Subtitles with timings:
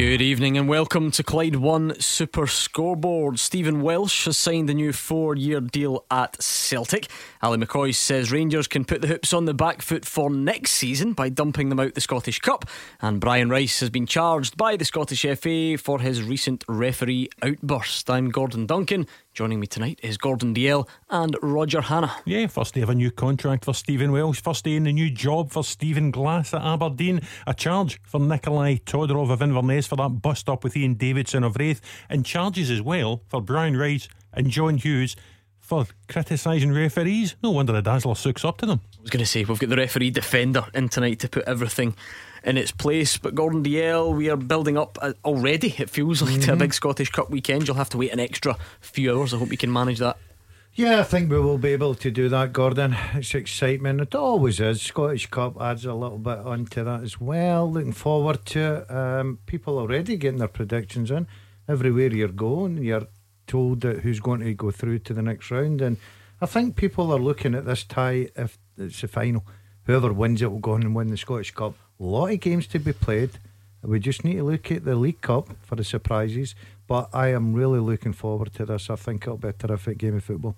[0.00, 3.38] Good evening and welcome to Clyde One Super Scoreboard.
[3.38, 7.08] Stephen Welsh has signed a new four year deal at Celtic.
[7.42, 11.12] Ali McCoist says Rangers can put the hoops on the back foot for next season
[11.12, 12.64] by dumping them out the Scottish Cup.
[13.02, 18.08] And Brian Rice has been charged by the Scottish FA for his recent referee outburst.
[18.08, 19.06] I'm Gordon Duncan.
[19.32, 22.16] Joining me tonight is Gordon Dalziel and Roger Hannah.
[22.24, 25.08] Yeah, first day of a new contract for Stephen Welsh, first day in the new
[25.08, 30.22] job for Stephen Glass at Aberdeen, a charge for Nikolai Todorov of Inverness for that
[30.22, 34.48] bust up with Ian Davidson of Raith, and charges as well for Brian Rice and
[34.48, 35.16] John Hughes
[35.58, 37.34] for criticising referees.
[37.42, 38.80] No wonder the Dazzler sucks up to them.
[38.98, 41.94] I was going to say, we've got the referee defender in tonight to put everything
[42.44, 43.18] in its place.
[43.18, 46.42] But Gordon Dalziel, we are building up already, it feels like, mm-hmm.
[46.42, 47.66] to a big Scottish Cup weekend.
[47.66, 49.34] You'll have to wait an extra few hours.
[49.34, 50.16] I hope you can manage that.
[50.80, 52.96] Yeah, I think we will be able to do that, Gordon.
[53.12, 54.00] It's excitement.
[54.00, 54.80] It always is.
[54.80, 57.70] Scottish Cup adds a little bit onto that as well.
[57.70, 58.90] Looking forward to it.
[58.90, 61.26] Um, people already getting their predictions in.
[61.68, 63.08] Everywhere you're going, you're
[63.46, 65.82] told that who's going to go through to the next round.
[65.82, 65.98] And
[66.40, 69.44] I think people are looking at this tie if it's the final.
[69.84, 71.74] Whoever wins it will go on and win the Scottish Cup.
[72.00, 73.32] A lot of games to be played.
[73.82, 76.54] We just need to look at the League Cup for the surprises.
[76.86, 78.88] But I am really looking forward to this.
[78.88, 80.56] I think it'll be a terrific game of football.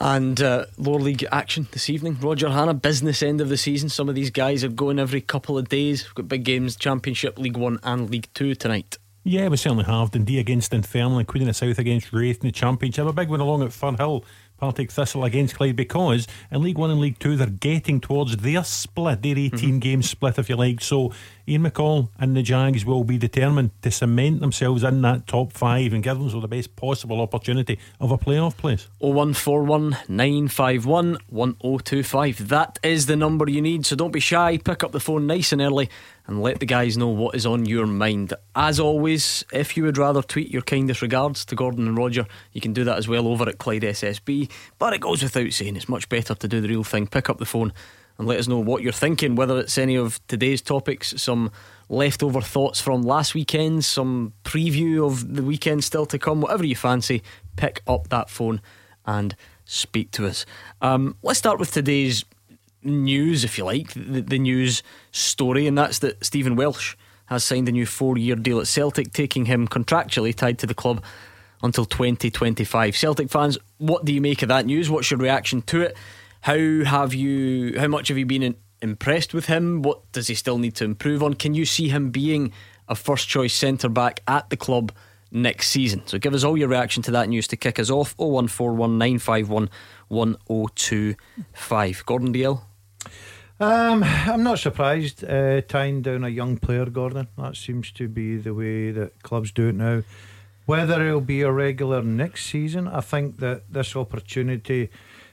[0.00, 2.18] And uh, lower league action this evening.
[2.20, 3.88] Roger Hannah, business end of the season.
[3.88, 6.04] Some of these guys are going every couple of days.
[6.04, 8.96] We've got big games, Championship, League One, and League Two tonight.
[9.24, 10.12] Yeah, we certainly have.
[10.12, 13.06] Dundee against Dunfermline, Queen of the South against Raith in the Championship.
[13.06, 14.24] A big one along at Firhill
[14.58, 18.64] Partick Thistle against Clyde because in League One and League Two they're getting towards their
[18.64, 19.78] split, their 18 mm-hmm.
[19.78, 20.80] game split, if you like.
[20.80, 21.12] So
[21.48, 25.94] Ian McCall and the Jags will be determined to cement themselves in that top five
[25.94, 28.86] and give them the best possible opportunity of a playoff place.
[28.98, 32.48] 0141 951 1025.
[32.48, 34.58] That is the number you need, so don't be shy.
[34.58, 35.88] Pick up the phone nice and early
[36.26, 38.34] and let the guys know what is on your mind.
[38.54, 42.60] As always, if you would rather tweet your kindest regards to Gordon and Roger, you
[42.60, 44.50] can do that as well over at Clyde SSB.
[44.78, 47.06] But it goes without saying, it's much better to do the real thing.
[47.06, 47.72] Pick up the phone
[48.18, 51.52] and let us know what you're thinking, whether it's any of today's topics, some
[51.88, 56.74] leftover thoughts from last weekend, some preview of the weekend still to come, whatever you
[56.74, 57.22] fancy.
[57.56, 58.60] Pick up that phone
[59.06, 60.44] and speak to us.
[60.82, 62.24] Um, let's start with today's
[62.82, 66.96] news, if you like, the, the news story, and that's that Stephen Welsh
[67.26, 70.74] has signed a new four year deal at Celtic, taking him contractually tied to the
[70.74, 71.04] club
[71.62, 72.96] until 2025.
[72.96, 74.90] Celtic fans, what do you make of that news?
[74.90, 75.96] What's your reaction to it?
[76.42, 77.78] How have you?
[77.78, 79.82] How much have you been in, impressed with him?
[79.82, 81.34] What does he still need to improve on?
[81.34, 82.52] Can you see him being
[82.88, 84.92] a first choice centre back at the club
[85.30, 86.02] next season?
[86.06, 88.16] So give us all your reaction to that news to kick us off.
[88.16, 89.68] 0141951
[90.08, 92.06] 1025.
[92.06, 92.62] Gordon Dalziel.
[93.60, 97.26] Um, I'm not surprised uh, tying down a young player, Gordon.
[97.36, 100.02] That seems to be the way that clubs do it now.
[100.66, 104.90] Whether it'll be a regular next season, I think that this opportunity,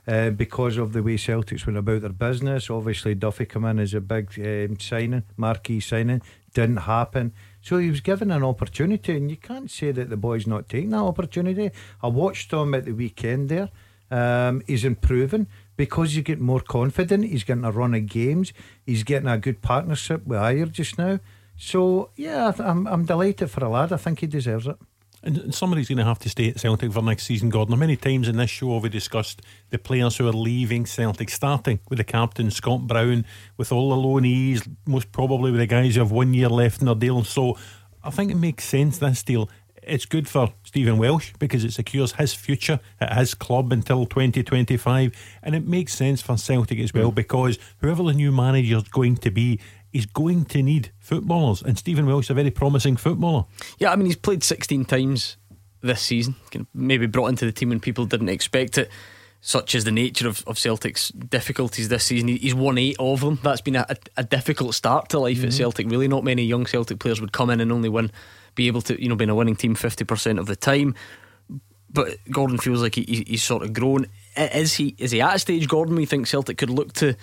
[0.08, 3.94] uh, because of the way Celtics went about their business, obviously Duffy come in as
[3.94, 6.22] a big um, signing, marquee signing,
[6.54, 7.34] didn't happen.
[7.62, 10.92] So he was given an opportunity, and you can't say that the boy's not taking
[10.92, 11.72] that opportunity.
[12.04, 13.70] I watched him at the weekend there.
[14.12, 17.26] Um, he's improving because he's getting more confident.
[17.26, 18.54] He's getting a run of games.
[18.86, 21.20] He's getting a good partnership with Ajer just now.
[21.58, 23.92] So yeah, I'm I'm delighted for a lad.
[23.92, 24.78] I think he deserves it.
[25.26, 27.78] And somebody's going to have to stay at Celtic for next season, Gordon.
[27.80, 29.42] Many times in this show we discussed
[29.72, 33.26] the players who are leaving Celtic, starting with the captain Scott Brown,
[33.58, 36.86] with all the loanees, most probably with the guys who have one year left in
[36.86, 37.24] their deal.
[37.24, 37.58] So
[38.04, 39.50] I think it makes sense this deal
[39.88, 45.16] it's good for Stephen Welsh because it secures his future at his club until 2025.
[45.44, 47.16] And it makes sense for Celtic as well mm.
[47.16, 49.60] because whoever the new manager is going to be,
[49.96, 51.62] he's going to need footballers.
[51.62, 53.46] And Stephen Welsh is a very promising footballer.
[53.80, 55.38] Yeah, I mean, he's played 16 times
[55.82, 56.36] this season,
[56.74, 58.92] maybe brought into the team when people didn't expect it.
[59.40, 62.30] Such as the nature of, of Celtic's difficulties this season.
[62.30, 63.40] He's won eight of them.
[63.44, 63.86] That's been a,
[64.18, 65.48] a difficult start to life mm-hmm.
[65.48, 65.88] at Celtic.
[65.88, 68.12] Really, not many young Celtic players would come in and only win
[68.56, 70.96] be able to, you know, be in a winning team 50% of the time.
[71.92, 74.08] But Gordon feels like he, he's sort of grown.
[74.36, 77.16] Is he is he at a stage, Gordon, we think Celtic could look to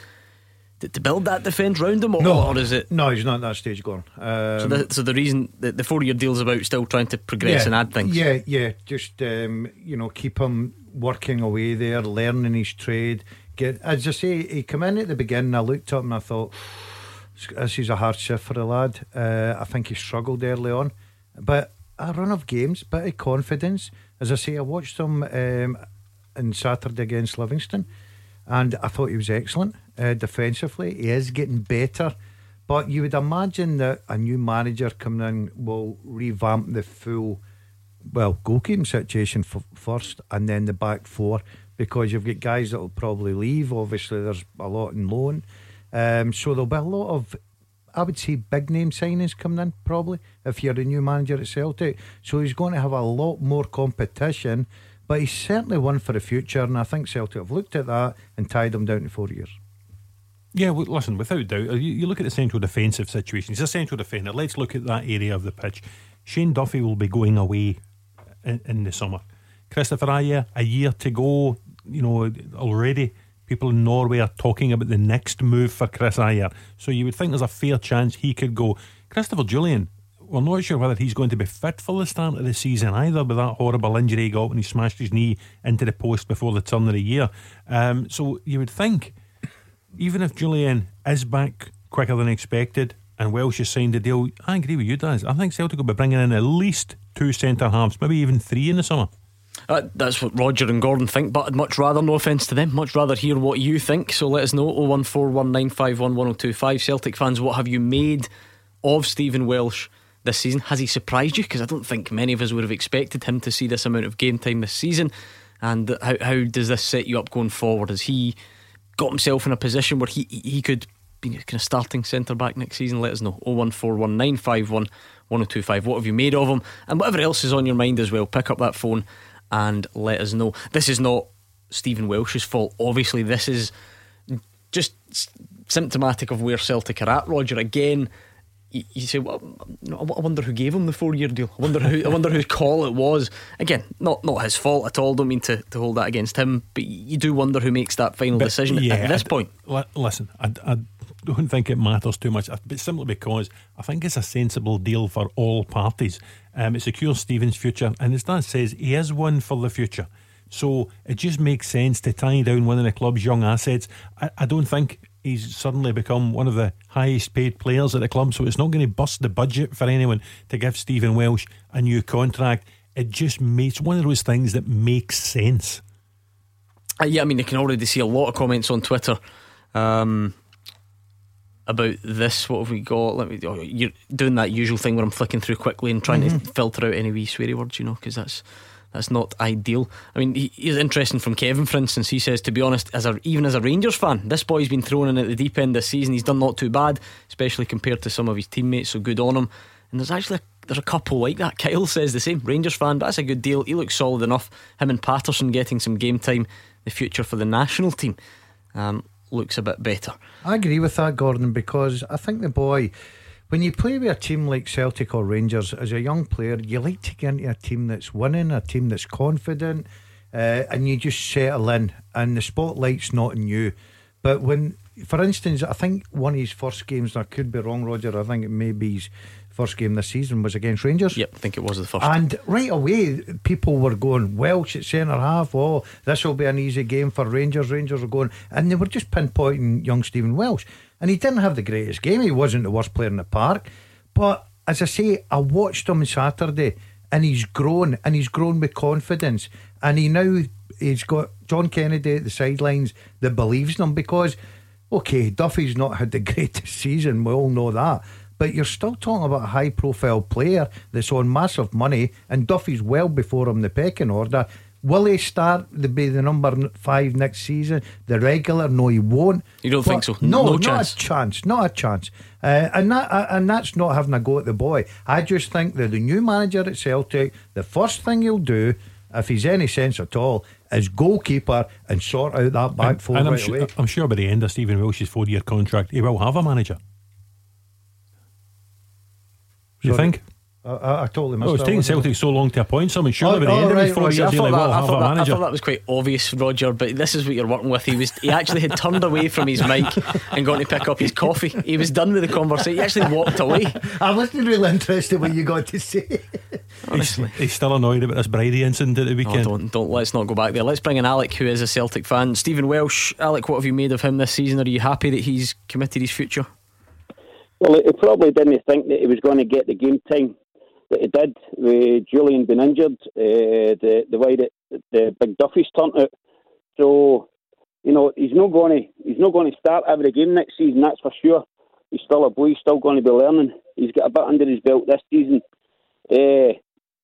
[0.88, 2.90] to build that defence round him, or, no, or is it?
[2.90, 4.04] No, he's not at that stage, Gordon.
[4.16, 7.18] Um, so, the, so the reason the, the four year deal's about still trying to
[7.18, 8.16] progress yeah, and add things.
[8.16, 13.24] Yeah, yeah, just um, you know keep him working away there, learning his trade.
[13.56, 15.54] Get as I say, he come in at the beginning.
[15.54, 16.52] I looked up and I thought
[17.56, 19.06] This is a hard shift for the lad.
[19.14, 20.92] Uh, I think he struggled early on,
[21.38, 23.90] but a run of games, bit of confidence.
[24.20, 25.78] As I say, I watched him um,
[26.36, 27.86] on Saturday against Livingston,
[28.46, 30.94] and I thought he was excellent uh, defensively.
[30.94, 32.14] He is getting better,
[32.66, 37.40] but you would imagine that a new manager coming in will revamp the full,
[38.12, 41.42] well, goalkeeping situation f- first, and then the back four
[41.76, 43.72] because you've got guys that will probably leave.
[43.72, 45.44] Obviously, there's a lot in loan.
[45.92, 47.36] Um, so there'll be a lot of,
[47.94, 51.46] I would say, big name signings coming in, probably, if you're a new manager at
[51.46, 51.98] Celtic.
[52.22, 54.66] So he's going to have a lot more competition,
[55.06, 56.62] but he's certainly one for the future.
[56.62, 59.50] And I think Celtic have looked at that and tied him down to four years.
[60.54, 63.52] Yeah, well, listen, without doubt, uh, you, you look at the central defensive situation.
[63.52, 64.32] He's a central defender.
[64.32, 65.82] Let's look at that area of the pitch.
[66.24, 67.78] Shane Duffy will be going away
[68.18, 69.20] uh, in, in the summer.
[69.70, 71.56] Christopher Ajer, a year to go,
[71.88, 73.14] you know, already
[73.46, 76.52] people in Norway are talking about the next move for Chris Ajer.
[76.76, 78.76] So you would think there's a fair chance he could go.
[79.08, 79.88] Christopher Jullien,
[80.32, 82.94] we're not sure whether he's going to be fit for the start of the season
[82.94, 86.26] either with that horrible injury he got when he smashed his knee into the post
[86.26, 87.28] before the turn of the year.
[87.68, 89.12] Um, so you would think,
[89.98, 94.56] even if Jullien is back quicker than expected and Welsh has signed a deal, I
[94.56, 95.22] agree with you, Daz.
[95.22, 98.70] I think Celtic will be bringing in at least two centre halves, maybe even three
[98.70, 99.10] in the summer.
[99.68, 102.74] Uh, that's what Roger and Gordon think, but I'd much rather, no offence to them,
[102.74, 104.14] much rather hear what you think.
[104.14, 106.80] So let us know 01419511025.
[106.80, 108.28] Celtic fans, what have you made
[108.82, 109.90] of Stephen Welsh
[110.24, 110.60] this season?
[110.60, 111.44] Has he surprised you?
[111.44, 114.06] Because I don't think many of us would have expected him to see this amount
[114.06, 115.10] of game time this season.
[115.60, 117.90] And how, how does this set you up going forward?
[117.90, 118.34] Has he
[118.96, 120.86] got himself in a position where he he could
[121.20, 123.00] be kind of starting centre back next season?
[123.00, 125.84] Let us know 01419511025.
[125.84, 126.62] What have you made of him?
[126.88, 129.04] And whatever else is on your mind as well, pick up that phone
[129.50, 130.54] and let us know.
[130.72, 131.26] This is not
[131.70, 132.74] Stephen Welsh's fault.
[132.80, 133.70] Obviously, this is
[134.72, 134.94] just
[135.68, 137.28] symptomatic of where Celtic are at.
[137.28, 138.08] Roger, again,
[138.72, 139.40] you, you say, well,
[139.90, 141.50] I wonder who gave him the four-year deal.
[141.58, 142.04] I wonder who.
[142.04, 143.30] I wonder whose call it was.
[143.58, 145.14] Again, not not his fault at all.
[145.14, 148.16] Don't mean to, to hold that against him, but you do wonder who makes that
[148.16, 149.50] final but decision yeah, at this I, point.
[149.94, 150.78] Listen, I, I
[151.24, 155.08] don't think it matters too much, but simply because I think it's a sensible deal
[155.08, 156.18] for all parties.
[156.54, 160.08] Um, it secures Stephen's future, and as Dan says, he is one for the future.
[160.50, 163.88] So it just makes sense to tie down one of the club's young assets.
[164.20, 168.08] I, I don't think he's suddenly become one of the highest paid players at the
[168.08, 171.46] club, so it's not going to bust the budget for anyone to give Stephen Welsh
[171.72, 172.68] a new contract.
[172.94, 175.80] It just makes one of those things that makes sense.
[177.00, 179.18] Uh, yeah, I mean, you can already see a lot of comments on Twitter.
[179.74, 180.34] Um,
[181.66, 182.48] about this.
[182.48, 183.16] What have we got?
[183.16, 183.40] Let me.
[183.44, 186.38] Oh, you're doing that usual thing where I'm flicking through quickly and trying mm-hmm.
[186.38, 188.42] to filter out any wee sweary words, you know, because that's
[188.92, 189.90] that's not ideal.
[190.14, 192.08] I mean, he, he's interesting from Kevin, for instance.
[192.08, 194.82] He says, to be honest, as a even as a Rangers fan, this boy's been
[194.82, 196.12] thrown in at the deep end this season.
[196.12, 198.90] He's done not too bad, especially compared to some of his teammates.
[198.90, 199.48] So good on him.
[199.90, 201.58] And there's actually a, there's a couple like that.
[201.58, 202.40] Kyle says the same.
[202.44, 203.62] Rangers fan, but that's a good deal.
[203.62, 204.50] He looks solid enough.
[204.78, 206.46] Him and Patterson getting some game time.
[206.84, 208.16] The future for the national team.
[208.74, 210.12] Um, looks a bit better.
[210.44, 212.90] I agree with that, Gordon, because I think the boy,
[213.52, 216.80] when you play with a team like Celtic or Rangers, as a young player, you
[216.80, 219.86] like to get into a team that's winning, a team that's confident,
[220.32, 223.72] uh, and you just settle in, and the spotlight's not on you.
[224.22, 227.84] But when, for instance, I think one of his first games, I could be wrong,
[227.84, 229.10] Roger, I think it may be his
[229.50, 231.14] first game this season was against Rangers.
[231.18, 232.06] Yep, I think it was the first.
[232.06, 235.54] And right away, people were going Welsh at centre half.
[235.54, 237.70] Oh, this will be an easy game for Rangers.
[237.70, 240.64] Rangers are going, and they were just pinpointing young Stephen Welsh,
[241.02, 242.22] and he didn't have the greatest game.
[242.22, 243.68] He wasn't the worst player in the park,
[244.14, 246.76] but as I say, I watched him Saturday,
[247.10, 249.50] and he's grown, and he's grown with confidence,
[249.82, 250.44] and he now
[250.78, 254.36] he's got John Kennedy at the sidelines that believes in him because.
[254.90, 258.04] Okay, Duffy's not had the greatest season, we all know that
[258.42, 262.82] but you're still talking about a high profile player that's on massive money, and Duffy's
[262.82, 264.46] well before him the pecking order.
[264.82, 267.82] Will he start to be the number five next season?
[268.06, 268.68] The regular?
[268.68, 269.44] No, he won't.
[269.62, 270.16] You don't but think so?
[270.20, 270.94] No, no not chance.
[270.94, 271.44] a chance.
[271.44, 272.10] Not a chance.
[272.42, 274.84] Uh, and that uh, and that's not having a go at the boy.
[275.06, 278.74] I just think that the new manager at Celtic, the first thing he'll do,
[279.14, 283.28] if he's any sense at all, is goalkeeper and sort out that back four and
[283.28, 286.18] right I'm, sure, I'm sure by the end of Stephen Welsh's four-year contract, he will
[286.18, 286.78] have a manager.
[289.82, 290.22] You think?
[290.64, 293.12] I, I totally missed oh, it's taking Celtic so long to appoint someone.
[293.12, 295.32] Surely oh, by the oh, end right, of his four years, will have a manager.
[295.32, 296.72] I thought that was quite obvious, Roger.
[296.72, 297.84] But this is what you're working with.
[297.84, 299.86] He was he actually had turned away from his mic
[300.30, 301.48] and gone to pick up his coffee.
[301.48, 302.74] He was done with the conversation.
[302.74, 303.74] He actually walked away.
[304.00, 306.20] I wasn't really interested what you got to say.
[306.86, 309.48] Honestly, he's, he's, still annoyed about this Brady incident at the weekend.
[309.48, 310.62] Oh, don't don't let's not go back there.
[310.62, 312.36] Let's bring in Alec, who is a Celtic fan.
[312.36, 314.60] Stephen Welsh, Alec, what have you made of him this season?
[314.60, 316.46] Are you happy that he's committed his future?
[317.58, 320.36] Well, he probably didn't think that he was going to get the game time
[320.92, 321.36] that he did.
[321.56, 324.50] With Jullien being injured, uh, the the way that
[324.92, 326.10] the big Duffy's turned out.
[326.78, 327.28] So,
[327.82, 330.80] you know, he's not going to he's not going to start every game next season.
[330.80, 331.44] That's for sure.
[331.90, 332.48] He's still a boy.
[332.48, 333.52] He's still going to be learning.
[333.76, 335.40] He's got a bit under his belt this season.
[336.10, 336.54] Uh,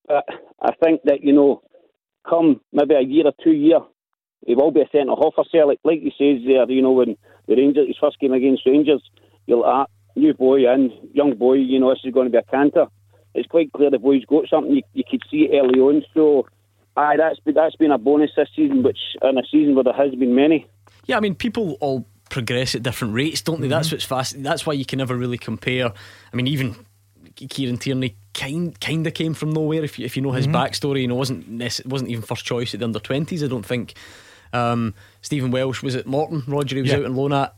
[0.06, 0.24] but
[0.60, 1.62] I think that you know,
[2.28, 3.80] come maybe a year or two year,
[4.46, 5.80] he will be a centre half for Celtic.
[5.84, 7.16] Like he says there, you know, when
[7.46, 9.02] the Rangers his first game against Rangers,
[9.46, 12.50] like, ah, new boy and young boy, you know, this is going to be a
[12.50, 12.86] canter.
[13.34, 14.74] It's quite clear the boy's got something.
[14.74, 16.04] You, you could see it early on.
[16.14, 16.46] So,
[16.96, 19.92] aye, that's been, that's been a bonus this season, which in a season where there
[19.92, 20.66] has been many.
[21.06, 23.66] Yeah, I mean, people all progress at different rates, don't they?
[23.66, 23.70] Mm-hmm.
[23.70, 24.42] That's what's fast.
[24.42, 25.92] That's why you can never really compare.
[26.32, 26.76] I mean, even
[27.34, 29.84] Kieran Tierney kind kind of came from nowhere.
[29.84, 30.56] If you, if you know his mm-hmm.
[30.56, 31.46] backstory, you know, wasn't
[31.86, 33.42] wasn't even first choice at the under twenties.
[33.42, 33.94] I don't think.
[34.50, 36.42] Um, Stephen Welsh was at Morton.
[36.46, 36.96] Roger, he was yeah.
[36.96, 37.54] out in loan at,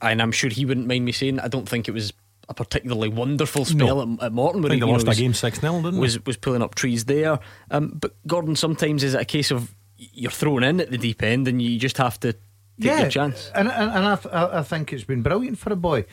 [0.00, 1.38] and I'm sure he wouldn't mind me saying.
[1.38, 2.12] I don't think it was
[2.48, 4.14] a particularly wonderful spell no.
[4.14, 4.62] at, at, Morton.
[4.62, 6.62] Where I think he, they lost know, a game six 0 didn't was was pulling
[6.62, 7.38] up trees there.
[7.70, 11.22] Um, but Gordon, sometimes is it a case of you're thrown in at the deep
[11.22, 12.40] end and you just have to take
[12.78, 13.50] yeah, your chance.
[13.54, 16.04] And and, and I, I think it's been brilliant for a boy.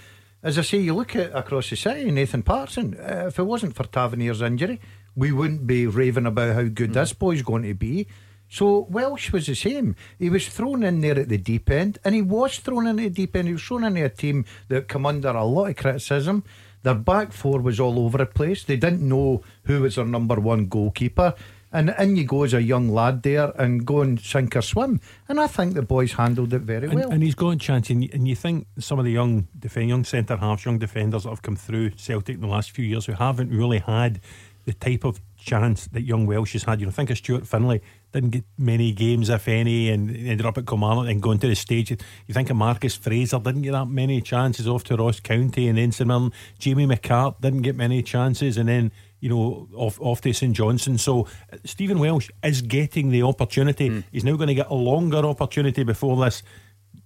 [0.41, 3.75] As I say, you look at across the city, Nathan Patterson, Uh, if it wasn't
[3.75, 4.79] for Tavernier's injury,
[5.15, 6.93] we wouldn't be raving about how good mm.
[6.93, 8.07] this boy's going to be.
[8.50, 9.96] So Welsh was the same.
[10.18, 13.10] He was thrown in there at the deep end, and he was thrown in the
[13.10, 13.48] deep end.
[13.48, 16.44] He was thrown into a team that come under a lot of criticism.
[16.82, 18.63] Their back four was all over the place.
[18.63, 21.36] They didn't know who was their number one goalkeeper.
[21.72, 25.01] And in you go as a young lad there and go and sink or swim.
[25.27, 27.12] And I think the boys handled it very and, well.
[27.12, 27.91] And he's got chance.
[27.91, 31.24] And you, and you think some of the young defend, young centre halves, young defenders
[31.24, 34.20] that have come through Celtic in the last few years who haven't really had
[34.65, 36.79] the type of chance that young Welsh has had.
[36.79, 37.81] You know, think of Stuart Findlay
[38.12, 41.55] didn't get many games, if any, and ended up at Kilmarnock and going to the
[41.55, 41.91] stage.
[41.91, 45.77] You think of Marcus Fraser, didn't get that many chances off to Ross County and
[45.77, 46.31] then St Mirren.
[46.58, 50.98] Jamie McCart didn't get many chances, and then you know off off to St Johnstone.
[50.98, 53.89] So uh, Stephen Welsh is getting the opportunity.
[53.89, 54.03] Mm.
[54.12, 56.43] He's now going to get a longer opportunity before this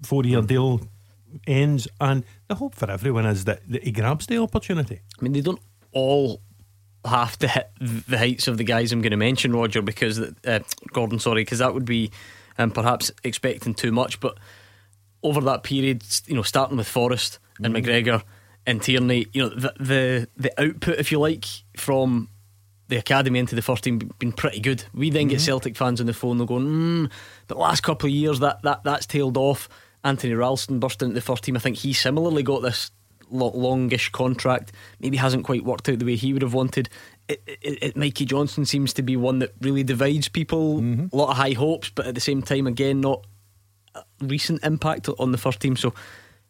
[0.03, 0.47] four year mm.
[0.47, 0.81] deal
[1.47, 5.01] ends, and the hope for everyone is that, that he grabs the opportunity.
[5.19, 5.59] I mean, they don't
[5.91, 6.41] all
[7.05, 10.59] have to hit the heights of the guys I'm going to mention, Roger, because uh,
[10.91, 12.11] Gordon, sorry, because that would be
[12.57, 14.19] um, perhaps expecting too much.
[14.19, 14.37] But
[15.21, 17.83] over that period, you know, starting with Forrest and mm.
[17.83, 18.23] McGregor
[18.65, 21.45] and Tierney, you know, the, the the output, if you like,
[21.77, 22.29] from
[22.87, 24.83] the academy into the first team been pretty good.
[24.93, 25.29] We then mm-hmm.
[25.29, 27.11] get Celtic fans on the phone, they're going, mm,
[27.47, 29.69] the last couple of years that that that's tailed off.
[30.05, 31.55] Anthony Ralston burst into the first team.
[31.55, 32.91] I think he similarly got this
[33.29, 34.71] longish contract.
[34.99, 36.89] Maybe hasn't quite worked out the way he would have wanted.
[37.27, 40.79] It, it, it, Mikey Johnston seems to be one that really divides people.
[40.79, 41.07] Mm-hmm.
[41.13, 43.25] A lot of high hopes, but at the same time, again, not
[44.21, 45.75] recent impact on the first team.
[45.75, 45.93] So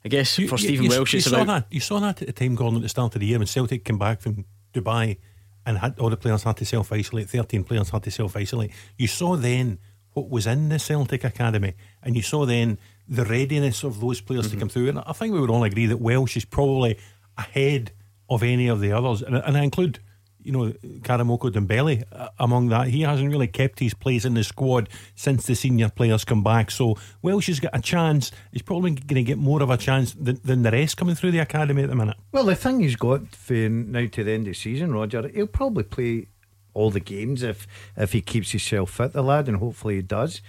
[0.06, 1.48] I guess you, for Stephen you, Welsh, you it's saw about.
[1.48, 1.66] That.
[1.70, 3.86] You saw that at the time, Gordon, at the start of the year when Celtic
[3.86, 5.18] came back from Dubai
[5.66, 7.30] and had all the players had to self isolate.
[7.30, 8.72] Thirteen players had to self isolate.
[8.98, 9.80] You saw then
[10.14, 12.78] what was in the Celtic academy, and you saw then
[13.08, 14.56] the readiness of those players mm-hmm.
[14.56, 14.90] to come through.
[14.90, 16.98] And I think we would all agree that Welsh is probably
[17.38, 17.92] ahead
[18.30, 20.00] of any of the others, and, and I include.
[20.46, 22.90] You know, Karamoko Dembele uh, among that.
[22.90, 26.70] He hasn't really kept his place in the squad since the senior players come back.
[26.70, 28.30] So Welsh has got a chance.
[28.52, 31.32] He's probably going to get more of a chance than, than the rest coming through
[31.32, 32.18] the academy at the minute.
[32.34, 35.48] Well, the thing he's got for now to the end of the season, Roger, he'll
[35.48, 36.28] probably play
[36.74, 40.42] all the games if if he keeps himself fit, the lad, and hopefully he does.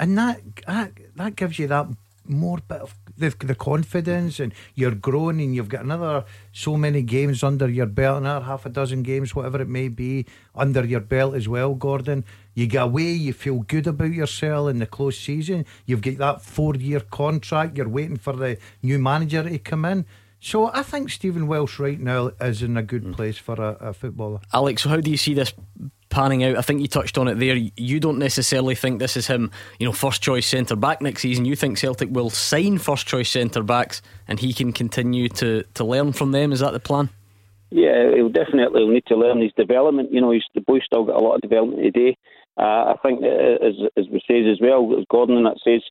[0.00, 1.86] And that that, that gives you that
[2.26, 7.02] more bit of the, the confidence and you're growing and you've got another so many
[7.02, 11.00] games under your belt another half a dozen games whatever it may be under your
[11.00, 15.18] belt as well Gordon you get away you feel good about yourself in the close
[15.18, 19.84] season you've got that four year contract you're waiting for the new manager to come
[19.84, 20.06] in
[20.40, 23.12] so I think Stephen Welsh right now is in a good mm.
[23.14, 24.40] place for a, a footballer.
[24.54, 25.52] Alex, so how do you see this
[26.10, 26.56] panning out?
[26.56, 27.56] I think you touched on it there.
[27.56, 31.44] You don't necessarily think this is him, you know, first choice centre back next season.
[31.44, 35.84] You think Celtic will sign first choice centre backs and he can continue to, to
[35.84, 36.52] learn from them.
[36.52, 37.08] Is that the plan?
[37.70, 40.12] Yeah, he'll definitely need to learn his development.
[40.12, 42.18] You know, he's, the boy's still got a lot of development today.
[42.58, 45.82] Uh, I think, uh, as as we says as well, as Gordon that says,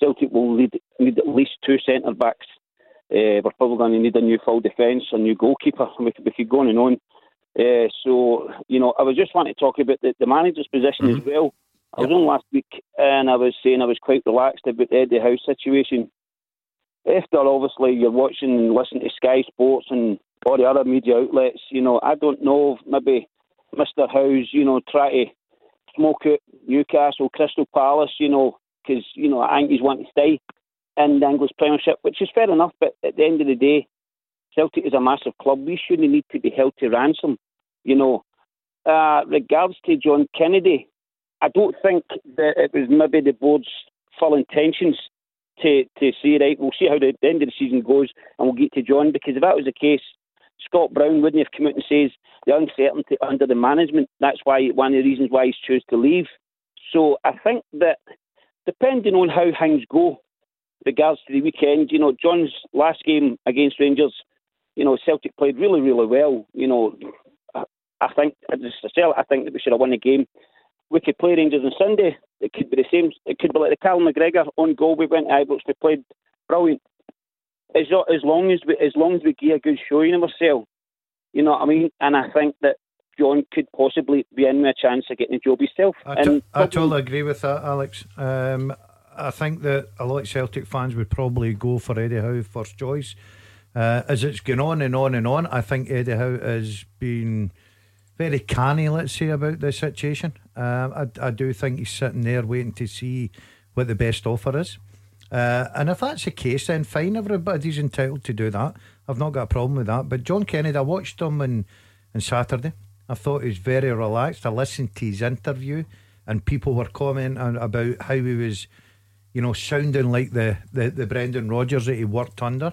[0.00, 2.46] Celtic will need, need at least two centre backs
[3.12, 5.86] uh, we're probably going to need a new full defence, a new goalkeeper.
[5.98, 7.00] We we could go on and on.
[7.58, 11.06] Uh, so, you know, I was just wanting to talk about the, the manager's position
[11.06, 11.18] mm-hmm.
[11.18, 11.54] as well.
[11.96, 14.96] I was on last week and I was saying I was quite relaxed about the
[14.96, 16.10] Eddie Howe situation.
[17.06, 21.60] After obviously you're watching and listening to Sky Sports and all the other media outlets,
[21.70, 23.28] you know, I don't know if maybe
[23.76, 24.10] Mr.
[24.10, 25.24] Howe's, you know, try to
[25.94, 30.10] smoke out Newcastle, Crystal Palace, you know, because, you know, I think he's wanting to
[30.10, 30.40] stay
[30.96, 32.72] in the English Premiership, which is fair enough.
[32.80, 33.86] But at the end of the day,
[34.54, 35.60] Celtic is a massive club.
[35.60, 37.38] We shouldn't need to be held to ransom.
[37.84, 38.24] You know,
[38.86, 40.88] uh, regards to John Kennedy,
[41.42, 42.04] I don't think
[42.36, 43.68] that it was maybe the board's
[44.18, 44.96] full intentions
[45.60, 48.08] to, to say, right, we'll see how the, the end of the season goes
[48.38, 49.12] and we'll get to John.
[49.12, 50.02] Because if that was the case,
[50.64, 52.10] Scott Brown wouldn't have come out and says
[52.46, 54.08] the uncertainty under the management.
[54.20, 56.26] That's why one of the reasons why he's chose to leave.
[56.92, 57.98] So I think that
[58.66, 60.18] depending on how things go,
[60.86, 64.14] regards to the weekend, you know, John's last game against Rangers,
[64.76, 66.46] you know, Celtic played really, really well.
[66.52, 66.96] You know,
[68.00, 70.26] I think I think that we should have won the game.
[70.90, 72.18] We could play Rangers on Sunday.
[72.40, 73.10] It could be the same.
[73.24, 74.96] It could be like the Callum McGregor on goal.
[74.96, 75.60] We went to Ibrox.
[75.66, 76.04] We played
[76.48, 76.82] brilliant.
[77.74, 80.66] As, as long as we as long as we give a good showing of ourselves,
[81.32, 81.90] you know what I mean.
[82.00, 82.76] And I think that
[83.18, 85.96] John could possibly be in with a chance of getting a job himself.
[86.04, 88.04] I, t- I totally agree with that, Alex.
[88.16, 88.74] Um,
[89.16, 92.76] I think that a lot of Celtic fans would probably go for Eddie Howe first
[92.76, 93.14] choice.
[93.74, 97.50] Uh, as it's going on and on and on, I think Eddie Howe has been
[98.16, 100.34] very canny, let's say, about the situation.
[100.56, 103.30] Uh, I, I do think he's sitting there waiting to see
[103.74, 104.78] what the best offer is.
[105.32, 108.76] Uh, and if that's the case, then fine, everybody's entitled to do that.
[109.08, 110.08] I've not got a problem with that.
[110.08, 111.64] But John Kennedy, I watched him on,
[112.14, 112.72] on Saturday.
[113.08, 114.46] I thought he was very relaxed.
[114.46, 115.84] I listened to his interview,
[116.26, 118.68] and people were commenting about how he was,
[119.32, 122.72] you know, sounding like the, the, the Brendan Rodgers that he worked under.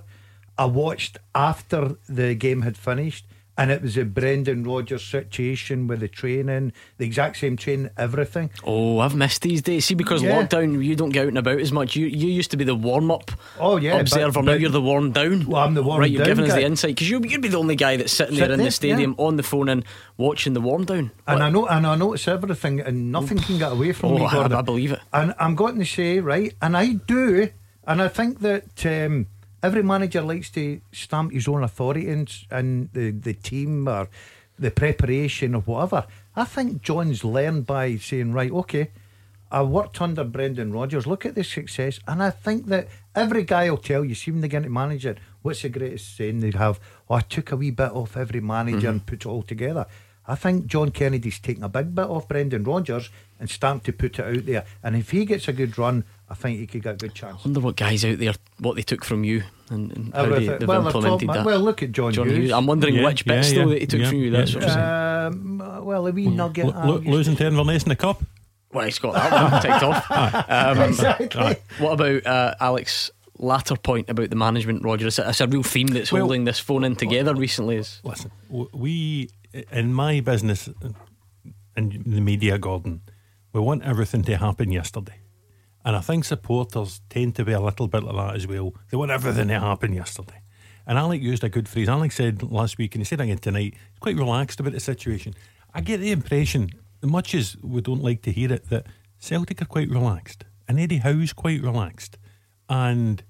[0.62, 3.26] I watched after the game had finished
[3.58, 8.52] and it was a Brendan Rodgers situation with the training, the exact same training, everything.
[8.64, 9.86] Oh, I've missed these days.
[9.86, 10.40] See, because yeah.
[10.40, 11.96] lockdown, you don't get out and about as much.
[11.96, 13.32] You you used to be the warm up.
[13.60, 14.34] Oh yeah, observer.
[14.34, 15.48] But, now you're the warm down.
[15.48, 16.12] Well, I'm the warm right.
[16.12, 16.52] Down Right, you're giving guy.
[16.52, 18.66] us the insight because you you'd be the only guy that's sitting, there in there,
[18.68, 19.26] the stadium yeah.
[19.26, 19.84] on the phone and
[20.16, 21.10] watching the warm down.
[21.26, 21.42] And what?
[21.42, 24.26] I know, and I notice everything, and nothing can get away from oh, me.
[24.28, 25.00] I, I, believe it.
[25.12, 27.50] And I'm going to say right, and I do,
[27.86, 28.86] and I think that.
[28.86, 29.28] Um,
[29.64, 34.10] every manager likes to stamp his own authority in, in the, the team or
[34.58, 36.06] the preparation or whatever.
[36.36, 38.92] I think John's learned by saying, right, okay,
[39.52, 41.06] I worked under Brendan Rodgers.
[41.06, 42.00] Look at the success.
[42.08, 45.06] And I think that every guy will tell you, see when they get to manage
[45.06, 46.80] it, what's the greatest saying they have?
[47.10, 48.88] Oh, I took a wee bit off every manager mm-hmm.
[48.88, 49.88] and put it all together.
[50.26, 53.10] I think John Kennedy's taking a big bit off Brendan Rodgers
[53.40, 54.66] and starting to put it out there.
[54.84, 57.42] And if he gets a good run, I think he could get a good chance.
[57.42, 60.46] I wonder what guys out there, what they took from you and, and how they,
[60.46, 61.46] have well, implemented that.
[61.46, 62.38] Well, look at John, John Hughes.
[62.38, 62.52] Hughes.
[62.54, 64.32] I'm wondering yeah, which bits yeah, though that he took yeah, from you.
[64.32, 64.70] That's what I'm
[65.34, 65.60] saying.
[65.60, 66.68] Um, well, a wee nugget.
[66.68, 68.24] L- l- losing to Inverness in the cup.
[68.72, 70.10] Well, he's got that one ticked off.
[70.50, 71.58] Um, exactly.
[71.80, 73.12] What about uh, Alex?
[73.38, 75.08] Latter point about the management, Roger.
[75.08, 77.78] It's a, it's a real theme that's well, holding this phone in together recently.
[77.78, 79.32] Is listen, we
[79.72, 80.70] in my business
[81.76, 83.02] in the media, Gordon,
[83.52, 85.21] we want everything to happen yesterday.
[85.84, 88.74] And I think supporters tend to be a little bit like that as well.
[88.90, 90.42] They want everything to happen yesterday.
[90.86, 91.90] And Alec used a good phrase.
[91.90, 95.34] Alec said last week, and he said again tonight, he's quite relaxed about the situation.
[95.74, 96.70] I get the impression,
[97.02, 98.88] much as we don't like to hear it, that
[99.20, 100.44] Celtic are quite relaxed.
[100.68, 102.18] And Eddie Howe's quite relaxed.
[102.70, 103.24] And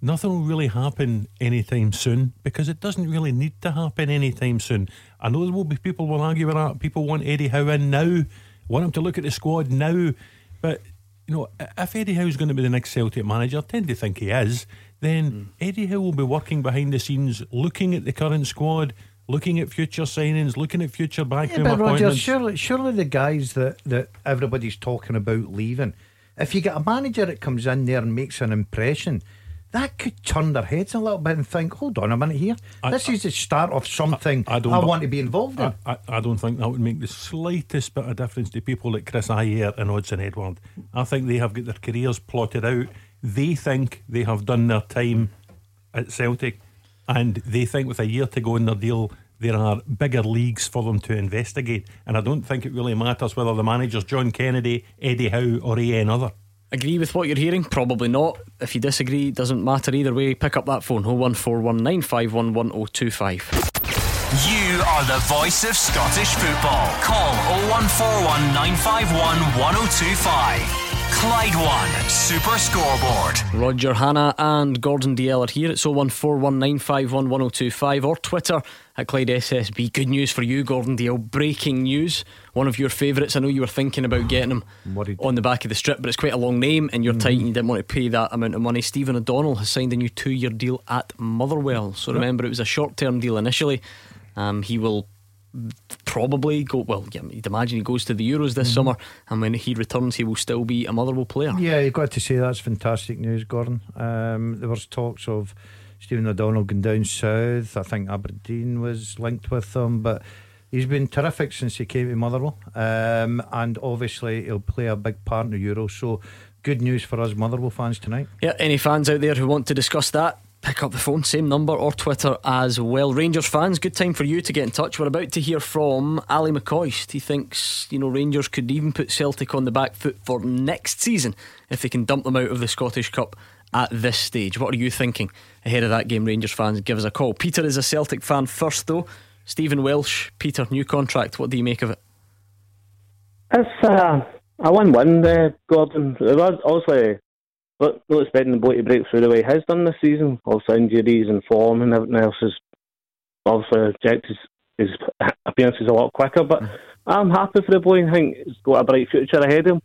[0.00, 4.88] nothing will really happen anytime soon because it doesn't really need to happen anytime soon.
[5.20, 6.78] I know there will be people will argue with that.
[6.78, 8.22] People want Eddie Howe in now,
[8.68, 10.12] want him to look at the squad now.
[10.60, 10.82] But
[11.28, 13.94] you know, if Eddie Howe's going to be the next Celtic manager, I tend to
[13.94, 14.66] think he is.
[15.00, 15.46] Then mm.
[15.60, 18.94] Eddie Howe will be working behind the scenes, looking at the current squad,
[19.28, 21.84] looking at future signings, looking at future backroom yeah, but.
[21.84, 25.92] Roger, surely, surely the guys that that everybody's talking about leaving,
[26.38, 29.22] if you get a manager that comes in there and makes an impression
[29.72, 32.56] that could turn their heads a little bit and think, hold on a minute here.
[32.82, 35.74] I, this I, is the start of something I, I want to be involved in.
[35.84, 39.28] I, don't think that would make the slightest bit of difference to people like Chris
[39.28, 40.60] Ajer and Odsonne Edouard.
[40.94, 42.86] I think they have got their careers plotted out.
[43.22, 45.30] They think they have done their time
[45.92, 46.60] at Celtic,
[47.06, 50.66] and they think with a year to go in their deal, there are bigger leagues
[50.66, 51.88] for them to investigate.
[52.06, 55.78] And I don't think it really matters whether the manager's John Kennedy, Eddie Howe, or
[55.78, 56.32] any other.
[56.70, 57.64] Agree with what you're hearing?
[57.64, 58.38] Probably not.
[58.60, 60.34] If you disagree, doesn't matter either way.
[60.34, 63.74] Pick up that phone 01419511025.
[64.44, 66.90] You are the voice of Scottish football.
[67.00, 67.32] Call
[67.70, 70.87] 0141 951 1025.
[71.10, 73.38] Clyde One Super Scoreboard.
[73.54, 78.62] Roger Hannah and Gordon Dalziel are here at 01419511025 or Twitter
[78.96, 79.92] at Clyde SSB.
[79.92, 81.18] Good news for you, Gordon Dalziel.
[81.18, 82.24] Breaking news.
[82.52, 83.36] One of your favourites.
[83.36, 84.64] I know you were thinking about getting him
[85.18, 87.20] on the back of the strip, but it's quite a long name and you're mm-hmm.
[87.20, 88.80] tight and you didn't want to pay that amount of money.
[88.80, 91.94] Stephen O'Donnell has signed a new two year deal at Motherwell.
[91.94, 93.82] So remember, it was a short term deal initially.
[94.36, 95.08] Um, he will
[96.04, 97.04] probably go well.
[97.12, 98.74] Yeah, you'd imagine he goes to the Euros this mm-hmm.
[98.74, 98.96] summer,
[99.28, 101.52] and when he returns, he will still be a Motherwell player.
[101.58, 103.80] Yeah, you've got to say that's fantastic news, Gordon.
[103.96, 105.54] Um, there was talks of
[106.00, 107.76] Stephen O'Donnell going down south.
[107.76, 110.22] I think Aberdeen was linked with him but
[110.70, 112.58] he's been terrific since he came to Motherwell.
[112.74, 115.88] Um, and obviously, he'll play a big part in the Euro.
[115.88, 116.20] So,
[116.62, 118.28] good news for us Motherwell fans tonight.
[118.42, 121.48] Yeah, any fans out there who want to discuss that, pick up the phone, same
[121.48, 123.14] number, or Twitter as well.
[123.14, 124.98] Rangers fans, good time for you to get in touch.
[124.98, 127.12] We're about to hear from Ali McCoist.
[127.12, 131.00] He thinks, you know, Rangers could even put Celtic on the back foot for next
[131.00, 131.34] season
[131.70, 133.34] if they can dump them out of the Scottish Cup
[133.72, 134.58] at this stage.
[134.58, 135.30] What are you thinking
[135.64, 136.82] ahead of that game, Rangers fans?
[136.82, 137.32] Give us a call.
[137.32, 139.06] Peter is a Celtic fan first, though.
[139.46, 141.38] Stephen Welsh, Peter, new contract.
[141.38, 141.98] What do you make of it?
[143.54, 144.20] It's uh,
[144.58, 146.14] a win-win, uh, Gordon.
[146.20, 147.20] Obviously,
[147.78, 150.40] but not expecting the boy to break through the way he has done this season.
[150.44, 152.52] Also injuries and form and everything else has
[153.46, 154.26] obviously checked
[154.78, 154.88] his,
[155.46, 156.44] appearances a lot quicker.
[156.44, 156.70] But mm.
[157.06, 158.06] I'm happy for the boy.
[158.06, 159.82] I think he's got a bright future ahead of him.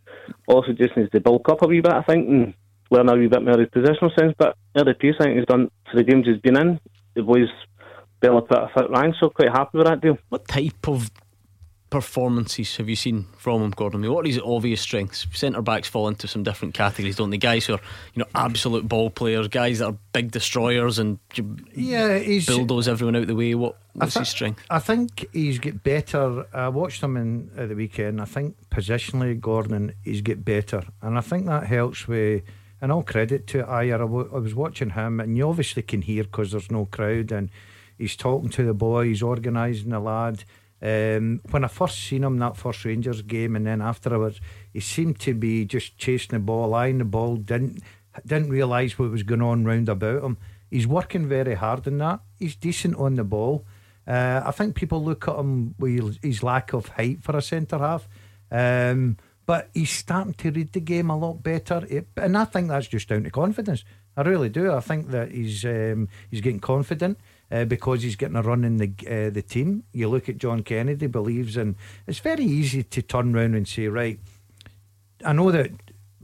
[0.47, 2.53] Also, just needs to bulk up a wee bit, I think, and
[2.91, 4.34] learn a wee bit more of his positional sense.
[4.38, 6.79] But early piece, I think he's done for the games he's been in.
[7.15, 7.49] The boy's
[8.19, 10.17] barely put a foot rank, so quite happy with that deal.
[10.29, 11.10] What type of
[11.93, 13.99] performances have you seen from him, Gordon?
[13.99, 15.27] I mean, what are his obvious strengths?
[15.32, 17.38] Centre backs fall into some different categories, don't they?
[17.38, 17.82] Guys who are,
[18.15, 21.19] you know, absolute ball players, guys that are big destroyers and
[21.75, 23.53] yeah, he's, bulldoze everyone out the way.
[23.53, 24.63] What what's th- his strength?
[24.71, 26.47] I think he's get better.
[26.51, 28.19] I watched him in at the weekend.
[28.19, 32.41] I think positionally, Gordon, he's get better, and I think that helps with.
[32.82, 33.93] And all credit to Ajer.
[33.93, 37.32] I, w- I was watching him, and you obviously can hear because there's no crowd,
[37.32, 37.49] and
[37.97, 40.43] he's talking to the boy, he's organising the lad
[40.84, 44.41] um, when I first seen him that first Rangers game, and then afterwards,
[44.74, 47.82] he seemed to be just chasing the ball, eyeing the ball, didn't
[48.26, 50.38] didn't realise what was going on round about him.
[50.69, 52.19] He's working very hard in that.
[52.38, 53.65] He's decent on the ball.
[54.06, 57.80] Uh, I think people look at him with his lack of height for a centre
[57.80, 58.08] half.
[58.52, 62.67] Um, but he's starting to read the game a lot better, it, and I think
[62.67, 63.84] that's just down to confidence.
[64.15, 64.72] I really do.
[64.72, 67.17] I think that he's um, he's getting confident
[67.51, 69.84] uh, because he's getting a run in the uh, the team.
[69.91, 71.75] You look at John Kennedy, believes in.
[72.08, 74.19] It's very easy to turn around and say, right.
[75.25, 75.71] I know that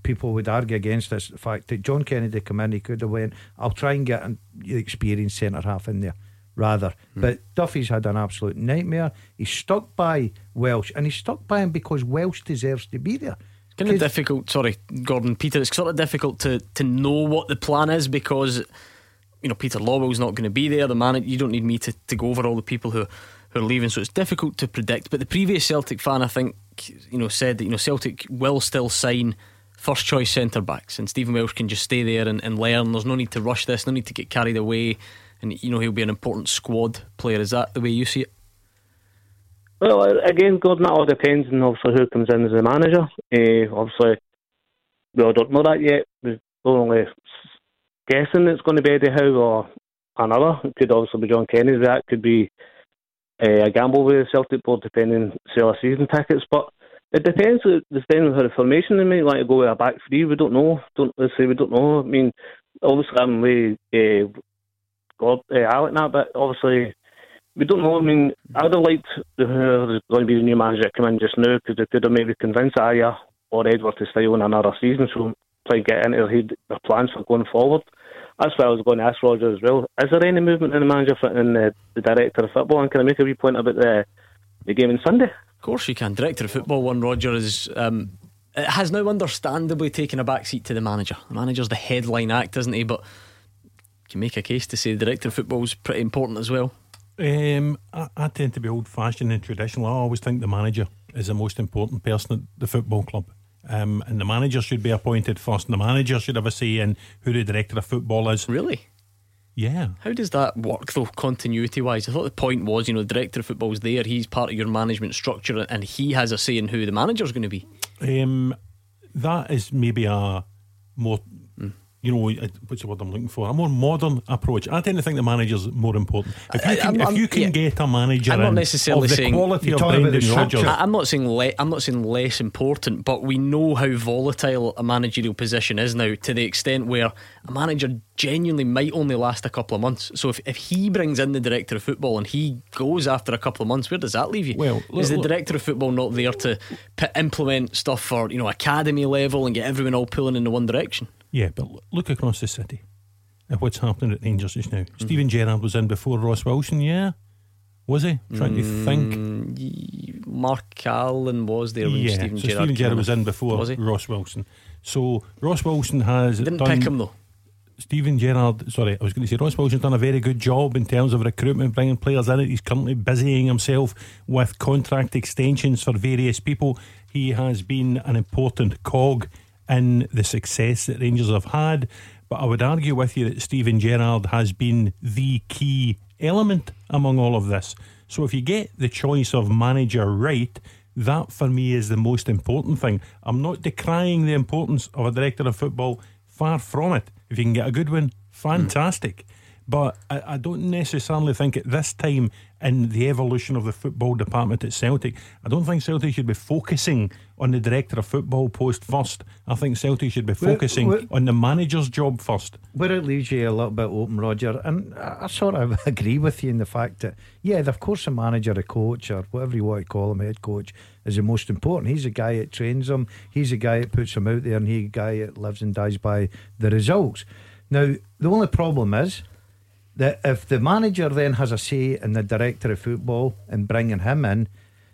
[0.03, 3.09] people would argue against this the fact that John Kennedy come in, he could have
[3.09, 3.33] went.
[3.57, 6.15] I'll try and get an experienced centre half in there
[6.59, 6.93] rather.
[7.13, 7.21] Hmm.
[7.21, 9.11] But Duffy's had an absolute nightmare.
[9.37, 13.37] He's stuck by Welsh, and he's stuck by him because Welsh deserves to be there.
[13.67, 14.49] It's kind of difficult.
[14.49, 15.61] Sorry, Gordon Peter.
[15.61, 18.63] It's sort of difficult to to know what the plan is because
[19.41, 20.87] you know Peter Lawwell's not going to be there.
[20.87, 23.05] The man, you don't need me to, to go over all the people who
[23.49, 25.09] who are leaving, so it's difficult to predict.
[25.09, 26.55] But the previous Celtic fan, I think,
[27.09, 29.35] you know, said that you know Celtic will still sign
[29.77, 32.91] first choice centre backs, and Stephen Welsh can just stay there and, and learn.
[32.91, 34.97] There's no need to rush this, no need to get carried away,
[35.41, 37.39] and you know he'll be an important squad player.
[37.39, 38.33] Is that the way you see it?
[39.81, 43.07] Well, again, Gordon, that all depends on obviously who comes in as the manager.
[43.33, 44.17] Uh, obviously,
[45.15, 46.05] we all don't know that yet.
[46.21, 47.05] We've only
[48.09, 49.69] guessing it's going to be Eddie Howe or
[50.17, 50.59] another.
[50.63, 51.85] It could also be John Kennedy.
[51.85, 52.49] That could be
[53.41, 56.45] uh, a gamble with the Celtic board, depending sell a season tickets.
[56.49, 56.69] But
[57.11, 57.61] it depends.
[57.63, 60.25] Depends on how the formation they might like to go with a back three.
[60.25, 60.79] We don't know.
[60.95, 61.99] Don't let's say we don't know.
[61.99, 62.31] I mean,
[62.81, 64.39] obviously I'm with uh,
[65.19, 66.93] God, uh, Alec now, but obviously
[67.55, 67.97] we don't know.
[67.97, 70.91] I mean, I would have liked the, uh, going to be the new manager to
[70.95, 73.15] come in just now because they could have maybe convinced Ajer
[73.51, 75.07] or Edouard to stay on another season.
[75.13, 75.33] So
[75.67, 77.81] try and get into their plans for going forward.
[78.39, 79.85] That's why I was going to ask Roger as well.
[80.01, 82.81] Is there any movement in the manager and the, the director of football?
[82.81, 84.05] And can I make a wee point about the
[84.65, 85.25] the game on Sunday?
[85.25, 86.13] Of course you can.
[86.13, 88.17] Director of football one Roger is um,
[88.55, 91.17] it has now understandably taken a backseat to the manager.
[91.27, 92.83] The manager's the headline act, isn't he?
[92.83, 96.39] But you can make a case to say the director of football is pretty important
[96.39, 96.71] as well.
[97.17, 99.85] Um, I, I, tend to be old fashioned and traditional.
[99.85, 103.25] I always think the manager is the most important person at the football club.
[103.67, 105.67] Um, and the manager should be appointed first.
[105.67, 108.47] And the manager should have a say in who the director of football is.
[108.47, 108.87] Really?
[109.55, 109.89] Yeah.
[109.99, 112.07] How does that work though, continuity wise?
[112.07, 114.55] I thought the point was, you know, the director of football's there, he's part of
[114.55, 117.67] your management structure, and he has a say in who the manager's going to be.
[117.99, 118.55] Um,
[119.15, 120.45] that is maybe a
[120.95, 121.19] more
[122.01, 123.49] you know, what's the word I'm looking for?
[123.49, 124.69] A more modern approach.
[124.69, 126.33] I tend to think the manager's more important.
[126.53, 127.49] If you can, I'm, if you can yeah.
[127.49, 130.63] get a manager, I'm not necessarily of the saying quality of Brendan Rodgers.
[130.63, 134.83] I'm not saying le- I'm not saying less important, but we know how volatile a
[134.83, 137.11] managerial position is now to the extent where
[137.45, 140.09] a manager genuinely might only last a couple of months.
[140.15, 143.37] So if, if he brings in the director of football and he goes after a
[143.37, 144.55] couple of months, where does that leave you?
[144.57, 146.57] Well, look, is the director of football not there to
[146.95, 150.51] p- implement stuff for you know academy level and get everyone all pulling in the
[150.51, 151.09] one direction?
[151.31, 152.81] Yeah, but look across the city
[153.49, 154.79] at what's happening at Rangers just now.
[154.79, 155.01] Mm.
[155.01, 157.11] Steven Gerrard was in before Ross Wilson, yeah?
[157.87, 158.19] Was he?
[158.35, 160.27] Trying mm, to think.
[160.27, 163.75] Mark Allen was there when yeah, Steven so Gerrard Steven Gerrard was in before was
[163.77, 164.45] Ross Wilson.
[164.83, 167.11] So Ross Wilson has didn't done, pick him though.
[167.79, 170.75] Steven Gerrard, sorry, I was going to say Ross Wilson's done a very good job
[170.75, 172.39] in terms of recruitment, bringing players in.
[172.41, 173.95] He's currently busying himself
[174.27, 176.77] with contract extensions for various people.
[177.11, 179.29] He has been an important cog
[179.69, 181.87] in the success that Rangers have had.
[182.27, 187.19] But I would argue with you that Steven Gerrard has been the key element among
[187.19, 187.75] all of this.
[188.07, 190.59] So if you get the choice of manager right,
[190.95, 193.01] that for me is the most important thing.
[193.23, 197.09] I'm not decrying the importance of a director of football, far from it.
[197.29, 199.17] If you can get a good one, fantastic.
[199.17, 199.33] Mm.
[199.67, 204.15] But I, I, don't necessarily think at this time in the evolution of the football
[204.15, 208.49] department at Celtic, I don't think Celtic should be focusing on the director of football
[208.49, 209.23] post first.
[209.47, 212.57] I think Celtic should be focusing we're, we're, on the manager's job first.
[212.73, 216.17] Where it leaves you a little bit open, Roger, and I, I sort of agree
[216.17, 219.55] with you in the fact that, yeah, of course, a manager, a coach, or whatever
[219.55, 220.73] you want to call him, head coach,
[221.05, 221.91] is the most important.
[221.91, 224.67] He's the guy that trains them, he's the guy that puts them out there, and
[224.67, 227.23] he's the guy that lives and dies by the results.
[227.71, 229.23] Now, the only problem is
[229.99, 233.99] that if the manager then has a say in the director of football and bringing
[233.99, 234.47] him in,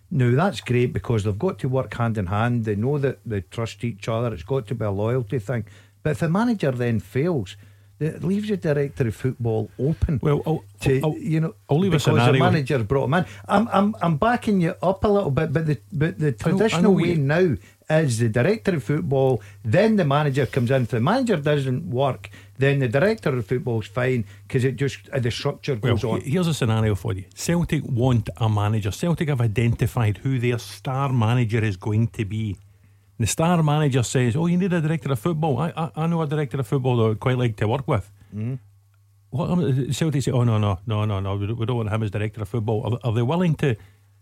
[0.10, 2.66] now that's great because they've got to work hand in hand.
[2.66, 4.34] They know that they trust each other.
[4.34, 5.66] It's got to be a loyalty thing.
[6.02, 7.56] But if the manager then fails,
[8.00, 10.20] it leaves the director of football open.
[10.24, 13.26] Well, I'll, to, I'll, you know, I'll leave because the manager brought him in.
[13.48, 17.14] I'm, I'm, I'm backing you up a little bit, but the, but the traditional way
[17.14, 17.18] you...
[17.18, 17.56] now
[17.90, 20.82] is the director of football, then the manager comes in.
[20.84, 25.10] If the manager doesn't work, then the director of football is fine because it just
[25.10, 26.22] uh, the structure goes well, on.
[26.22, 28.92] Here's a scenario for you: Celtic want a manager.
[28.92, 32.58] Celtic have identified who their star manager is going to be.
[33.20, 35.60] The star manager says, "Oh, you need a director of football.
[35.60, 37.88] I, I, I know a director of football that I would quite like to work
[37.88, 38.60] with." Mm.
[39.30, 40.32] What um, Celtic say?
[40.32, 41.36] Oh no, no, no, no, no.
[41.36, 43.00] We don't want him as director of football.
[43.04, 43.76] Are, are they willing to?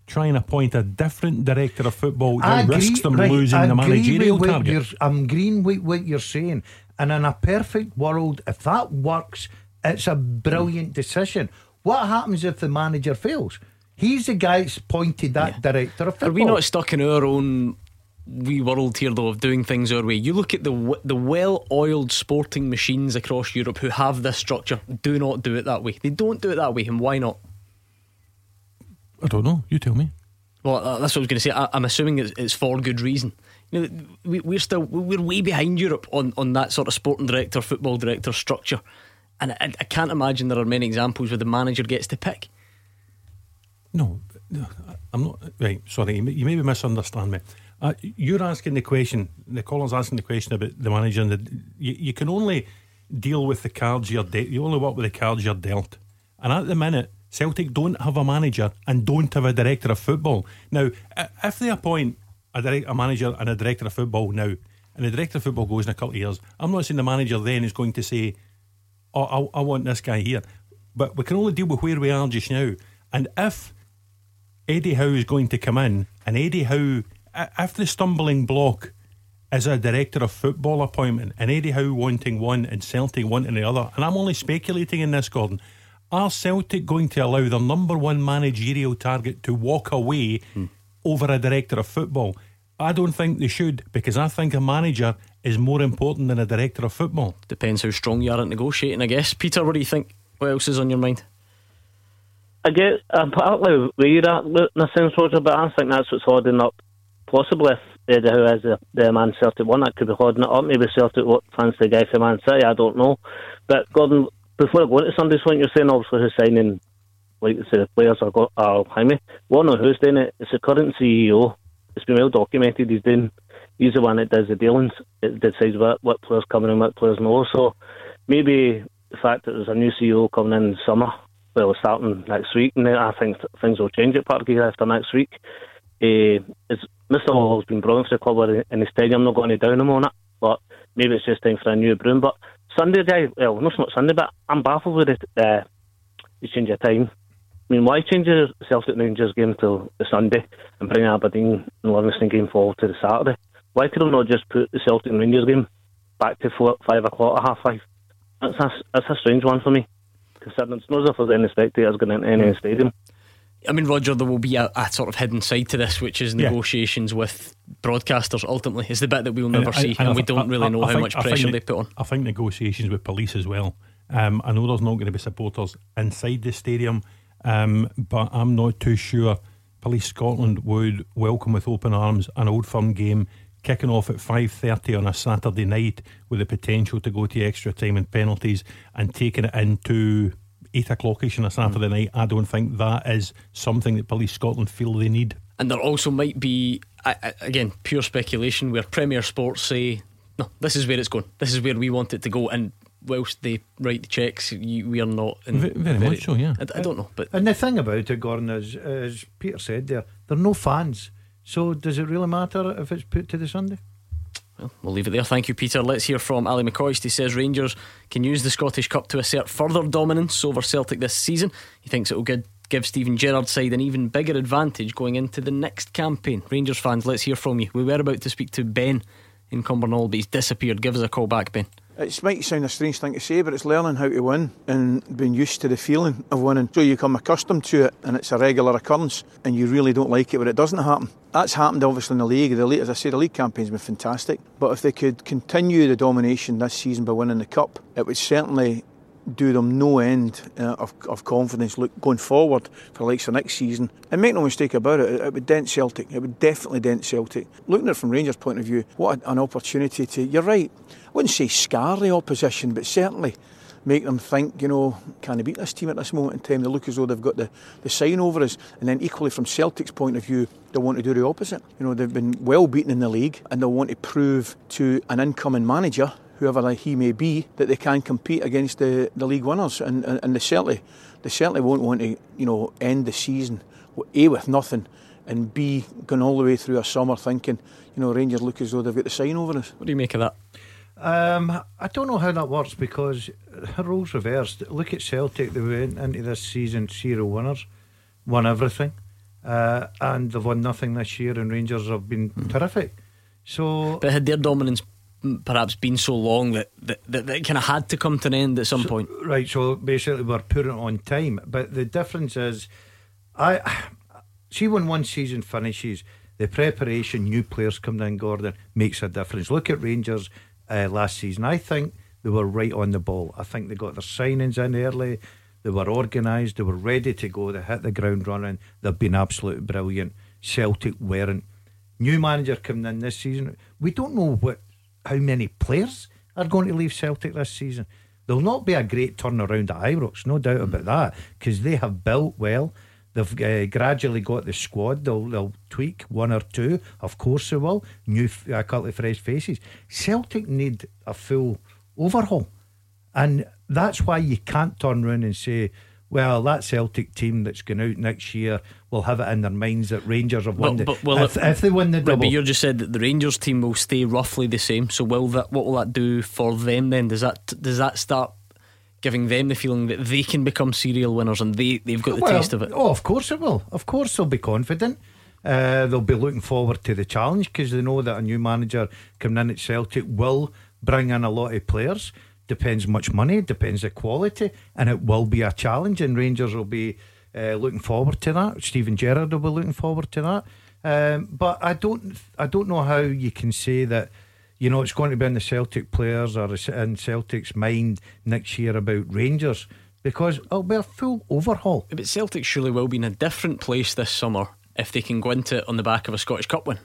[0.08, 4.40] Try and appoint a different director of football that risks them right, losing the managerial
[4.40, 4.94] target.
[5.00, 6.64] I'm agreeing with what you're saying.
[7.00, 9.50] And in a perfect world, if that works,
[9.84, 11.50] it's a brilliant decision.
[11.82, 13.60] What happens if the manager fails?
[13.96, 15.72] He's the guy that's pointed that yeah.
[15.72, 16.30] director of football.
[16.30, 17.78] Are we not stuck in our own
[18.26, 20.16] wee world here though of doing things our way?
[20.16, 24.82] You look at the the well-oiled sporting machines across Europe who have this structure.
[25.02, 25.98] Do not do it that way.
[26.02, 27.38] They don't do it that way, and why not?
[29.24, 29.64] I don't know.
[29.70, 30.12] You tell me.
[30.64, 31.52] Well, uh, that's what I was going to say.
[31.52, 33.34] I, am assuming it's, it's for good reason.
[33.72, 37.26] You know, we, we're still we're way behind Europe on, on that sort of sporting
[37.26, 38.82] director, football director structure,
[39.42, 42.48] and I, I can't imagine there are many examples where the manager gets to pick.
[43.94, 44.22] No,
[45.14, 45.40] I'm not.
[45.60, 47.40] Right, sorry, you maybe misunderstand me.
[47.82, 49.30] Uh, you're asking the question.
[49.48, 52.68] The caller's asking the question about the manager, and the, you, you can only
[53.20, 54.48] deal with the cards you're dealt.
[54.48, 55.98] You only work with the cards you're dealt.
[56.40, 59.98] And at the minute, Celtic don't have a manager and don't have a director of
[59.98, 60.46] football.
[60.70, 60.92] Now,
[61.44, 62.20] if they appoint
[62.54, 64.54] a, direct, a manager and a director of football now,
[64.96, 67.04] and the director of football goes in a couple of years, I'm not saying the
[67.04, 68.36] manager then is going to say,
[69.16, 70.44] "Oh, I, I want this guy here,"
[70.96, 72.74] but we can only deal with where we are just now.
[73.12, 73.74] And if
[74.68, 77.02] Eddie Howe is going to come in, and Eddie Howe,
[77.58, 78.94] if the stumbling block
[79.52, 83.64] is a director of football appointment, and Eddie Howe wanting one and Celtic wanting the
[83.64, 85.60] other, and I'm only speculating in this, Gordon.
[86.14, 90.68] Are Celtic going to allow their number one managerial target to walk away hmm
[91.06, 92.36] over a director of football.
[92.80, 96.46] I don't think they should because I think a manager is more important than a
[96.46, 97.36] director of football.
[97.48, 99.34] Depends how strong you are at negotiating, I guess.
[99.34, 100.16] Peter, what do you think?
[100.40, 101.24] What else is on your mind?
[102.66, 106.12] I get I'm partly where you're at in a sense, Roger, but I think that's
[106.12, 106.76] what's holding up.
[107.28, 107.80] Possibly if
[108.18, 110.64] Eddie Howe is the, the Man Celtic one, that could be holding it up.
[110.64, 113.20] Maybe Celtic what fancy the guy for Man City, I don't know.
[113.68, 116.80] But Gordon, before I go into Sunday's point, you're saying obviously who's signing
[117.44, 119.20] like say, the players are got are me.
[119.50, 120.34] One on who's doing it.
[120.40, 121.56] It's the current CEO.
[121.96, 122.90] It's been well documented.
[122.90, 123.32] He's doing.
[123.78, 124.94] He's the one that does the dealings.
[125.22, 127.46] It decides what what players coming in, what players no.
[127.54, 127.76] So
[128.28, 131.12] maybe the fact that there's a new CEO coming in, in summer,
[131.54, 135.14] well, starting next week, and then I think things will change at Parky after next
[135.14, 135.30] week.
[136.02, 136.40] Uh,
[136.70, 137.34] it's, Mr.
[137.34, 139.22] Hall has been brilliant for the club in the stadium.
[139.22, 140.60] I'm not going to down him on it, but
[140.96, 142.22] maybe it's just time for a new broom.
[142.22, 142.36] But
[142.78, 143.04] Sunday,
[143.38, 145.22] well, not so much Sunday, but I'm baffled with it.
[145.38, 145.62] Uh,
[146.54, 147.10] change your time.
[147.70, 150.46] I mean, why change the Celtic Rangers game to the Sunday
[150.80, 153.38] and bring Aberdeen and Livingston game forward to the Saturday?
[153.74, 155.68] Why could they not just put the Celtic Rangers game
[156.20, 157.80] back to four, five o'clock or half five?
[158.42, 159.88] That's a, that's a strange one for me,
[160.42, 162.92] considering it's not as if there's any spectators going into any stadium.
[163.68, 166.22] I mean, Roger, there will be a, a, sort of hidden side to this, which
[166.22, 167.20] is negotiations yeah.
[167.20, 168.44] with broadcasters.
[168.44, 170.82] Ultimately, is the bit that we'll never and, see, and, and, we don't really know
[170.82, 171.88] how think, much pressure they put on.
[171.98, 173.76] I think negotiations with police as well.
[174.10, 177.02] Um, I know there's not going to be supporters inside the stadium.
[177.44, 179.38] Um, but I'm not too sure
[179.82, 183.28] Police Scotland would welcome with open arms an old firm game
[183.64, 187.72] kicking off at 5.30 on a Saturday night with the potential to go to extra
[187.72, 190.34] time and penalties and taking it into
[190.74, 191.92] 8 o'clockish on a Saturday mm.
[191.92, 195.36] night, I don't think that is something that Police Scotland feel they need.
[195.60, 196.82] And there also might be,
[197.42, 200.02] again, pure speculation where Premier Sports say,
[200.40, 201.26] no, this is where it's going.
[201.38, 202.50] This is where we want it to go.
[202.50, 202.72] And
[203.06, 205.38] whilst they write the checks, you, we are not.
[205.46, 206.56] In very, very, very much so, yeah.
[206.60, 209.88] I, I, don't know, but and the thing about it, Gordon, is as Peter said
[209.88, 211.12] there, there are no fans.
[211.44, 213.78] So does it really matter if it's put to the Sunday?
[214.60, 215.24] Well, we'll leave it there.
[215.24, 215.82] Thank you, Peter.
[215.82, 217.04] Let's hear from Ali McCoist.
[217.04, 217.76] He says Rangers
[218.12, 221.52] can use the Scottish Cup to assert further dominance over Celtic this season.
[221.82, 225.42] He thinks it will give, give Steven Gerrard's side an even bigger advantage going into
[225.42, 226.44] the next campaign.
[226.52, 227.70] Rangers fans, let's hear from you.
[227.74, 229.02] We were about to speak to Ben
[229.50, 230.82] in Cumbernauld, but he's disappeared.
[230.82, 231.66] Give us a call back, Ben.
[231.96, 235.16] It might sound a strange thing to say, but it's learning how to win and
[235.16, 236.68] being used to the feeling of winning.
[236.74, 240.10] So you become accustomed to it and it's a regular occurrence and you really don't
[240.10, 241.10] like it when it doesn't happen.
[241.34, 242.56] That's happened obviously in the league.
[242.56, 244.40] The league, as I say, the league campaign's been fantastic.
[244.58, 248.18] But if they could continue the domination this season by winning the cup, it would
[248.18, 248.84] certainly
[249.36, 253.54] do them no end uh, of, of confidence look going forward for likes of next
[253.56, 253.90] season.
[254.12, 256.12] And make no mistake about it, it would dent Celtic.
[256.12, 257.48] It would definitely dent Celtic.
[257.68, 260.24] Looking at it from Rangers' point of view, what an opportunity to.
[260.24, 260.72] You're right.
[261.14, 263.36] Wouldn't say scar the opposition, but certainly
[263.86, 266.62] make them think, you know, can they beat this team at this moment in time?
[266.64, 267.50] They look as though they've got the,
[267.82, 268.58] the sign over us.
[268.80, 271.62] And then equally from Celtic's point of view, they want to do the opposite.
[271.80, 275.02] You know, they've been well beaten in the league and they want to prove to
[275.10, 279.44] an incoming manager whoever he may be, that they can compete against the, the league
[279.44, 279.80] winners.
[279.80, 280.82] And, and, and they certainly
[281.22, 283.62] they certainly won't want to, you know, end the season
[284.14, 284.88] A with nothing
[285.26, 287.58] and B going all the way through a summer thinking,
[287.96, 289.72] you know, Rangers look as though they've got the sign over us.
[289.78, 290.36] What do you make of that?
[291.04, 293.30] Um, I don't know how that works because
[293.78, 294.64] roles reversed.
[294.72, 297.66] Look at Celtic; they went into this season zero winners,
[298.26, 298.94] won everything,
[299.44, 301.38] uh, and they've won nothing this year.
[301.38, 302.50] And Rangers have been mm.
[302.50, 302.96] terrific.
[303.44, 304.82] So, but had their dominance
[305.44, 308.28] perhaps been so long that, that, that, that it kind of had to come to
[308.28, 309.10] an end at some so, point.
[309.26, 311.40] Right, so basically we're putting it on time.
[311.46, 312.70] But the difference is,
[313.36, 313.90] I
[314.50, 316.06] see when one season finishes,
[316.38, 319.52] the preparation, new players coming in, Gordon, makes a difference.
[319.52, 320.30] Look at Rangers
[320.74, 321.44] uh, last season.
[321.44, 323.34] I think they were right on the ball.
[323.38, 325.20] I think they got their signings in early.
[325.62, 326.58] They were organised.
[326.58, 327.52] They were ready to go.
[327.52, 328.60] They hit the ground running.
[328.82, 330.14] They've been absolutely brilliant.
[330.42, 331.46] Celtic weren't.
[332.00, 333.56] New manager coming in this season.
[333.80, 334.62] We don't know what
[335.06, 337.86] how many players are going to leave Celtic this season.
[338.26, 342.04] There'll not be a great turnaround at Ibrox, no doubt about that, because they have
[342.04, 342.74] built well.
[343.14, 345.06] They've uh, gradually got the squad.
[345.06, 346.80] They'll, they'll tweak one or two.
[347.00, 347.86] Of course, they will.
[348.08, 349.60] New, a couple of fresh faces.
[349.88, 351.60] Celtic need a full
[351.98, 352.48] overhaul.
[353.14, 355.72] And that's why you can't turn around and say,
[356.14, 359.90] well, that Celtic team that's going out next year will have it in their minds
[359.90, 360.78] that Rangers have won.
[360.78, 363.00] But, but well, if, if, they win the double, but you just said that the
[363.00, 364.92] Rangers team will stay roughly the same.
[364.92, 365.52] So will that?
[365.52, 367.08] What will that do for them then?
[367.08, 368.32] Does that does that start
[369.04, 372.22] giving them the feeling that they can become serial winners and they they've got the
[372.22, 372.72] well, taste of it?
[372.74, 373.62] Oh, of course it will.
[373.72, 374.98] Of course they'll be confident.
[375.46, 378.88] Uh, they'll be looking forward to the challenge because they know that a new manager
[379.20, 382.14] coming in at Celtic will bring in a lot of players
[382.48, 386.02] depends much money, depends the quality, and it will be a challenge.
[386.02, 386.98] And Rangers will be
[387.36, 388.64] uh, looking forward to that.
[388.64, 390.44] Steven Gerrard will be looking forward to that.
[390.86, 394.10] Um, but I don't, I don't know how you can say that.
[394.64, 398.58] You know, it's going to be in the Celtic players or in Celtic's mind next
[398.58, 399.68] year about Rangers
[400.04, 401.86] because it'll be a full overhaul.
[401.90, 404.48] But Celtic surely will be in a different place this summer
[404.78, 406.80] if they can go into it on the back of a Scottish Cup win.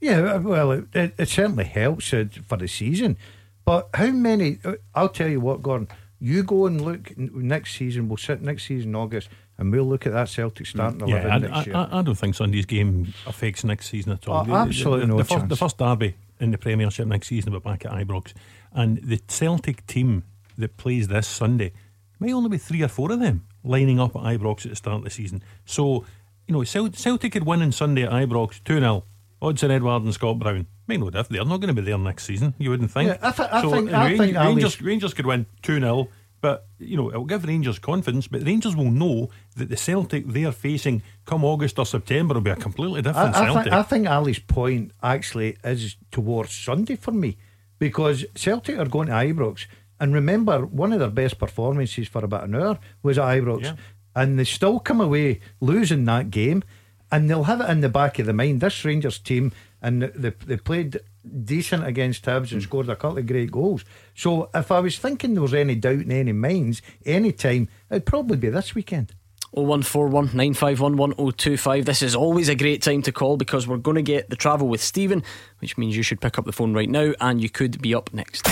[0.00, 3.16] Yeah, well, it, it, it certainly helps uh, for the season.
[3.64, 4.60] But how many?
[4.64, 5.88] Uh, I'll tell you what, Gordon.
[6.20, 8.08] You go and look next season.
[8.08, 11.52] We'll sit next season August, and we'll look at that Celtic starting mm, yeah, next
[11.52, 11.76] I, year.
[11.76, 14.46] I, I, don't think Sunday's game affects next season at all.
[14.48, 17.52] Oh, absolutely the, the, the, no first, the first derby in the Premiership next season
[17.52, 18.32] will be back at Ibrox,
[18.72, 20.24] and the Celtic team
[20.58, 21.72] that plays this Sunday
[22.20, 24.98] may only be three or four of them lining up at Ibrox at the start
[24.98, 25.42] of the season.
[25.64, 26.04] So,
[26.46, 29.04] you know, Celtic could win on Sunday at Ibrox two 0
[29.42, 30.66] Odsonne Edouard and Scott Brown.
[30.86, 31.28] May no difference.
[31.28, 32.54] They're not going to be there next season.
[32.58, 33.08] You wouldn't think.
[33.08, 33.92] Yeah, I, th- I so think.
[33.92, 36.08] I Rangers, think Rangers, Rangers could win two 0
[36.44, 38.28] but you know it'll give Rangers confidence.
[38.28, 42.42] But Rangers will know that the Celtic they are facing come August or September will
[42.42, 43.62] be a completely different I, I Celtic.
[43.62, 47.38] Think, I think Ali's point actually is towards Sunday for me
[47.78, 49.64] because Celtic are going to Ibrox.
[49.98, 53.62] And remember, one of their best performances for about an hour was at Ibrox.
[53.62, 53.76] Yeah.
[54.14, 56.62] And they still come away losing that game.
[57.10, 58.60] And they'll have it in the back of the mind.
[58.60, 61.00] This Rangers team and they, they played
[61.44, 62.68] decent against Hibs and hmm.
[62.68, 63.84] scored a couple of great goals.
[64.14, 68.06] So if I was thinking there was any doubt in any minds, any time, it'd
[68.06, 69.14] probably be this weekend.
[69.52, 71.84] 0141 951 1025.
[71.84, 74.68] This is always a great time to call because we're going to get the travel
[74.68, 75.22] with Stephen,
[75.60, 78.12] which means you should pick up the phone right now and you could be up
[78.12, 78.46] next.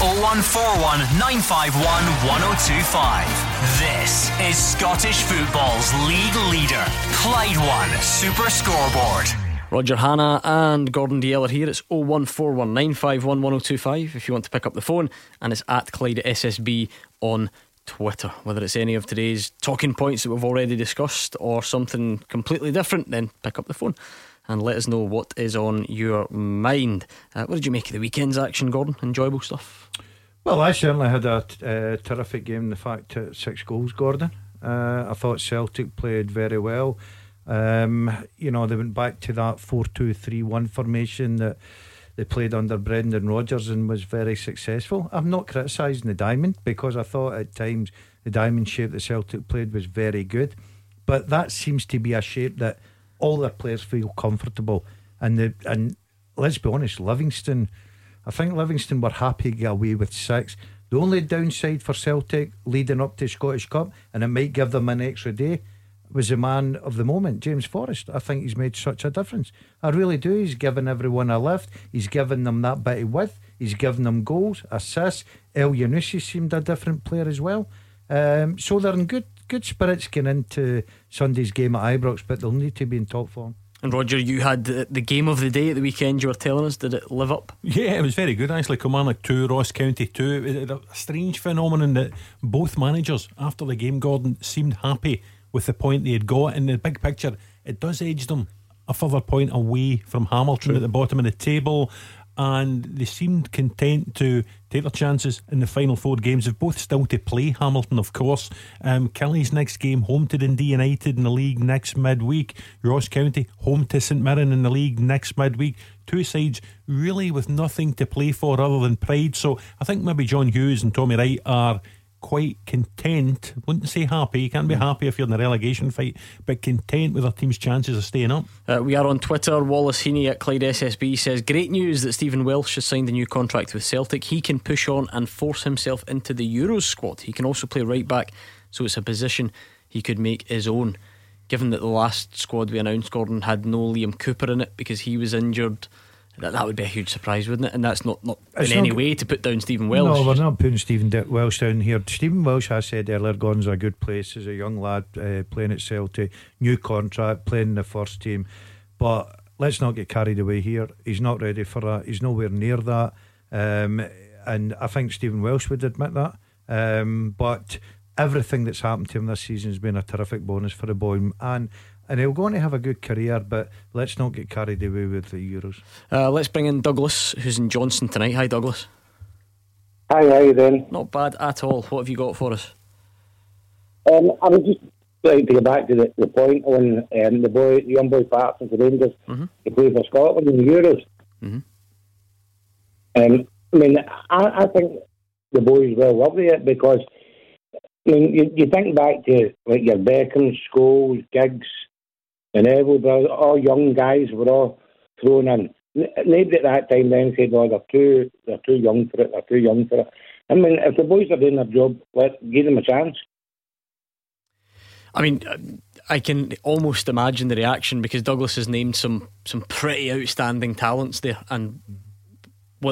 [0.00, 1.82] 0141 951
[2.28, 3.46] 1025.
[3.80, 6.84] This is Scottish football's league leader,
[7.20, 9.45] Clyde One Super Scoreboard.
[9.70, 11.68] Roger Hannah and Gordon Dalziel are here.
[11.68, 15.10] It's 0141 951 1025 if you want to pick up the phone,
[15.42, 16.88] and it's at Clyde SSB
[17.20, 17.50] on
[17.84, 18.28] Twitter.
[18.44, 23.10] Whether it's any of today's talking points that we've already discussed or something completely different,
[23.10, 23.96] then pick up the phone
[24.46, 27.04] and let us know what is on your mind.
[27.34, 28.94] Uh, what did you make of the weekend's action, Gordon?
[29.02, 29.90] Enjoyable stuff?
[30.44, 32.70] Well, I certainly had a uh, terrific game.
[32.70, 34.30] The fact that six goals, Gordon.
[34.62, 36.98] Uh, I thought Celtic played very well.
[37.46, 41.58] Um, you know, they went back to that 4 2 3 1 formation that
[42.16, 45.08] they played under Brendan Rodgers and was very successful.
[45.12, 47.92] I'm not criticising the diamond because I thought at times
[48.24, 50.54] the diamond shape that Celtic played was very good.
[51.04, 52.78] But that seems to be a shape that
[53.18, 54.84] all their players feel comfortable.
[55.20, 55.96] And the and
[56.36, 57.70] let's be honest, Livingston,
[58.26, 60.56] I think Livingston were happy to get away with six.
[60.90, 64.88] The only downside for Celtic leading up to Scottish Cup, and it might give them
[64.88, 65.62] an extra day,
[66.12, 68.08] was the man of the moment, James Forrest.
[68.12, 69.52] I think he's made such a difference.
[69.82, 70.34] I really do.
[70.34, 71.70] He's given everyone a lift.
[71.92, 73.38] He's given them that bit of width.
[73.58, 75.24] He's given them goals, assists.
[75.54, 77.68] Elyounoussi seemed a different player as well.
[78.08, 82.50] Um, so they're in good good spirits going into Sunday's game at Ibrox, but they'll
[82.52, 83.54] need to be in top form.
[83.82, 86.22] And Roger, you had the, the game of the day at the weekend.
[86.22, 87.52] You were telling us, did it live up?
[87.62, 88.78] Yeah, it was very good actually.
[88.78, 90.44] Kilmarnock two, Ross County two.
[90.44, 95.22] It was a strange phenomenon that both managers after the game, Gordon, seemed happy
[95.56, 96.54] with the point they had got.
[96.54, 97.34] In the big picture,
[97.64, 98.46] it does edge them
[98.86, 101.90] a further point away from Hamilton at the bottom of the table.
[102.36, 106.44] And they seemed content to take their chances in the final four games.
[106.44, 108.50] They've both still to play Hamilton, of course.
[108.82, 112.60] Um, Killy's next game home to Dundee United in the league next midweek.
[112.82, 115.76] Ross County home to St Mirren in the league next midweek.
[116.06, 119.34] Two sides really with nothing to play for other than pride.
[119.34, 121.80] So I think maybe John Hughes and Tommy Wright are
[122.20, 123.54] quite content.
[123.66, 124.42] Wouldn't say happy.
[124.42, 124.82] You can't be hmm.
[124.82, 128.30] happy if you're in a relegation fight, but content with our team's chances of staying
[128.30, 128.46] up.
[128.66, 129.62] Uh, we are on Twitter.
[129.62, 133.26] Wallace Heaney at Clyde SSB says, "Great news that Stephen Welsh has signed a new
[133.26, 134.24] contract with Celtic.
[134.24, 137.22] He can push on and force himself into the Euros squad.
[137.22, 138.32] He can also play right back,
[138.70, 139.52] so it's a position
[139.88, 140.96] he could make his own."
[141.48, 145.00] Given that the last squad we announced, Gordon had no Liam Cooper in it because
[145.00, 145.86] he was injured.
[146.38, 147.74] That, that would be a huge surprise, wouldn't it?
[147.74, 150.20] And that's not, not in any way to put down Stephen Welsh.
[150.20, 152.02] No, we're not putting Stephen Welsh down here.
[152.06, 155.72] Stephen Welsh, I said earlier, Gordon's a good place as a young lad uh, playing
[155.72, 158.46] at Celtic, new contract, playing in the first team.
[158.98, 160.88] But let's not get carried away here.
[161.04, 162.04] He's not ready for that.
[162.04, 163.14] He's nowhere near that.
[163.50, 164.06] Um,
[164.46, 166.38] and I think Stephen Welsh would admit that.
[166.68, 167.78] Um, but
[168.18, 171.30] everything that's happened to him this season has been a terrific bonus for the boy.
[171.40, 171.68] And
[172.08, 175.06] and he'll go on to have a good career, but let's not get carried away
[175.06, 175.82] with the Euros.
[176.10, 178.34] Uh, let's bring in Douglas, who's in Johnstone tonight.
[178.34, 178.86] Hi, Douglas.
[180.10, 180.86] Hi, how you doing?
[180.90, 181.82] Not bad at all.
[181.82, 182.72] What have you got for us?
[184.10, 184.80] Um, I was just
[185.24, 188.22] like to get back to the, the point on um, the boy, the young boy
[188.22, 189.44] Patterson for Rangers mm-hmm.
[189.64, 191.04] to play for Scotland in the Euros.
[191.42, 191.58] Mm-hmm.
[193.20, 193.98] Um, I mean,
[194.30, 195.00] I, I think
[195.52, 197.00] the boys will love it because
[198.06, 201.66] I mean, you, you think back to like your Beckham, Scholes, Giggs,
[202.56, 204.80] and everybody, all young guys were all
[205.20, 205.74] thrown in.
[205.94, 209.30] Nobody at that time then said, "Oh, they're too, they're too young for it.
[209.32, 210.08] They're too young for it."
[210.48, 213.16] I mean, if the boys are doing their job, let give them a chance.
[215.14, 215.80] I mean,
[216.10, 221.20] I can almost imagine the reaction because Douglas has named some some pretty outstanding talents
[221.20, 221.80] there, and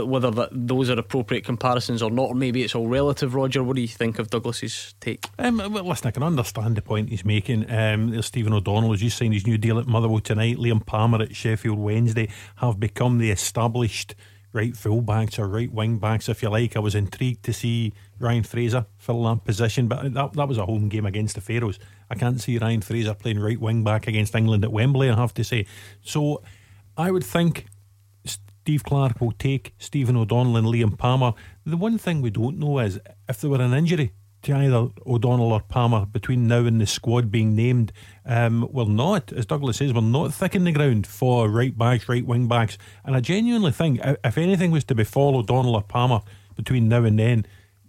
[0.02, 3.34] whether that those are appropriate comparisons or not, or maybe it's all relative.
[3.34, 5.24] Roger, what do you think of Douglas's take?
[5.38, 7.70] Um, well, listen, I can understand the point he's making.
[7.70, 10.56] Um, Stephen O'Donnell, as you signed his new deal at Motherwell tonight.
[10.56, 14.14] Liam Palmer at Sheffield Wednesday have become the established
[14.52, 16.76] right fullbacks or right wing backs, if you like.
[16.76, 20.64] I was intrigued to see Ryan Fraser fill that position, but that, that was a
[20.64, 21.78] home game against the Faroes.
[22.08, 25.34] I can't see Ryan Fraser playing right wing back against England at Wembley, I have
[25.34, 25.66] to say.
[26.02, 26.42] So
[26.96, 27.66] I would think
[28.64, 31.34] Steve Clarke will take Stephen O'Donnell and Liam Palmer.
[31.66, 32.98] The one thing we don't know is
[33.28, 37.30] if there were an injury to either O'Donnell or Palmer between now and the squad
[37.30, 37.92] being named,
[38.24, 42.24] um, we're not, as Douglas says, we're not thickening the ground for right backs, right
[42.24, 42.78] wing backs.
[43.04, 46.22] And I genuinely think if anything was to befall O'Donnell or Palmer
[46.56, 47.44] between now and then,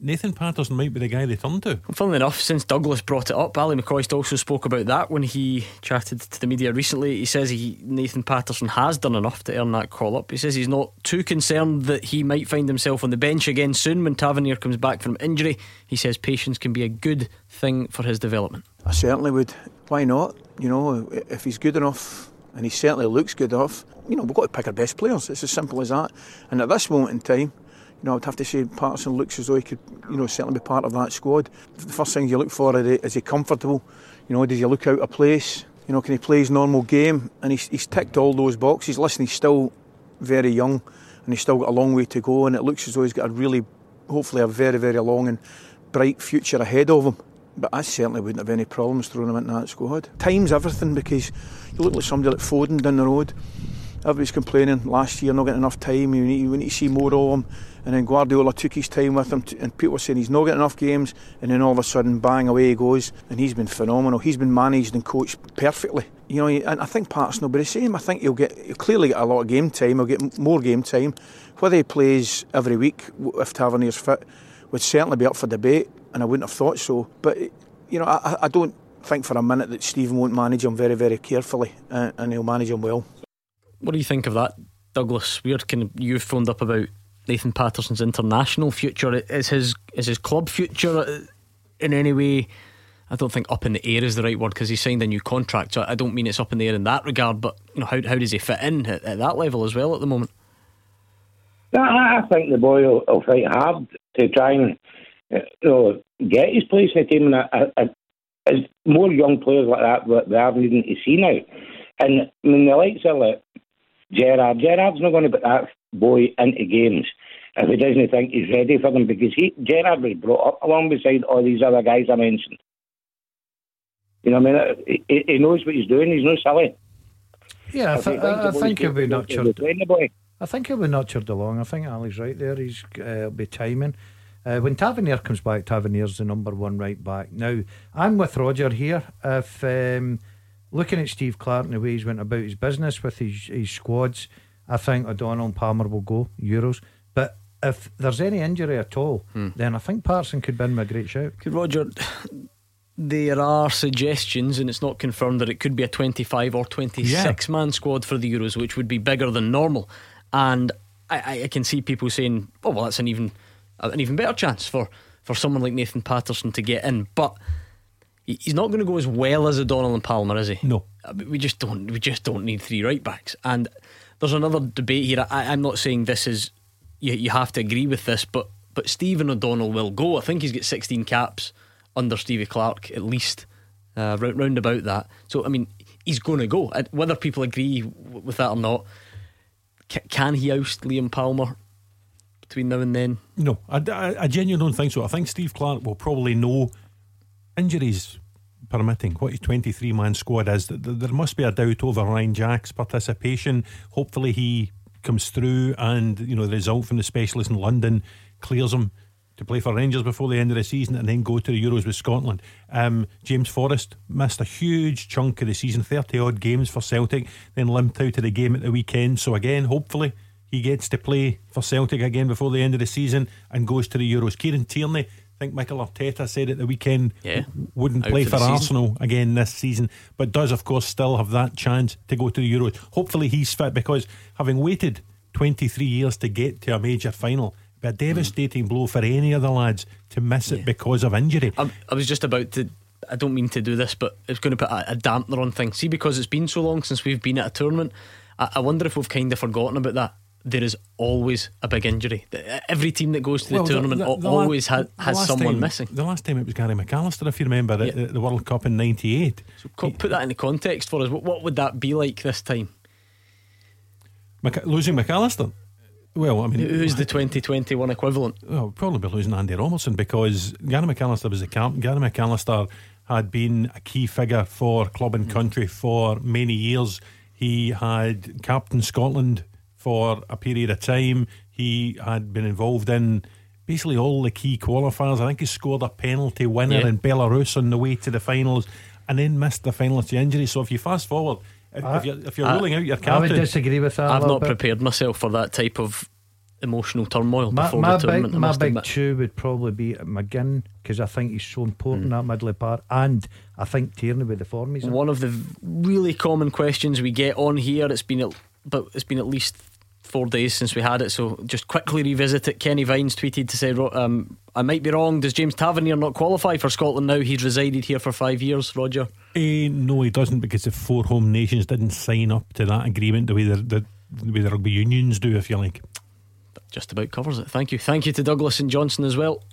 [0.06, 1.80] Nathan Patterson might be the guy they turn to.
[1.92, 5.66] Funnily enough, since Douglas brought it up, Ali McCoist also spoke about that when he
[5.82, 7.18] chatted to the media recently.
[7.18, 10.30] He says he Nathan Patterson has done enough to earn that call up.
[10.30, 13.74] He says he's not too concerned that he might find himself on the bench again
[13.74, 15.58] soon when Tavernier comes back from injury.
[15.88, 18.64] He says patience can be a good thing for his development.
[18.86, 19.56] I certainly would.
[19.88, 20.36] Why not?
[20.60, 24.36] You know, if he's good enough and he certainly looks good enough, you know, we've
[24.36, 25.32] got to pick our best players.
[25.32, 26.12] It's as simple as that.
[26.52, 27.65] And at this moment in time, you
[28.06, 29.80] know, I would have to say Patterson looks as though he could,
[30.10, 31.50] you know, certainly be part of that squad.
[31.78, 33.84] The first thing you look for is is he comfortable?
[34.30, 35.66] You know, does he look out of place?
[35.88, 37.30] You know, can he play his normal game?
[37.42, 38.98] And he's, he's ticked all those boxes.
[38.98, 39.72] Listen, he's still
[40.20, 40.82] very young
[41.26, 42.48] and he's still got a long way to go.
[42.48, 43.64] And it looks as though he's got a really,
[44.10, 45.38] hopefully, a very, very long and
[45.92, 47.18] bright future ahead of him.
[47.58, 50.10] But I certainly wouldn't have any problems throwing him into that squad.
[50.20, 51.32] Time's everything because
[51.74, 53.34] you look like somebody like Foden down the road.
[54.00, 56.12] Everybody's complaining last year not getting enough time.
[56.12, 57.46] We need, we need to see more of him.
[57.86, 60.46] And then Guardiola took his time with him, to, and people were saying he's not
[60.46, 61.14] getting enough games.
[61.42, 63.12] And then all of a sudden, bang, away he goes.
[63.30, 64.20] And he's been phenomenal.
[64.20, 66.06] He's been managed and coached perfectly.
[66.28, 67.96] You know, and I think will be the same.
[67.96, 69.98] I think he'll get he'll clearly get a lot of game time.
[69.98, 71.14] He'll get more game time.
[71.60, 73.06] Whether he plays every week,
[73.36, 74.24] if Tavernier's fit,
[74.72, 75.88] would certainly be up for debate.
[76.14, 77.08] And I wouldn't have thought so.
[77.22, 77.38] But
[77.90, 78.74] you know, I, I don't
[79.04, 82.44] think for a minute that Stephen won't manage him very, very carefully, uh, and he'll
[82.44, 83.06] manage him well.
[83.80, 84.56] What do you think of that,
[84.94, 85.44] Douglas?
[85.44, 86.88] Weird, kind of you phoned up about
[87.28, 89.14] Nathan Patterson's international future.
[89.14, 91.20] Is his is his club future uh,
[91.80, 92.48] in any way?
[93.10, 95.08] I don't think up in the air is the right word because he signed a
[95.08, 95.74] new contract.
[95.74, 97.40] So I don't mean it's up in the air in that regard.
[97.40, 99.94] But you know, how how does he fit in at, at that level as well
[99.94, 100.32] at the moment?
[101.78, 104.80] I, think the boy will, will, fight hard to try and
[105.34, 107.34] uh, you know, get his place in the team.
[107.34, 107.90] And I, I,
[108.46, 111.38] there's more young players like that that we are needing to see now.
[112.00, 113.44] And I mean, the likes of like
[114.12, 115.70] Gerrard, Gerrard's not going to put that
[116.00, 117.06] boy into games
[117.58, 120.90] if he doesn't think he's ready for them because he Gerrard was brought up along
[120.90, 122.58] beside all these other guys I mentioned.
[124.24, 126.12] You know, what I mean, he, he knows what he's doing.
[126.12, 126.76] He's no silly.
[127.72, 129.62] Yeah, I, th- I, think he'll be nurtured.
[130.42, 131.60] I think he'll be nurtured along.
[131.60, 132.56] I think Ali's right there.
[132.56, 133.96] He's uh, be timing.
[134.46, 137.32] Uh, when Tavernier comes back, Tavernier's the number one right back.
[137.32, 137.62] Now,
[137.94, 139.04] I'm with Roger here.
[139.24, 140.20] If um,
[140.72, 143.72] looking at Steve Clarke and the way he's went about his business with his, his
[143.72, 144.28] squads,
[144.68, 146.82] I think O'Donnell and Palmer will go Euros.
[147.14, 149.50] But if there's any injury at all, hmm.
[149.56, 151.34] then I think Parson could be in a great shout.
[151.40, 151.86] Could Roger?
[152.98, 157.12] There are suggestions, and it's not confirmed that it could be a 25 or 26
[157.12, 157.52] yeah.
[157.52, 159.90] man squad for the Euros, which would be bigger than normal.
[160.32, 160.72] And
[161.10, 163.32] I, I can see people saying, "Oh, well, that's an even."
[163.80, 164.90] an even better chance for,
[165.24, 167.08] for someone like Nathan Patterson to get in.
[167.16, 167.36] But
[168.26, 170.60] he's not going to go as well as O'Donnell and Palmer, is he?
[170.64, 170.86] No.
[171.04, 171.90] Uh, we just don't.
[171.92, 173.36] We just don't need three right backs.
[173.44, 173.68] And
[174.20, 175.26] there's another debate here.
[175.30, 176.52] I, am not saying this is
[177.00, 180.18] you, you have to agree with this, but but Stephen O'Donnell will go.
[180.18, 181.54] I think he's got 16 caps
[181.96, 183.46] under Stevie Clarke at least,
[183.96, 185.08] uh, round, round about that.
[185.28, 185.68] So I mean,
[186.06, 186.72] he's going to go.
[186.92, 188.86] Whether people agree with that or not,
[190.10, 191.58] can he oust Liam Palmer?
[192.48, 193.18] between now and then?
[193.38, 195.04] No, I, I, I genuinely don't think so.
[195.04, 196.72] I think Steve Clarke will probably know
[197.58, 198.20] injuries
[198.70, 200.68] permitting what his 23 man squad is.
[200.68, 203.64] There must be a doubt over Ryan Jack's participation.
[203.92, 204.72] Hopefully, he
[205.04, 208.02] comes through and you know the result from the specialist in London
[208.42, 208.92] clears him
[209.38, 211.62] to play for Rangers before the end of the season and then go to the
[211.62, 212.42] Euros with Scotland.
[212.72, 217.28] Um, James Forrest missed a huge chunk of the season, 30 odd games for Celtic,
[217.54, 219.20] then limped out of the game at the weekend.
[219.20, 220.14] So, again, hopefully,
[220.52, 223.88] he gets to play for Celtic again before the end of the season and goes
[223.90, 224.38] to the Euros.
[224.38, 227.44] Kieran Tierney, I think Mikel Arteta said at the weekend, yeah,
[227.76, 229.04] wouldn't play for, Arsenal season.
[229.04, 232.54] again this season, but does, of course, still have that chance to go to the
[232.54, 232.78] Euros.
[232.94, 235.02] Hopefully, he's fit because having waited
[235.34, 238.70] 23 years to get to a major final, be a devastating mm.
[238.70, 241.52] blow for any of the lads to miss it because of injury.
[241.58, 242.70] I, I, was just about to.
[243.10, 245.52] I don't mean to do this, but it's going to put a, a dampener on
[245.52, 245.76] things.
[245.78, 247.92] See, because it's been so long since we've been at a tournament,
[248.40, 250.16] I, I wonder if we've kind of forgotten about that
[250.46, 252.26] there is always a big injury.
[252.70, 255.28] Every team that goes to the well, tournament the, the, the always la- has, has
[255.28, 255.88] someone time, missing.
[255.92, 258.04] The last time it was Gary McAllister, if you remember, yeah.
[258.04, 259.44] at the World Cup in '98.
[259.58, 261.10] So put that in the context for us.
[261.10, 262.70] What, what would that be like this time?
[264.44, 265.52] Mac- losing McAllister.
[266.16, 268.38] Well, I mean, who's the 2021 equivalent?
[268.48, 271.82] Well, probably be losing Andy Robertson because Gary McAllister was the camp.
[271.82, 272.70] Gary McAllister
[273.06, 277.02] had been a key figure for club and country for many years.
[277.34, 279.44] He had captain Scotland
[279.86, 281.28] for a period of time.
[281.52, 283.24] He had been involved in
[283.68, 285.22] basically all the key qualifiers.
[285.22, 286.88] I think he scored a penalty winner yeah.
[286.88, 288.66] in Belarus on the way to the finals
[289.08, 290.48] and then missed the final to injury.
[290.48, 291.38] So if you fast forward,
[291.72, 293.96] if, I, if you're, if you're I, ruling out your captain, I would disagree with
[293.98, 294.10] that.
[294.10, 294.48] I've not bit.
[294.48, 296.10] prepared myself for that type of
[296.64, 298.32] emotional turmoil My, before my the tournament.
[298.34, 298.86] big, my must big admit.
[298.86, 302.14] two would probably be McGinn because I think he's so important Hmm.
[302.32, 304.92] at Midley Park, and I think Tierney with the form he's in.
[304.92, 305.32] One of the
[305.62, 307.86] really common questions we get on here.
[307.92, 308.34] It's been, at,
[308.66, 309.58] but it's been at least
[310.06, 311.12] four days since we had it.
[311.12, 312.60] So just quickly revisit it.
[312.60, 315.20] Kenny Vines tweeted to say, um, "I might be wrong.
[315.20, 317.20] Does James Tavernier not qualify for Scotland now?
[317.20, 319.08] He's resided here for five years." Roger.
[319.36, 323.28] Eh, no, he doesn't because the four home nations didn't sign up to that agreement
[323.28, 325.82] the way the, the, the way the rugby unions do, if you like.
[326.72, 327.50] Just about covers it.
[327.50, 327.80] Thank you.
[327.80, 329.44] Thank you to Douglas and Johnstone as well.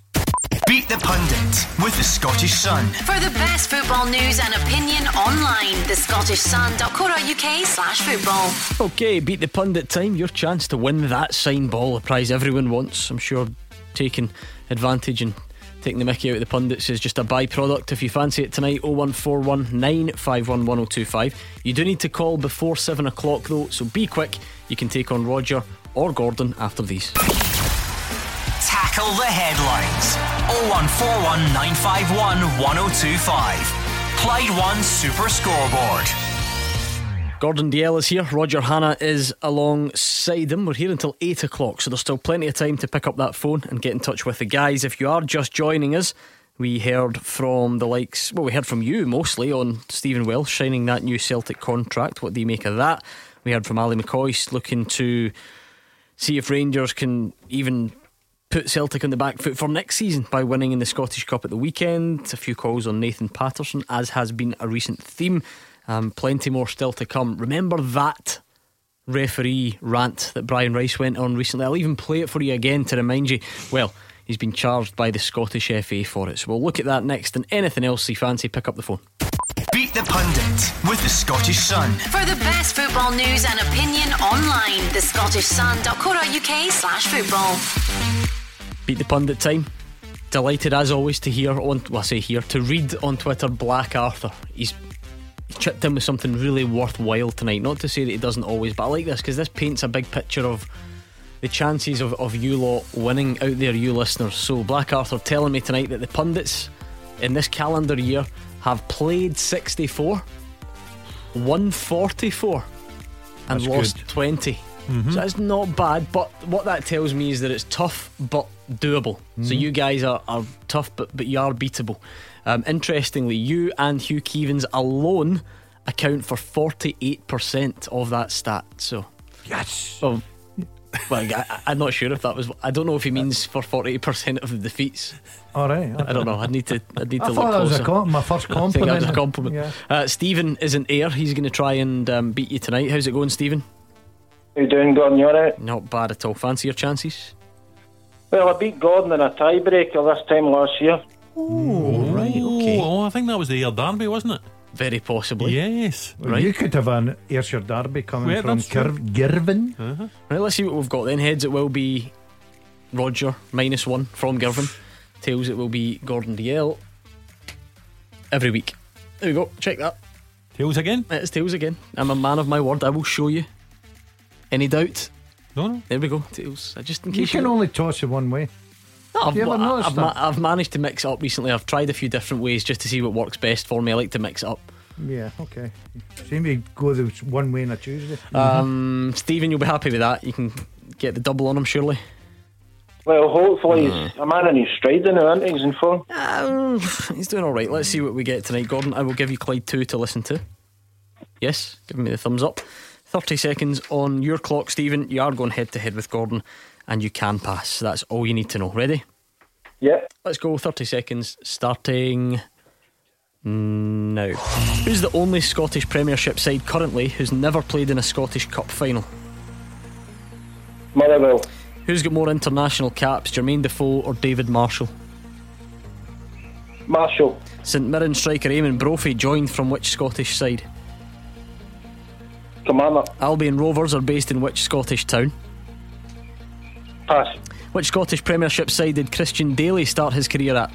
[0.73, 2.87] Beat the Pundit with the Scottish Sun.
[3.05, 8.87] For the best football news and opinion online, thescottishsun.co.uk slash football.
[8.87, 10.17] Okay, beat the pundit time.
[10.17, 13.11] Your chance to win that signed ball, a prize everyone wants.
[13.11, 13.49] I'm sure
[13.93, 14.31] taking
[14.71, 15.35] advantage and
[15.83, 17.93] taking the mickey out of the pundits is just a byproduct.
[17.93, 21.35] If you fancy it tonight, 0141 951 1025.
[21.65, 24.39] You do need to call before 7 o'clock though, so be quick.
[24.69, 25.63] You can take on Roger
[25.95, 27.13] or Gordon after these.
[28.67, 30.17] Tackle the headlines.
[30.71, 33.59] 0141 951 1025.
[34.17, 36.07] Clyde One Super Scoreboard.
[37.41, 38.23] Gordon Dalziel is here.
[38.31, 40.65] Roger Hannah is alongside him.
[40.65, 43.35] We're here until 8 o'clock, so there's still plenty of time to pick up that
[43.35, 44.85] phone and get in touch with the guys.
[44.85, 46.15] If you are just joining us,
[46.57, 50.87] we heard from the likes, well, we heard from you mostly on Stephen Welsh signing
[50.87, 52.23] that new Celtic contract.
[52.23, 53.03] What do you make of that?
[53.43, 55.33] We heard from Ali McCoist looking to
[56.17, 57.91] see if Rangers can even
[58.53, 61.43] put Celtic on the back foot for next season by winning in the Scottish Cup
[61.43, 62.33] at the weekend.
[62.35, 65.43] A few calls on Nathan Patterson, as has been a recent theme.
[65.89, 67.39] Um, plenty more still to come.
[67.39, 68.41] Remember that
[69.07, 71.65] referee rant that Brian Rice went on recently?
[71.65, 73.41] I'll even play it for you again to remind you.
[73.71, 73.95] Well,
[74.27, 76.39] he's been charged by the Scottish FA for it.
[76.39, 79.01] So we'll look at that next and anything else you fancy, pick up the phone.
[79.73, 81.91] Beat the Pundit with the Scottish Sun.
[81.93, 88.22] For the best football news and opinion online, the thescottishsun.co.uk slash football.
[88.93, 89.65] Beat the pundit time.
[90.31, 93.97] Delighted as always to hear on well I say here to read on Twitter Black
[93.97, 94.31] Arthur.
[94.53, 94.75] He's
[95.59, 97.63] chipped in with something really worthwhile tonight.
[97.63, 99.89] Not to say that he doesn't always, but I like this because this paints a
[99.89, 100.69] big picture of
[101.41, 104.35] the chances of, of you lot winning out there, you listeners.
[104.35, 106.69] So Black Arthur telling me tonight that the pundits
[107.23, 108.27] in this calendar year
[108.61, 110.23] have played 64,
[111.37, 112.63] won 44,
[113.49, 114.09] and That's lost good.
[114.09, 114.59] 20.
[114.89, 119.19] So that's not bad, but what that tells me is that it's tough but doable.
[119.43, 121.99] So you guys are, are tough, but, but you are beatable.
[122.45, 125.43] Um, interestingly, you and Hugh Keevins alone
[125.87, 128.65] account for 48% of that stat.
[128.77, 129.07] So,
[129.47, 129.99] Yes.
[130.03, 130.23] well,
[131.11, 132.51] well I, I'm not sure if that was.
[132.63, 135.15] I don't know if he means for 48% of the defeats.
[135.55, 135.95] All right.
[136.07, 136.37] I don't know.
[136.39, 136.81] I'd need to.
[136.97, 137.85] I'd need I to thought look that was closer.
[137.85, 139.01] com- my first I think that compliment.
[139.01, 139.55] was a compliment.
[139.57, 139.71] Yeah.
[139.91, 141.11] Uh, Stephen isn't here.
[141.11, 142.91] He's going to try and um, beat you tonight.
[142.91, 143.63] How's it going, Stephen?
[144.55, 145.19] How you doing, Gordon?
[145.19, 145.59] You alright?
[145.61, 146.35] Not bad at all.
[146.35, 147.35] Fancy your chances?
[148.31, 151.03] Well, I beat Gordon in a tiebreaker this time last year.
[151.37, 152.31] Oh, right.
[152.31, 152.81] Okay.
[152.81, 154.41] Oh, I think that was the Air Derby, wasn't it?
[154.75, 155.55] Very possibly.
[155.55, 156.15] Yes.
[156.19, 156.43] Well, Right.
[156.43, 158.99] You could have an Ayrshire Derby coming Yeah, from that's true.
[158.99, 159.75] Gir- Girvan.
[159.79, 160.09] Uh-huh.
[160.31, 161.19] Right, let's see what we've got then.
[161.19, 162.11] Heads, it will be
[162.93, 164.67] Roger, minus one from Girvan.
[165.21, 166.79] Tails, it will be Gordon Dalziel.
[168.31, 168.75] Every week.
[169.21, 169.51] There we go.
[169.61, 169.99] Check that.
[170.57, 171.05] Tails again?
[171.11, 171.77] It's Tails again.
[171.97, 172.83] I'm a man of my word.
[172.83, 173.45] I will show you.
[174.53, 175.09] Any doubt?
[175.57, 175.83] No, no.
[175.89, 176.23] There we go.
[176.33, 176.75] Tails.
[176.77, 178.49] Uh, Just in You case can only toss it one way.
[179.15, 180.23] No, I've, you ever I've, noticed I've, ma- that?
[180.23, 181.51] I've managed to mix it up recently.
[181.51, 183.93] I've tried a few different ways just to see what works best for me.
[183.93, 184.61] I like to mix it up.
[185.07, 185.73] Yeah, okay.
[186.29, 188.19] Seem to go the one way on a Tuesday.
[188.35, 190.23] Um, Stephen, you'll be happy with that.
[190.25, 190.53] You can
[190.99, 191.99] get the double on him, surely.
[193.05, 195.53] Well, hopefully he's a man in his stride now, isn't he?
[195.55, 196.05] He's in form.
[196.11, 196.79] Um,
[197.15, 197.71] he's doing all right.
[197.71, 198.95] Let's see what we get tonight, Gordon.
[198.95, 200.41] I will give you Clyde 2 to listen to.
[201.41, 202.61] Yes, give me the thumbs up.
[203.13, 205.11] 30 seconds on your clock, Stephen.
[205.11, 206.43] You are going head to head with Gordon,
[206.89, 207.79] and you can pass.
[207.79, 208.71] That's all you need to know.
[208.71, 209.05] Ready?
[209.81, 210.01] Yeah.
[210.25, 210.57] Let's go.
[210.57, 212.41] 30 seconds starting
[213.45, 214.33] now.
[214.87, 219.05] Who's the only Scottish Premiership side currently who's never played in a Scottish Cup final?
[220.95, 221.43] Motherwell.
[221.85, 224.89] Who's got more international caps, Jermaine Defoe or David Marshall?
[226.87, 227.39] Marshall.
[227.63, 230.63] St Mirren striker Eamon Brophy joined from which Scottish side?
[232.67, 233.03] Commander.
[233.21, 235.33] Albion Rovers are based in which Scottish town?
[237.07, 237.37] Pass.
[237.73, 240.73] Which Scottish Premiership side did Christian Dailly start his career at?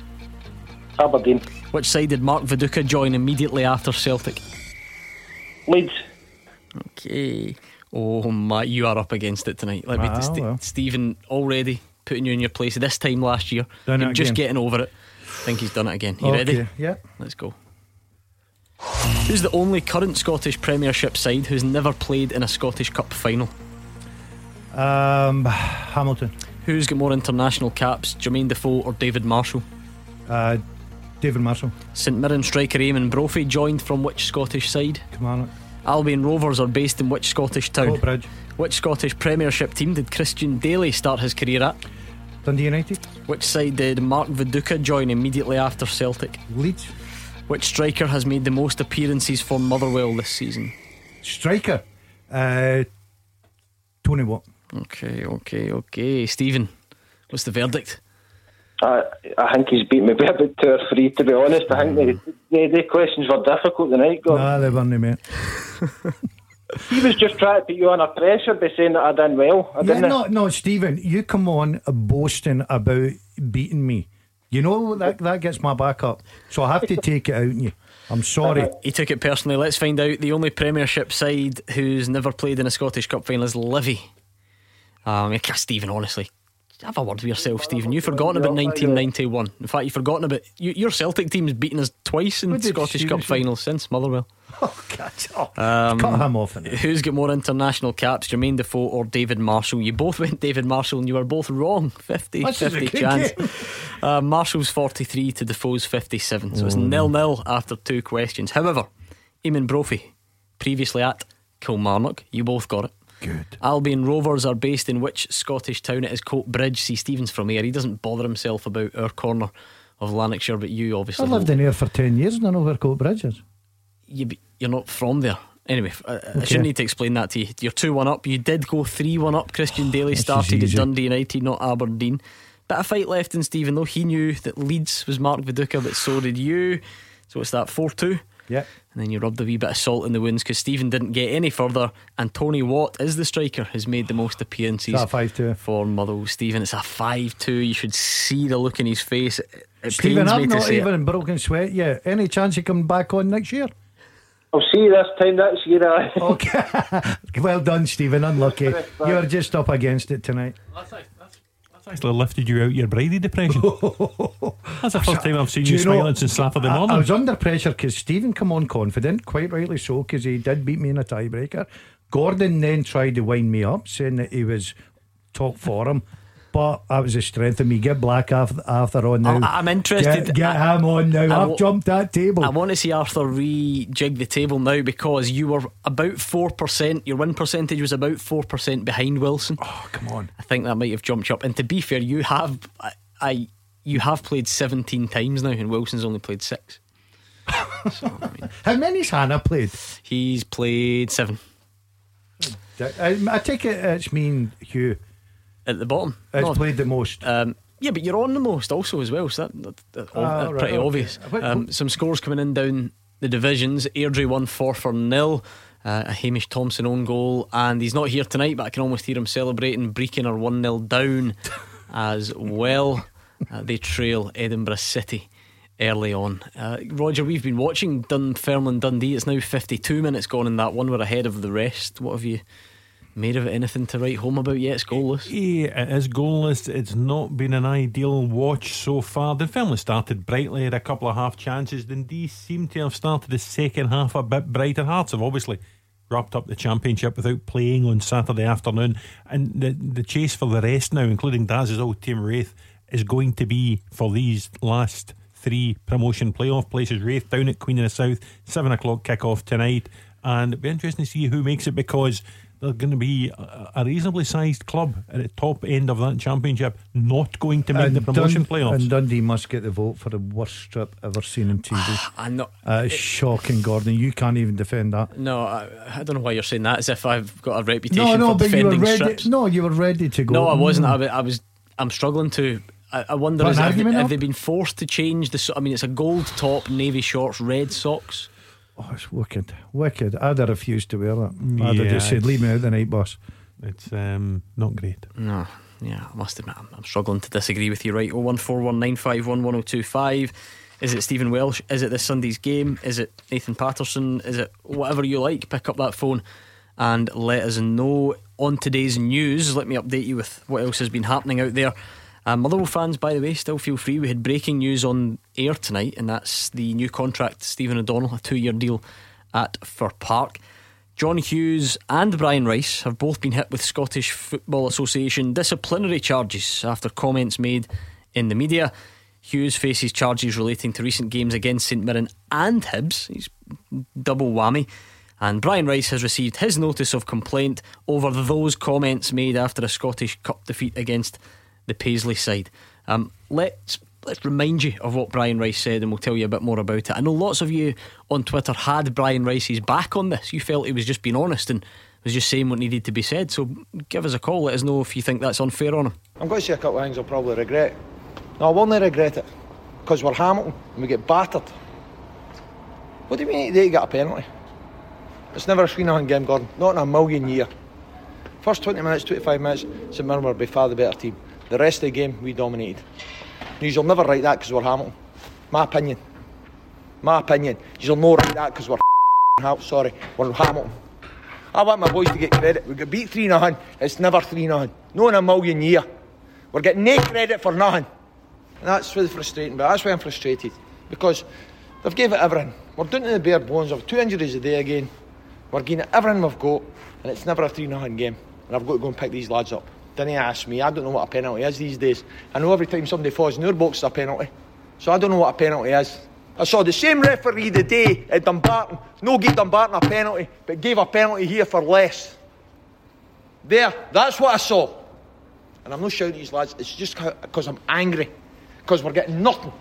[0.99, 1.39] Aberdeen.
[1.71, 4.41] Which side did Mark Viduka join immediately after Celtic?
[5.67, 5.91] Leeds.
[6.75, 7.55] Okay.
[7.93, 9.88] Oh my, you are up against it tonight.
[9.88, 10.57] Let me Ah, St- well.
[10.59, 13.65] Stephen already putting you in your place this time last year.
[13.85, 14.47] Done You're it just again.
[14.47, 14.93] getting over it.
[15.23, 16.17] I think he's done it again.
[16.19, 16.38] You okay.
[16.38, 16.67] ready?
[16.77, 16.95] Yeah.
[17.19, 17.53] Let's go.
[19.28, 23.49] Who's the only current Scottish Premiership side who's never played in a Scottish Cup final?
[24.73, 26.32] Um, Hamilton.
[26.65, 29.63] Who's got more international caps, Jermaine Defoe or David Marshall?
[30.30, 30.57] Uh,
[31.21, 31.71] David Marshall.
[31.93, 35.01] St Mirren striker Eamon Brophy joined from which Scottish side?
[35.11, 35.49] Kilmarnock.
[35.86, 37.97] Albion Rovers are based in which Scottish town?
[37.97, 38.25] Coatbridge.
[38.57, 41.75] Which Scottish Premiership team did Christian Dailly start his career at?
[42.43, 42.97] Dundee United.
[43.25, 46.39] Which side did Mark Viduka join immediately after Celtic?
[46.55, 46.86] Leeds.
[47.48, 50.74] Which striker has made the most appearances for Motherwell this season?
[51.22, 51.82] Striker.
[52.32, 52.84] Uh,
[54.04, 54.43] Tony Watt.
[54.74, 56.26] Okay, okay, okay.
[56.26, 56.68] Stephen,
[57.30, 58.02] what's the verdict?
[58.82, 59.04] I,
[59.38, 61.66] I think he's beat me by about two or three, to be honest.
[61.72, 64.45] I think the, the, the questions were difficult tonight, Gordon.
[64.45, 65.20] Nah, they weren't, mate.
[66.89, 69.72] He was just trying to put you under pressure by saying that I done well.
[69.74, 70.10] I Yeah, didn't.
[70.10, 73.12] no, no, Stephen, you come on boasting about
[73.52, 74.10] beating me.
[74.50, 77.41] You know that that gets my back up, so I have to take it out
[77.41, 77.74] on you.
[78.10, 78.70] I'm sorry.
[78.82, 79.58] He took it personally.
[79.58, 80.20] Let's find out.
[80.20, 84.00] The only Premiership side who's never played in a Scottish Cup final is Livy.
[85.06, 86.30] Um, yeah, Stephen, honestly,
[86.84, 87.91] have a word with yourself, Stephen.
[87.91, 89.47] You've forgotten about 1991.
[89.59, 93.23] In fact, you've forgotten about you, your Celtic team's beaten us twice in Scottish Cup
[93.23, 94.28] finals since Motherwell.
[94.61, 95.59] Oh, catch up.
[95.59, 96.53] Um, Cut him off.
[96.55, 96.75] innit?
[96.78, 99.82] Who's got more international caps, Jermaine Defoe or David Marshall?
[99.82, 101.89] You both went David Marshall and you were both wrong.
[101.99, 103.32] 50 This is a 50 good chance.
[103.34, 103.49] game.
[104.01, 106.55] Uh, Marshall's 43 to Defoe's 57.
[106.55, 108.51] So it's Oh, nil nil after two questions.
[108.51, 108.86] However,
[109.43, 110.13] Eamon Brophy,
[110.59, 111.23] previously at
[111.59, 112.91] Kilmarnock, you both got it.
[113.22, 113.57] Good.
[113.61, 116.03] Albion Rovers are based in which Scottish town?
[116.03, 116.78] It is Coatbridge.
[116.78, 117.63] See, Stephen's from here.
[117.63, 119.49] He doesn't bother himself about our corner
[119.99, 121.26] of Lanarkshire, but you obviously.
[121.26, 123.41] I lived in here for 10 years and I know where Coatbridge is.
[124.07, 125.38] you, be- you're not from there.
[125.68, 127.47] Anyway, I, uh, I shouldn't need to explain that to you.
[127.59, 128.26] You're 2 1 up.
[128.26, 129.51] You did go 3 1 up.
[129.51, 130.70] Christian Dailly started at.
[130.72, 132.22] Dundee United, not Aberdeen.
[132.70, 133.84] Bit of fight left in Stephen, though.
[133.84, 136.80] He knew that Leeds was Mark Viduka, but so did you.
[137.28, 138.20] So it's that 4 2.
[138.49, 138.63] Yeah.
[138.98, 141.12] And then you rubbed a wee bit of salt in the wounds because Stephen didn't
[141.12, 141.91] get any further.
[142.18, 145.36] And Tony Watt is the striker, has made the most appearances Is that a 5
[145.36, 145.54] 2?
[145.54, 146.26] for Motherwell.
[146.26, 147.54] Stephen, it's a 5 2.
[147.54, 149.38] You should see the look in his face.
[149.38, 150.82] It, it Stephen, pains me I'm to not say it.
[150.82, 152.02] even in broken sweat yet.
[152.06, 153.68] Any chance you coming back on next year?
[154.52, 155.88] I'll see you this time next year.
[155.88, 156.12] aye.
[156.20, 156.64] Okay.
[157.39, 158.24] well done, Stephen.
[158.24, 158.74] Unlucky.
[159.06, 160.56] You're just up against it tonight.
[161.89, 163.61] Actually lifted you out your Brady depression.
[164.81, 166.83] That's the first time I've seen you, you know- smiling since Saturday I.
[166.83, 170.65] I was under pressure because Stephen come on confident, quite rightly so, because he did
[170.65, 171.65] beat me in a tiebreaker.
[172.11, 174.73] Gordon then tried to wind me up, saying that he was
[175.33, 176.03] top for him.
[176.58, 177.78] But that was the strength of me.
[177.78, 179.38] Get Black Arthur, after on now.
[179.43, 181.22] I- I'm interested- Get, get I- him on now.
[181.22, 182.43] I I've wa- jumped that table.
[182.43, 187.18] I want to see Arthur rejig the table now because you were about 4%, your
[187.18, 189.60] win percentage was about 4% behind Wilson.
[189.62, 190.32] oh, come on.
[190.39, 191.43] I think that might have jumped up.
[191.43, 192.91] And to be fair, you have I,
[193.22, 193.47] I
[193.84, 196.80] you have played 17 times now and Wilson's only played 6.
[197.91, 199.70] so, I mean, How many's Hannah played?
[200.01, 201.38] he's played 7
[202.80, 204.97] I, I take it it's mean Hugh.
[205.68, 206.18] At the bottom.
[206.34, 207.24] It's No, played the most.
[207.26, 210.39] Um, yeah, but you're on the most also as well, so that, that, that- Ah,
[210.39, 210.88] that's right, pretty okay.
[210.88, 211.20] obvious.
[211.32, 213.86] Um, some scores coming in down the divisions.
[213.95, 215.43] Airdrie won four for nil.
[215.86, 219.05] Uh, a Hamish Thompson own goal, and he's not here tonight, but I can almost
[219.05, 219.93] hear him celebrating.
[219.93, 221.36] Brechin are 1 0 down
[221.93, 223.05] as well.
[223.51, 225.30] Uh, they trail Edinburgh City
[225.80, 226.41] early on.
[226.57, 229.15] Uh, Roger, we've been watching Dunfermline Dundee.
[229.15, 230.89] It's now 52 minutes gone in that one.
[230.89, 232.01] We're ahead of the rest.
[232.01, 232.39] What have you
[233.18, 233.51] made of it?
[233.51, 234.76] Anything to write home about yet?
[234.76, 235.28] It's goalless.
[235.30, 236.70] Yeah, it is goalless.
[236.70, 239.36] It's not been an ideal watch so far.
[239.36, 241.86] The film started brightly, had a couple of half chances.
[241.86, 244.86] Dundee seem to have started the second half a bit brighter.
[244.86, 245.59] Hearts have obviously
[246.09, 248.99] wrapped up the championship without playing on Saturday afternoon.
[249.30, 252.53] And the, the chase for the rest now, including Daz's old team Raith,
[252.91, 257.01] is going to be for these last three promotion playoff places.
[257.01, 259.89] Raith down at Queen of the South, seven o'clock kick-off tonight.
[260.24, 262.22] And it'll be interesting to see who makes it because
[262.60, 266.18] they're going to be a a reasonably sized club at the top end of that
[266.20, 268.76] championship, not going to make the promotion Dun- playoffs.
[268.76, 272.12] and Dundee must get the vote for the worst strip ever seen on TV.
[272.18, 272.51] I'm not.
[272.66, 273.93] Uh, it's shocking, Gordon.
[273.93, 275.18] You can't even defend that.
[275.18, 275.68] No, I,
[275.99, 276.80] I don't know why you're saying that.
[276.80, 278.95] As if I've got a reputation No, no, for but you were defending ready.
[278.97, 279.26] strips.
[279.26, 280.34] No, you were ready to go.
[280.34, 280.88] No, I wasn't.
[280.88, 280.91] Mm.
[280.91, 281.10] I was.
[281.10, 281.41] I was
[281.80, 282.62] I'm struggling to.
[282.91, 285.38] I, I wonder is, have, argument have they been forced to change the?
[285.38, 288.30] so- I mean, it's a gold top, navy shorts, red socks.
[288.78, 290.15] Oh, it's wicked, wicked.
[290.15, 291.63] I'd have refused to wear that.
[291.63, 293.17] I'd have just said, "Leave me out the night bus."
[293.63, 295.05] It's um, not great.
[295.15, 295.47] No,
[295.82, 297.93] yeah, I must admit, I'm, I'm struggling to disagree with you.
[297.93, 300.32] Right, oh one four one nine five one one zero two five.
[300.80, 301.61] Is it Stephen Welsh?
[301.69, 302.80] Is it this Sunday's game?
[302.84, 304.21] Is it Nathan Patterson?
[304.21, 305.49] Is it whatever you like?
[305.49, 306.21] Pick up that phone
[306.78, 308.15] and let us know.
[308.38, 311.73] On today's news, let me update you with what else has been happening out there.
[312.28, 314.01] Uh, Motherwell fans, by the way, still feel free.
[314.01, 317.41] We had breaking news on air tonight, and that's the new contract.
[317.41, 318.84] Stephen O'Donnell, a two-year deal
[319.34, 320.38] at Fir Park.
[320.97, 326.65] John Hughes and Brian Rice have both been hit with Scottish Football Association disciplinary charges
[326.65, 327.69] after comments made
[328.13, 328.73] in the media.
[329.21, 333.07] Hughes faces charges relating to recent games against St Mirren and Hibs.
[333.07, 333.30] He's
[334.03, 334.67] double whammy.
[335.21, 339.69] And Brian Rice has received his notice of complaint over those comments made after a
[339.69, 341.19] Scottish Cup defeat against
[341.68, 342.49] the Paisley side.
[342.88, 346.30] Um, let's let's remind you of what Brian Rice said, and we'll tell you a
[346.30, 346.91] bit more about it.
[346.91, 347.76] I know lots of you
[348.09, 350.34] on Twitter had Brian Rice's back on this.
[350.34, 351.63] You felt he was just being honest and
[352.03, 353.30] was just saying what needed to be said.
[353.32, 353.49] So
[353.89, 354.43] give us a call.
[354.43, 355.93] Let us know if you think that's unfair on him.
[356.22, 357.76] I'm going to say a couple of things I'll probably regret.
[358.39, 359.26] No, I not regret it
[359.82, 361.43] because we're Hamilton and we get battered.
[363.07, 364.26] What do you mean they get a penalty?
[365.36, 366.47] It's never a 3 0 game, Gordon.
[366.57, 367.47] Not in a million year.
[368.41, 371.15] First 20 minutes, 25 minutes, St Mirren will be far the better team.
[371.50, 372.84] The rest of the game, we dominated.
[373.62, 374.93] You'll never write that because we're Hamilton.
[375.52, 375.98] My opinion.
[377.02, 377.58] My opinion.
[377.80, 378.78] You'll no write that because we're
[379.39, 379.66] Hamilton.
[379.66, 380.72] sorry, we're Hamilton.
[381.56, 382.68] I want my boys to get credit.
[382.68, 383.58] We got beat 3 0.
[383.80, 384.70] It's never 3 0.
[384.93, 385.84] No in a million year.
[386.52, 387.86] We're getting no credit for nothing.
[388.60, 390.52] And that's really frustrating, but that's why I'm frustrated.
[390.89, 391.24] Because
[391.84, 392.54] they've gave it everything.
[392.76, 393.72] We're doing it in the bare bones.
[393.72, 394.89] I've two injuries a day again.
[395.52, 396.62] We're it everything we've got,
[397.04, 398.16] and it's never a 3 0 game.
[398.48, 399.66] And I've got to go and pick these lads up.
[399.98, 400.62] Didn't ask me.
[400.62, 402.04] I don't know what a penalty is these days.
[402.32, 404.30] I know every time somebody falls in your box, it's a penalty.
[404.78, 406.00] So I don't know what a penalty is.
[406.38, 408.78] I saw the same referee the day at Dumbarton.
[409.02, 412.16] No gave Dumbarton a penalty, but gave a penalty here for less.
[413.43, 414.72] There, that's what I saw.
[415.66, 418.12] And I'm not shouting at these lads, it's just because I'm angry.
[418.60, 419.52] Because we're getting nothing.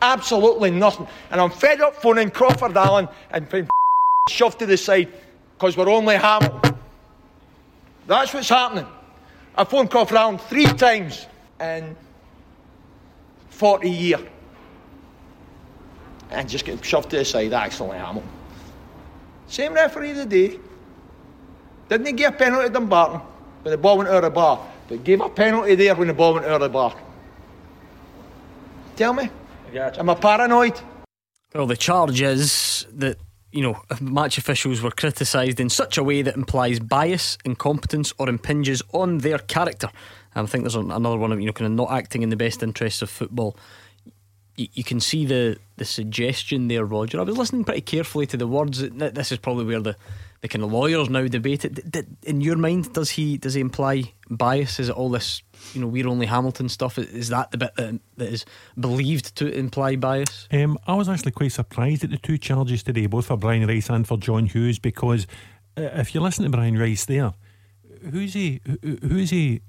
[0.00, 1.06] Absolutely nothing.
[1.30, 3.68] And I'm fed up phoning Crawford Allen and being
[4.30, 5.12] shoved to the side
[5.58, 6.78] because we're only Hamilton.
[8.06, 8.86] That's what's happening.
[9.56, 11.26] I phoned Crawford Allen three times
[11.60, 11.96] in
[13.50, 14.20] 40 years.
[16.30, 18.30] And just get shoved to the side, actually, Hamilton.
[19.46, 20.58] Same referee the day.
[21.90, 23.20] Didn't he give a penalty to Dumbarton
[23.62, 24.66] when the ball went out of the bar?
[24.88, 26.94] But gave a penalty there when the ball went out of the bar.
[28.96, 29.28] Tell me.
[29.72, 29.92] Yeah.
[29.98, 30.80] Am I paranoid?
[31.54, 33.18] Well, the charge is that
[33.52, 38.28] you know, match officials were criticised in such a way that implies bias, incompetence, or
[38.28, 39.88] impinges on their character.
[40.34, 42.36] And I think there's another one of you know, kind of not acting in the
[42.36, 43.56] best interests of football.
[44.56, 47.20] You, you can see the the suggestion there, Roger.
[47.20, 48.78] I was listening pretty carefully to the words.
[48.90, 49.96] This is probably where the
[50.42, 52.06] the kind of lawyers now debate it.
[52.24, 54.80] In your mind, does he does he imply bias?
[54.80, 55.42] Is it all this
[55.72, 56.98] you know we're only Hamilton stuff?
[56.98, 58.44] Is that the bit that, that is
[58.78, 60.48] believed to imply bias?
[60.52, 63.88] Um, I was actually quite surprised at the two charges today, both for Brian Rice
[63.88, 65.26] and for John Hughes, because
[65.76, 67.32] uh, if you listen to Brian Rice there,
[68.10, 68.60] who's he?
[68.82, 69.62] Who, who's he?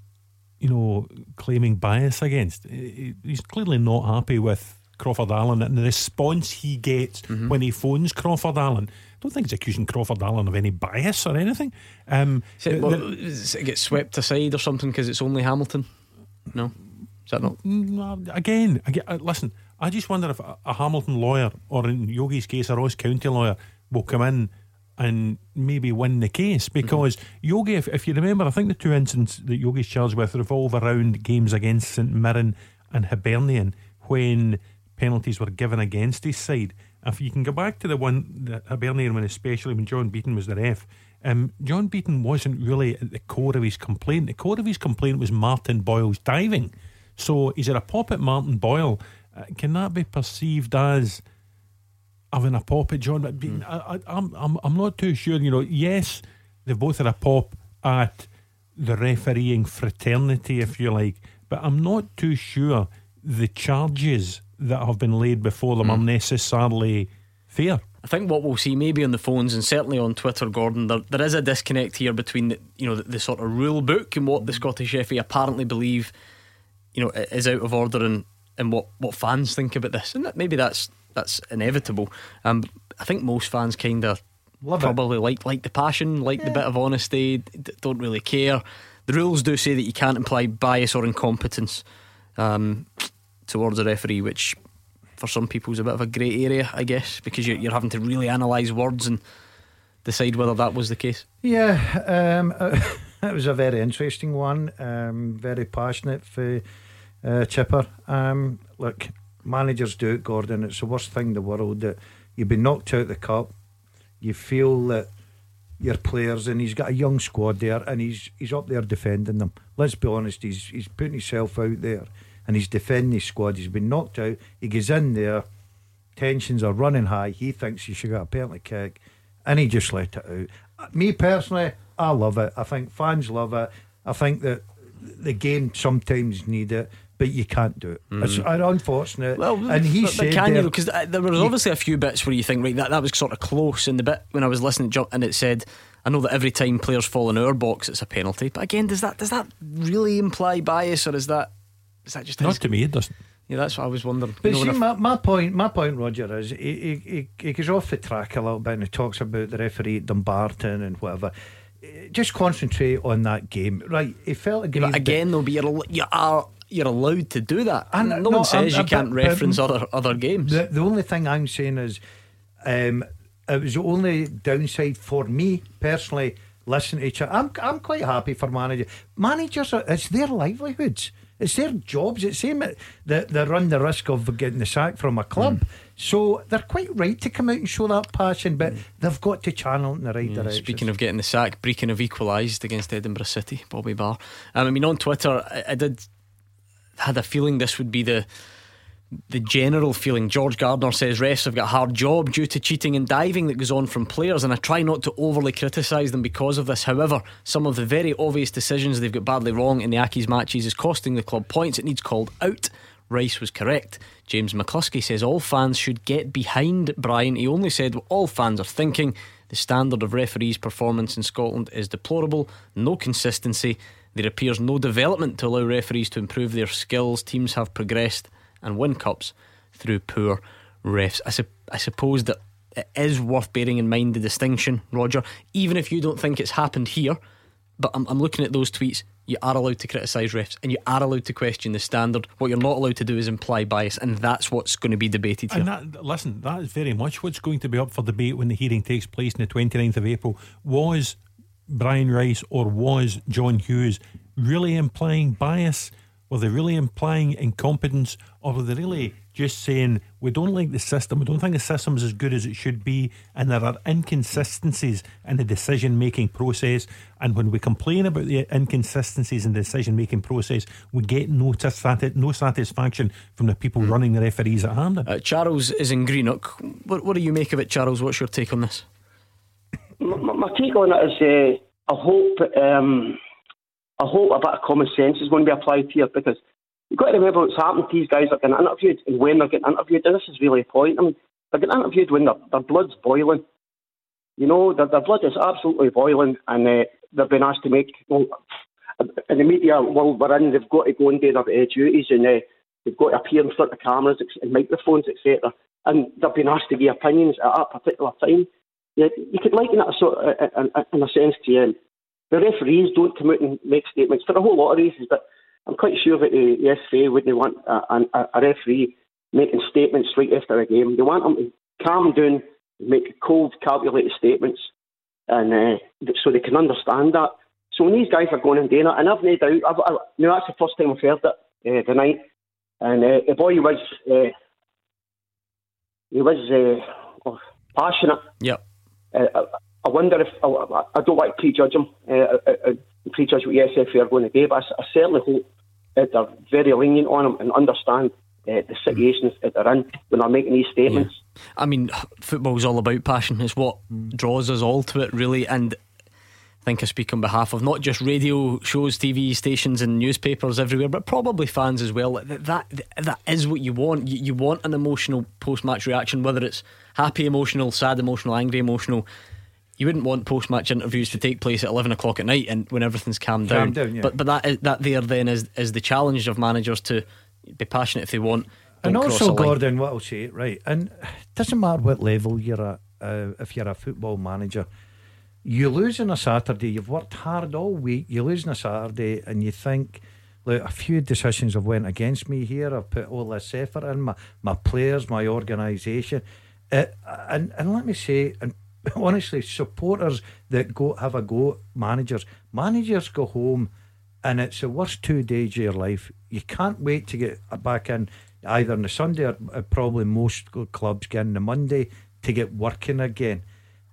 [0.63, 2.65] You know, claiming bias against?
[2.69, 7.49] He's clearly not happy with Crawford Allen and the response he gets mm-hmm.
[7.49, 8.89] when he phones Crawford Allen
[9.23, 11.71] I don't think he's accusing Crawford Allen of any bias or anything.
[12.09, 15.85] Um, it, well, the, it gets swept aside or something because it's only Hamilton?
[16.53, 16.65] No,
[17.23, 17.57] is that not?
[17.63, 19.53] Mm, again, again uh, listen.
[19.79, 23.29] I just wonder if a, a Hamilton lawyer, or in Yogi's case, a Ross County
[23.29, 23.55] lawyer,
[23.91, 24.49] will come in
[24.97, 26.81] and maybe win the case mm-hmm.
[26.81, 27.47] because mm-hmm.
[27.47, 30.73] Yogi, if, if, you remember, I think the two incidents that Yogi's charged with revolve
[30.73, 32.55] around games against St Mirren
[32.91, 34.59] and Hibernian when
[34.95, 36.73] penalties were given against his side.
[37.05, 40.35] If you can go back to the one, the Hibernian one, especially when John Beaton
[40.35, 40.87] was the ref,
[41.25, 44.27] um, John Beaton wasn't really at the core of his complaint.
[44.27, 46.73] The core of his complaint was Martin Boyle's diving.
[47.15, 48.99] So is it a pop at Martin Boyle?
[49.35, 51.21] Uh, can that be perceived as
[52.33, 53.61] having a pop at John Beaton?
[53.61, 53.65] Mm.
[53.67, 55.39] I, am I'm, I'm, I'm not too sure.
[55.39, 56.21] You know, yes,
[56.65, 58.27] they've both had a pop at
[58.75, 61.15] the refereeing fraternity, if you like,
[61.49, 62.87] but I'm not too sure
[63.23, 65.91] the charges that have been laid before them mm.
[65.91, 67.09] are necessarily
[67.47, 67.79] fair.
[68.03, 71.01] I think what we'll see maybe on the phones and certainly on Twitter, Gordon, there,
[71.09, 74.17] there is a disconnect here between the, you know the, the, sort of rule book
[74.17, 76.11] and what the Scottish FA apparently believe,
[76.93, 78.25] you know, is out of order and,
[78.57, 80.15] and what, what fans think about this.
[80.15, 82.11] And that, maybe that's that's inevitable.
[82.43, 82.63] Um,
[82.99, 84.21] I think most fans kind of
[84.65, 85.21] probably it.
[85.21, 86.45] like like the passion, like yeah.
[86.45, 87.43] the bit of honesty,
[87.81, 88.61] don't really care.
[89.05, 91.83] The rules do say that you can't imply bias or incompetence.
[92.37, 92.87] Um,
[93.47, 94.55] towards a referee, which
[95.15, 97.71] for some people is a bit of a grey area, I guess, because you're, you're
[97.71, 99.21] having to really analyse words and
[100.03, 101.25] decide whether that was the case.
[101.41, 102.53] Yeah, um,
[103.23, 106.61] it was a very interesting one, um, very passionate for
[107.23, 107.85] uh, Chipper.
[108.07, 109.07] Um, look,
[109.43, 110.63] managers do it, Gordon.
[110.63, 111.97] It's the worst thing in the world that
[112.35, 113.53] you've been knocked out of the cup.
[114.19, 115.07] You feel that
[115.79, 119.39] your players, and he's got a young squad there, and he's he's up there defending
[119.39, 119.53] them.
[119.77, 122.05] Let's be honest, he's he's putting himself out there
[122.47, 123.57] and he's defending his squad.
[123.57, 124.37] He's been knocked out.
[124.59, 125.43] He goes in there,
[126.15, 127.29] tensions are running high.
[127.29, 129.01] He thinks he should get a penalty kick,
[129.45, 130.95] and he just let it out.
[130.95, 132.53] me personally, I love it.
[132.57, 133.69] I think fans love it.
[134.05, 134.63] I think that
[135.01, 136.89] the game sometimes need it.
[137.17, 138.01] But you can't do it.
[138.11, 139.37] It's unfortunate.
[139.37, 140.53] Well, and he but, said but can you?
[140.55, 143.11] there- Because there was obviously a few bits where you think, right, that, that was
[143.15, 143.87] sort of close.
[143.87, 145.63] In the bit when I was listening, to John, and it said,
[146.05, 148.49] I know that every time players fall in our box, it's a penalty.
[148.49, 151.51] But again, does that does that really imply bias, or is that
[152.05, 153.15] is that just Not his- to me, it doesn't.
[153.47, 154.35] Yeah, that's what I was wondering.
[154.41, 157.53] But You know, see, my, my point, my point, Roger, is he, he, he, he
[157.53, 160.81] goes off the track a little bit and he talks about the referee at Dumbarton
[160.81, 161.31] and whatever.
[161.83, 164.15] Eh, Just concentrate on that game, right?
[164.25, 164.91] He felt Yeah, aggrieved.
[164.93, 167.87] but again, though, but you're al- you are you're allowed to do that.
[167.93, 170.51] And, no, no, one says I'm- you can't but- reference but- other other games.
[170.51, 171.99] The, the only thing I'm saying is,
[172.65, 173.03] um,
[173.47, 176.35] it was the only downside for me personally.
[176.65, 177.33] Listen to each other.
[177.33, 178.87] I'm I'm quite happy for managers.
[179.17, 181.11] Managers, are, it's their livelihoods.
[181.39, 182.23] It's their jobs.
[182.23, 182.63] It's same
[183.05, 185.59] that they, run the risk of getting the sack from a club.
[185.59, 185.67] Mm.
[185.97, 189.51] So they're quite right to come out and show that passion, but they've got to
[189.51, 190.63] channel it in the right Yeah, direction.
[190.63, 194.17] Speaking of getting the sack, Brechin have equalised against Edinburgh City, Bobby Barr.
[194.55, 195.99] Um, I mean, on Twitter, I, I did
[196.97, 198.25] had a feeling this would be the
[199.29, 200.29] the general feeling.
[200.29, 203.57] George Gardner says refs have got a hard job due to cheating and diving that
[203.57, 206.83] goes on from players, and I try not to overly criticise them because of this.
[206.83, 210.65] However, some of the very obvious decisions they've got badly wrong in the Accies' matches
[210.65, 211.77] is costing the club points.
[211.77, 212.69] It needs called out.
[213.09, 213.99] Rice was correct.
[214.25, 217.35] James McCluskey says all fans should get behind Brian.
[217.35, 219.13] He only said what all fans are thinking.
[219.49, 223.77] The standard of referees' performance in Scotland is deplorable, no consistency.
[224.15, 227.23] There appears no development to allow referees to improve their skills.
[227.23, 228.29] Teams have progressed
[228.61, 229.33] and win cups
[229.73, 230.41] through poor
[230.85, 231.21] refs.
[231.25, 232.37] I, sup- I suppose that
[232.75, 236.51] it is worth bearing in mind the distinction, Roger, even if you don't think it's
[236.51, 237.17] happened here.
[237.79, 239.03] But I'm, I'm looking at those tweets.
[239.25, 242.27] You are allowed to criticise refs and you are allowed to question the standard.
[242.37, 245.07] What you're not allowed to do is imply bias, and that's what's going to be
[245.07, 245.61] debated here.
[245.61, 248.49] And that, listen, that is very much what's going to be up for debate when
[248.49, 250.37] the hearing takes place on the 29th of April.
[250.63, 251.15] Was
[251.67, 253.99] Brian Rice or was John Hughes
[254.35, 255.91] really implying bias?
[256.29, 258.17] Were they really implying incompetence?
[258.41, 261.59] Or were they really just saying, we don't like the system, we don't think the
[261.59, 266.29] system's as good as it should be, and there are inconsistencies in the decision making
[266.29, 266.87] process?
[267.19, 271.53] And when we complain about the inconsistencies in the decision making process, we get no,
[271.57, 275.07] sati- no satisfaction from the people running the referees at Hampden.
[275.07, 276.59] Uh, Charles is in Greenock.
[276.85, 278.01] What, what do you make of it, Charles?
[278.01, 278.83] What's your take on this?
[280.17, 283.17] My, take on it is uh, I hope um,
[284.01, 286.37] I hope a bit of common sense is going to be applied here because
[286.89, 289.39] you've got to remember what's happened to these guys that are getting interviewed and when
[289.39, 290.05] they're getting interviewed.
[290.05, 290.97] And this is really a point.
[290.99, 291.15] I mean,
[291.51, 293.43] they're getting interviewed when their, their blood's boiling.
[294.37, 296.83] You know, their, their blood is absolutely boiling and uh,
[297.13, 297.93] they've been asked to make.
[298.07, 298.25] Well,
[299.29, 302.07] in the media world we're in, they've got to go and do their uh, duties
[302.09, 302.39] and uh,
[302.85, 305.53] they've got to appear in front of cameras and microphones, etc.
[305.85, 308.47] And they've been asked to give opinions at a particular time.
[308.95, 311.75] Yeah, you could liken it sort of, in, a sense to um,
[312.29, 315.25] the referees don't come out and make statements for a whole lot of reasons, but
[315.67, 318.95] I'm quite sure that the, the SFA wouldn't want a, a, a referee
[319.31, 320.95] making statements right after a game.
[320.95, 322.43] They want them to calm down,
[322.79, 324.59] make cold, calculated statements,
[325.27, 327.29] and uh, so they can understand that.
[327.73, 329.97] So when these guys are going and doing it, and I've no doubt, I've, I,
[330.17, 332.19] you that's the first time I've heard it uh, tonight,
[332.79, 333.79] and uh, the boy was,
[334.11, 334.29] uh,
[336.11, 337.39] he was uh, oh,
[337.75, 338.19] passionate.
[338.41, 338.63] Yep.
[339.13, 339.45] Uh, I,
[339.85, 340.47] I wonder if I,
[340.95, 342.73] I don't want to prejudge him, uh, uh, uh,
[343.11, 345.51] prejudge what the SFA are going to do, but I certainly hope
[345.95, 348.11] that they're very lenient on him and understand
[348.47, 351.13] uh, the situations that they're in when they're making these statements.
[351.57, 351.89] I mean,
[352.21, 353.41] football's all about passion.
[353.41, 353.77] It's what
[354.09, 355.47] draws us all to it, really.
[355.47, 355.75] And
[356.63, 360.59] I think I speak on behalf of not just radio shows, TV stations, and newspapers
[360.59, 362.13] everywhere, but probably fans as well.
[362.13, 364.07] That that, that is what you want.
[364.07, 369.05] You, you want an emotional post-match reaction, whether it's happy, emotional, sad, emotional, angry, emotional.
[369.75, 372.81] You wouldn't want post-match interviews to take place at eleven o'clock at night and when
[372.81, 373.73] everything's calmed down.
[373.73, 374.01] Calmed down, yeah.
[374.01, 377.03] But but that is, that there then is is the challenge of managers to
[377.57, 378.47] be passionate if they want.
[378.85, 379.35] And also.
[379.35, 383.57] Gordon, what I'll say, right, and it doesn't matter what level you're at, uh, if
[383.57, 384.65] you're a football manager,
[385.43, 389.21] you lose on a Saturday, you've worked hard all week, you lose on a Saturday,
[389.25, 390.01] and you think,
[390.45, 394.01] look, a few decisions have went against me here, I've put all this effort in,
[394.01, 396.21] my, my players, my organisation.
[396.71, 396.85] Uh,
[397.29, 398.53] and, and let me say, and
[398.95, 403.69] honestly, supporters that go have a go managers, managers go home
[404.23, 406.11] and it's the worst two days of your life.
[406.29, 408.09] You can't wait to get back in
[408.45, 409.33] either on the Sunday or
[409.69, 411.89] probably most clubs get on the Monday
[412.21, 413.43] to get working again.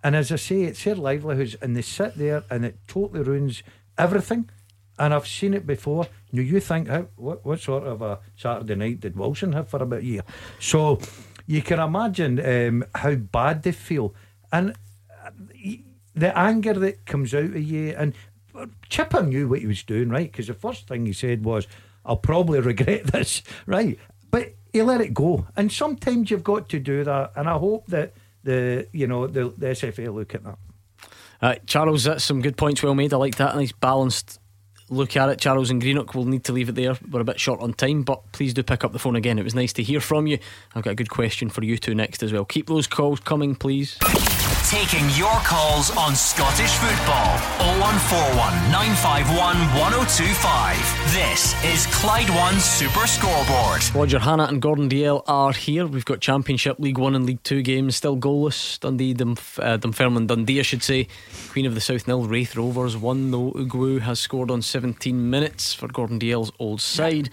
[0.03, 3.62] And as I say, it's their livelihoods, and they sit there and it totally ruins
[3.98, 4.48] everything.
[4.98, 6.07] And I've seen it before.
[6.30, 9.82] You, you think, how, what, what sort of a Saturday night did Wilson have for
[9.82, 10.22] about a year?
[10.59, 11.01] So
[11.46, 14.14] you can imagine um, how bad they feel.
[14.53, 14.74] And
[15.24, 15.30] uh,
[16.14, 18.14] the anger that comes out of you, and
[18.88, 20.30] Chipper knew what he was doing, right?
[20.30, 21.66] Because the first thing he said was,
[22.05, 23.98] "I'll probably regret this," right?
[24.30, 27.86] But he let it go, and sometimes you've got to do that, and I hope
[27.86, 28.12] that
[28.43, 30.59] the you know the, the SFA look at that.
[31.43, 33.14] Uh, Charles, that's some good points well made.
[33.14, 33.57] I like that.
[33.57, 34.38] Nice balanced
[34.91, 35.41] look at it.
[35.41, 36.99] Charles and Greenock will need to leave it there.
[37.11, 39.38] We're a bit short on time, but please do pick up the phone again.
[39.38, 40.38] It was nice to hear from you.
[40.74, 42.45] I've got a good question for you two next as well.
[42.45, 43.97] Keep those calls coming, please.
[44.68, 47.36] Taking your calls on Scottish football.
[47.80, 51.12] 0141 951 1025.
[51.12, 53.82] This is Clyde One Super Scoreboard.
[53.94, 55.86] Roger Hannah and Gordon Dalziel are here.
[55.88, 58.78] We've got Championship League One and League Two games still goalless.
[58.78, 61.08] Dundee, Dunf- uh, Dunfermline, Dundee, I should say.
[61.48, 63.50] Queen of the South Nil, Raith Rovers one though.
[63.52, 67.30] Ugwu has scored on 17 minutes for Gordon Dalziel's old side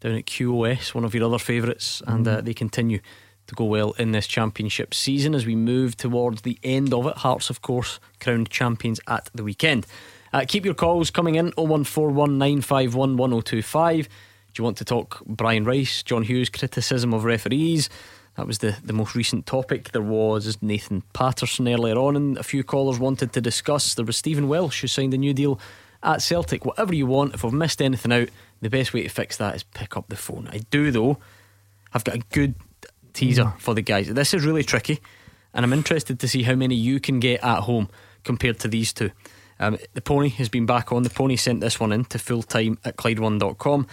[0.00, 3.00] down at QOS, one of your other favourites, and uh, they continue
[3.46, 7.18] to go well in this championship season as we move towards the end of it.
[7.18, 9.86] Hearts, of course, crowned champions at the weekend.
[10.32, 14.08] Uh, keep your calls coming in 0141 951 1025.
[14.08, 17.88] Do you want to talk Brian Rice, John Hughes, criticism of referees?
[18.36, 19.92] That was the, the most recent topic.
[19.92, 23.94] There was Nathan Patterson earlier on, and a few callers wanted to discuss.
[23.94, 25.60] There was Stephen Welsh who signed a new deal
[26.02, 26.64] at Celtic.
[26.64, 28.28] Whatever you want, if I've missed anything out,
[28.60, 30.48] the best way to fix that is pick up the phone.
[30.50, 31.18] I do, though.
[31.92, 32.56] I've got a good
[33.14, 34.08] teaser for the guys.
[34.08, 35.00] This is really tricky,
[35.54, 37.88] and I'm interested to see how many you can get at home
[38.24, 39.10] compared to these two.
[39.58, 41.04] Um, the pony has been back on.
[41.04, 43.86] The pony sent this one in to fulltime at Clyde1.com,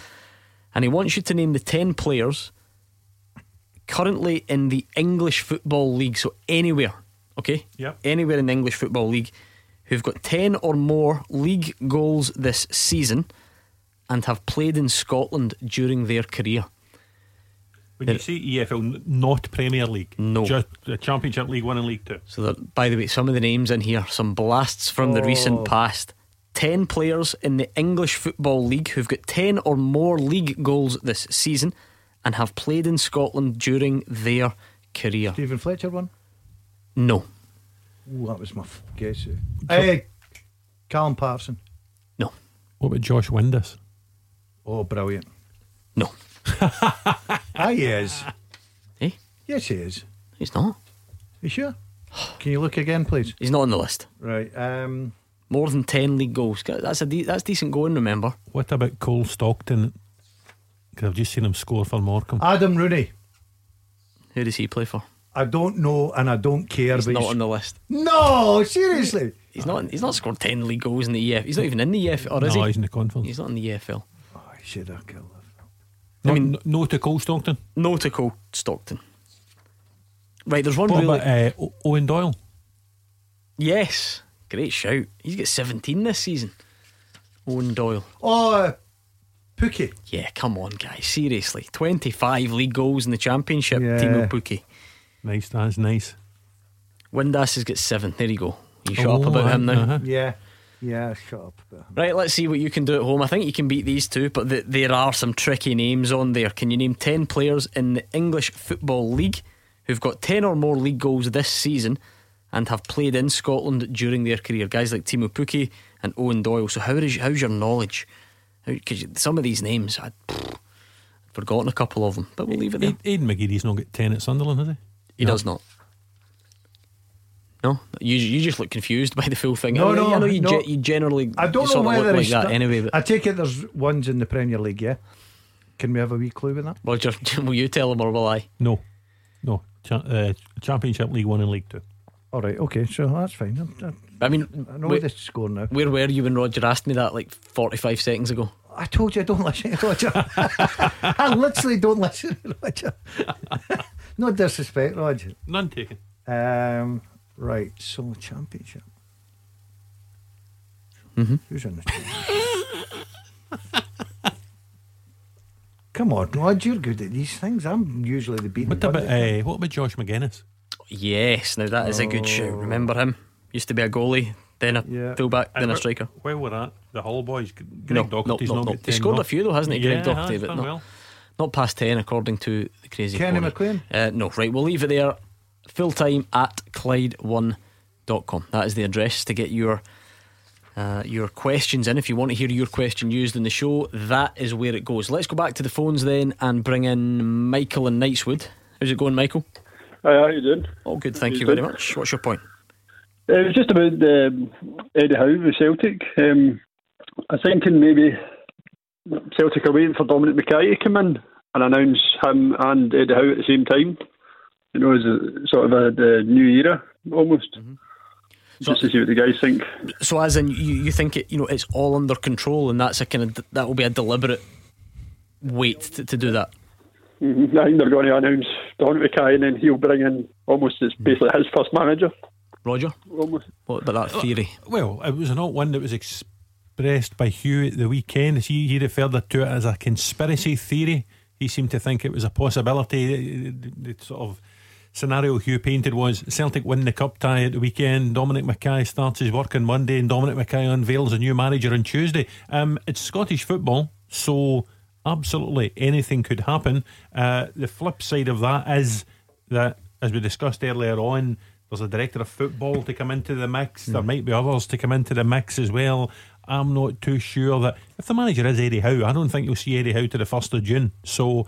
[0.74, 2.52] and he wants you to name the 10 players
[3.86, 6.18] currently in the English Football League.
[6.18, 6.92] So, anywhere,
[7.38, 7.66] okay?
[7.78, 8.00] Yep.
[8.04, 9.30] Anywhere in the English Football League
[9.92, 13.26] who've got 10 or more league goals this season
[14.08, 16.64] and have played in Scotland during their career.
[18.06, 20.44] When you say EFL, not Premier League, No.
[20.44, 22.20] just the Championship League One and League Two.
[22.26, 25.22] So, that, by the way, some of the names in here, some blasts from the
[25.22, 25.26] Oh.
[25.26, 26.14] recent past.
[26.54, 31.26] 10 players in the English Football League who've got 10 or more league goals this
[31.30, 31.72] season
[32.24, 34.52] and have played in Scotland during their
[34.94, 35.32] career.
[35.32, 36.10] Steven Fletcher one.
[36.94, 37.24] No.
[38.12, 39.26] Ooh, that was my f- guess.
[39.70, 39.80] Eh?
[39.80, 40.06] Hey,
[40.90, 41.58] Callum Parson.
[42.18, 42.32] No.
[42.78, 43.76] What about Josh Windass?
[44.66, 45.24] Oh, brilliant.
[45.96, 46.10] No.
[46.60, 48.24] Ah, he is.
[49.00, 49.10] Eh?
[49.46, 50.04] Yes, he is.
[50.38, 50.76] He's not.
[51.40, 51.74] You sure?
[52.38, 53.34] Can you look again, please?
[53.38, 54.06] He's not on the list.
[54.18, 54.50] Right.
[54.56, 55.12] Um,
[55.48, 56.62] More than 10 league goals.
[56.64, 58.34] That's a de- that's decent going, remember?
[58.52, 59.92] What about Cole Stockton?
[60.90, 62.40] Because I've just seen him score for Morecambe.
[62.42, 63.12] Adam Rooney.
[64.34, 65.02] Who does he play for?
[65.34, 66.96] I don't know, and I don't care.
[66.96, 67.78] He's but not on the list.
[67.88, 69.32] No, seriously.
[69.52, 69.90] He's not.
[69.90, 71.44] He's not scored ten league goals in the EF.
[71.44, 72.66] He's not even in the EFL, or is no, he?
[72.68, 73.26] he's in the conference.
[73.26, 74.02] He's not in the EFL.
[74.34, 75.30] Oh, I should have killed
[76.24, 76.30] him.
[76.30, 77.56] I mean, no to Cole Stockton.
[77.76, 78.98] No to Cole Stockton.
[80.46, 81.18] Right, there's one What really.
[81.18, 82.34] about uh, Eoin Doyle?
[83.58, 85.06] yes, great shout.
[85.22, 86.52] He's got 17 this season.
[87.46, 88.04] Eoin Doyle.
[88.22, 88.72] Oh, uh,
[89.56, 89.92] Pukki.
[90.06, 91.06] Yeah, come on, guys.
[91.06, 93.80] Seriously, 25 league goals in the championship.
[93.82, 93.98] Yeah.
[94.00, 94.62] Teemu Pukki.
[95.22, 96.14] Nice, that's nice.
[97.12, 98.14] Windass has got seven.
[98.16, 98.56] There you go.
[98.88, 99.82] You shut Oh, up about him now.
[99.82, 99.98] uh-huh.
[100.02, 100.34] Yeah.
[100.84, 101.62] Yeah, shut up.
[101.94, 103.22] Right, let's see what you can do at home.
[103.22, 106.32] I think you can beat these two, but th- there are some tricky names on
[106.32, 106.50] there.
[106.50, 109.42] Can you name 10 players in the English Football League
[109.84, 111.98] who've got 10 or more league goals this season
[112.52, 114.66] and have played in Scotland during their career?
[114.66, 115.70] Guys like Teemu Pukki
[116.02, 116.66] and Eoin Doyle.
[116.66, 118.08] So, how is, how's your knowledge?
[118.66, 120.58] Because some of these names, I'd, I'd
[121.32, 122.96] forgotten a couple of them, but we'll leave it there.
[123.04, 124.74] Aid- Aiden McGeady's not got 10 at Sunderland, has he?
[125.18, 125.30] He No.
[125.32, 125.62] does not.
[127.64, 129.74] No, you you just look confused by the full thing.
[129.74, 130.60] No, I, no, I know you, no.
[130.62, 132.80] ge- you generally I don't know sort of whether like that sta- anyway.
[132.82, 134.96] But I take it there's ones in the Premier League, yeah?
[135.78, 136.78] Can we have a wee clue with that?
[136.84, 138.48] Roger, will you tell him or will I?
[138.58, 138.80] No.
[139.44, 139.62] No.
[139.84, 141.80] Cha- uh, Championship League One and League Two.
[142.32, 143.58] All right, okay, so that's fine.
[143.82, 145.66] I'm- I mean, I know where, the score now.
[145.66, 148.50] where were you when Roger asked me that like 45 seconds ago?
[148.74, 150.12] I told you I don't listen to Roger.
[151.02, 152.92] I literally don't listen to Roger.
[154.16, 155.32] no disrespect, Roger.
[155.48, 155.98] None taken.
[156.26, 157.02] Um,
[157.42, 158.82] right, so championship.
[161.16, 161.36] Mm-hmm.
[161.48, 163.06] Who's in the championship?
[165.92, 167.66] Come on, Rod, you're good at these things.
[167.66, 168.70] I'm usually the beating.
[168.70, 170.42] What about, uh, what about Josh Magennis?
[170.88, 172.52] Yes, now that is a good shout.
[172.52, 173.14] Remember him?
[173.52, 175.14] Used to be a goalie, then a Yeah.
[175.16, 176.08] fullback, then And a striker.
[176.22, 176.72] Where were that?
[176.92, 177.52] The Hull boys.
[177.52, 178.64] Greg No, no, no, not no.
[178.64, 179.20] got He 10 scored more.
[179.20, 180.40] a few though, hasn't he, Yeah, Greg Docherty?
[180.40, 180.82] But done not, well.
[181.38, 183.46] not past 10 according to the crazy Kenny Pony.
[183.50, 183.82] McLean?
[183.90, 185.16] Uh, no, right, we'll leave it there.
[185.68, 188.46] Full time at Clyde1.com.
[188.50, 189.82] That is the address to get your
[190.76, 191.98] uh, your questions in.
[191.98, 194.84] If you want to hear your question used in the show, that is where it
[194.84, 195.10] goes.
[195.10, 198.48] Let's go back to the phones then and bring in Michael and Knightswood.
[198.80, 199.44] How's it going, Michael?
[200.02, 200.66] Hi, how you doing?
[200.84, 201.96] All good, thank You you very much.
[201.96, 202.40] What's your point?
[203.28, 204.50] Uh, it was just about um,
[204.96, 206.02] Eddie Howe with Celtic.
[206.18, 206.60] Um,
[207.30, 208.18] I was thinking maybe
[209.38, 211.18] Celtic are waiting for Dominic McKay to come in
[211.54, 213.98] and announce him and Eddie Howe at the same time.
[214.74, 217.56] You know, as a sort of a the new era almost.
[217.56, 217.74] Mm-hmm.
[218.60, 219.64] Just to see what the guys think.
[220.02, 223.00] So, as in, you, you think it, you know, it's all under control, and that's
[223.00, 224.40] a kind of that will be a deliberate
[225.42, 226.50] wait to, to do that.
[227.20, 227.58] Mm-hmm.
[227.58, 228.46] I think they're going to announce
[228.78, 232.10] Dominic McKay, and then he'll bring in almost it's basically his first manager.
[232.64, 233.46] Roger, almost.
[233.66, 234.48] What about that theory?
[234.68, 238.38] Well, it was not one that was expressed by Hugh at the weekend.
[238.38, 241.06] He he referred to it as a conspiracy theory.
[241.40, 243.50] He seemed to think it was a possibility.
[243.50, 244.40] The, the sort of
[244.92, 248.14] scenario Hugh painted was Celtic win the cup tie at the weekend.
[248.14, 251.82] Dominic McKay starts his work on Monday, and Dominic McKay unveils a new manager on
[251.82, 252.26] Tuesday.
[252.48, 254.66] Um, it's Scottish football, so
[255.04, 256.84] absolutely anything could happen.
[257.14, 259.04] Uh, the flip side of that is
[259.48, 261.38] that, as we discussed earlier on,
[261.70, 263.88] there's a director of football to come into the mix.
[263.88, 263.92] Mm.
[263.92, 266.10] There might be others to come into the mix as well.
[266.46, 269.56] I'm not too sure that if the manager is Eddie Howe, I don't think you'll
[269.56, 270.92] see Eddie Howe to the 1st of June.
[271.04, 271.46] So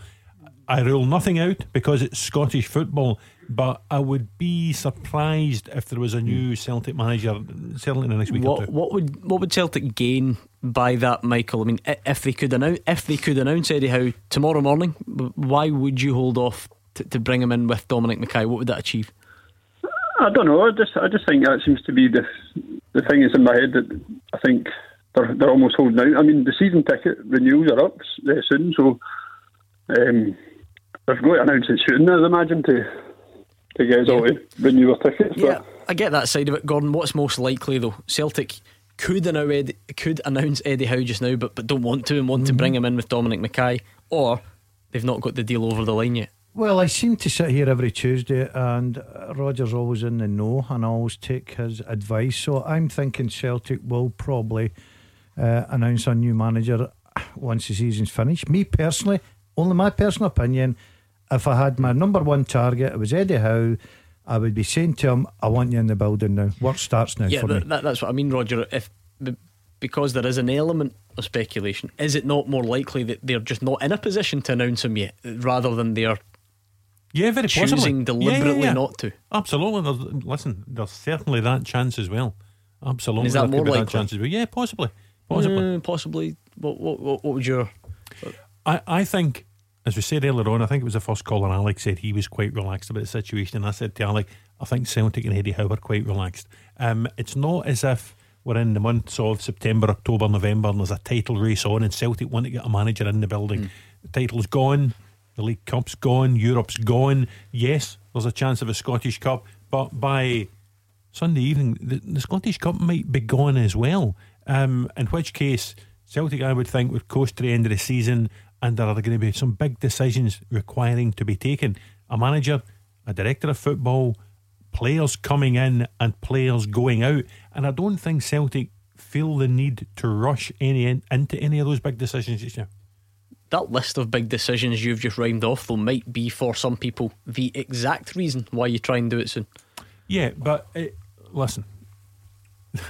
[0.67, 3.19] I rule nothing out because it's Scottish football.
[3.49, 7.35] But I would be surprised if there was a new Celtic manager,
[7.77, 8.73] certainly in the next week what, or two.
[8.73, 11.63] What would what would Celtic gain by that, Michael?
[11.63, 14.91] I mean, if they could announce if they could announce Eddie Howe tomorrow morning,
[15.35, 18.47] why would you hold off to, to bring him in with Dominic McKay?
[18.47, 19.13] What would that achieve?
[20.19, 20.63] I don't know.
[20.63, 22.23] I just I just think that seems to be the
[22.93, 24.01] the thing is in my head that
[24.33, 24.69] I think
[25.15, 26.19] they're they're almost holding out.
[26.19, 27.99] I mean, the season ticket renewals are up
[28.29, 28.99] uh, soon, so
[29.89, 30.37] um,
[31.07, 32.09] they've got to announce it soon.
[32.09, 32.85] I'd imagine to
[33.77, 35.37] to get us all to renew our tickets.
[35.37, 36.93] Yeah, I get that side of it, Gordon.
[36.93, 37.95] What's most likely though?
[38.07, 38.57] Celtic
[38.97, 42.29] could announce Eddie, could announce Eddie Howe just now, but but don't want to and
[42.29, 42.49] want mm-hmm.
[42.49, 43.81] to bring him in with Dominic McKay,
[44.11, 44.41] or
[44.91, 46.31] they've not got the deal over the line yet.
[46.57, 49.03] Well, I seem to sit here every Tuesday, and
[49.35, 52.37] Roger's always in the know, and I always take his advice.
[52.37, 54.73] So I'm thinking Celtic will probably
[55.37, 56.93] uh, announce a new manager
[57.35, 58.49] once the season's finished.
[58.49, 59.19] Me personally,
[59.57, 60.77] only my personal opinion,
[61.35, 63.77] if I had my number one target, it was Eddie Howe.
[64.27, 66.51] I would be saying to him, "I want you in the building now.
[66.61, 68.67] Work starts now yeah, for that, me." That's what I mean, Roger.
[68.73, 68.91] If
[69.81, 73.63] because there is an element of speculation, is it not more likely that they're just
[73.63, 76.19] not in a position to announce him yet, rather than they're
[77.13, 78.05] yeah, very choosing possibly.
[78.05, 78.73] deliberately yeah, yeah, yeah.
[78.73, 79.13] not to?
[79.31, 79.83] Absolutely.
[79.83, 82.35] There's, listen, there's certainly that chance as well.
[82.85, 83.81] Absolutely, is that more likely?
[83.81, 84.29] That chance as well.
[84.29, 84.89] Yeah, possibly,
[85.29, 86.37] possibly, mm, possibly.
[86.57, 87.71] What, what, what, what would your?
[88.65, 89.47] I, I think
[89.87, 92.13] as we said earlier on, I think it was the first caller, Alex said he
[92.13, 93.59] was quite relaxed about the situation.
[93.59, 96.49] And I said to Alex, I think Celtic and Eddie Howe are quite relaxed.
[96.79, 100.91] Um, it's not as if we're in the months of September, October, November, and there's
[100.91, 103.63] a title race on, and Celtic want to get a manager in the building.
[103.63, 103.71] Mm.
[104.03, 104.95] The title's gone,
[105.35, 107.27] the League Cup's gone, Europe's gone.
[107.51, 110.49] Yes, there's a chance of a Scottish Cup, but by
[111.13, 114.17] Sunday evening, the, the Scottish Cup might be gone as well.
[114.47, 115.75] Um, in which case,
[116.05, 118.31] Celtic, I would think, would coast to the end of the season
[118.65, 121.77] and there are going to be some big decisions requiring to be taken.
[122.09, 122.63] A manager,
[123.07, 124.17] a director of football,
[124.73, 127.25] players coming in and players going out.
[127.55, 131.67] And I don't think Celtic feel the need to rush any in, into any of
[131.67, 132.69] those big decisions just now.
[133.51, 137.13] That list of big decisions you've just rhymed off, though, might be for some people
[137.27, 139.47] the exact reason why you try and do it soon.
[140.09, 140.85] Yeah, but uh,
[141.33, 141.67] listen.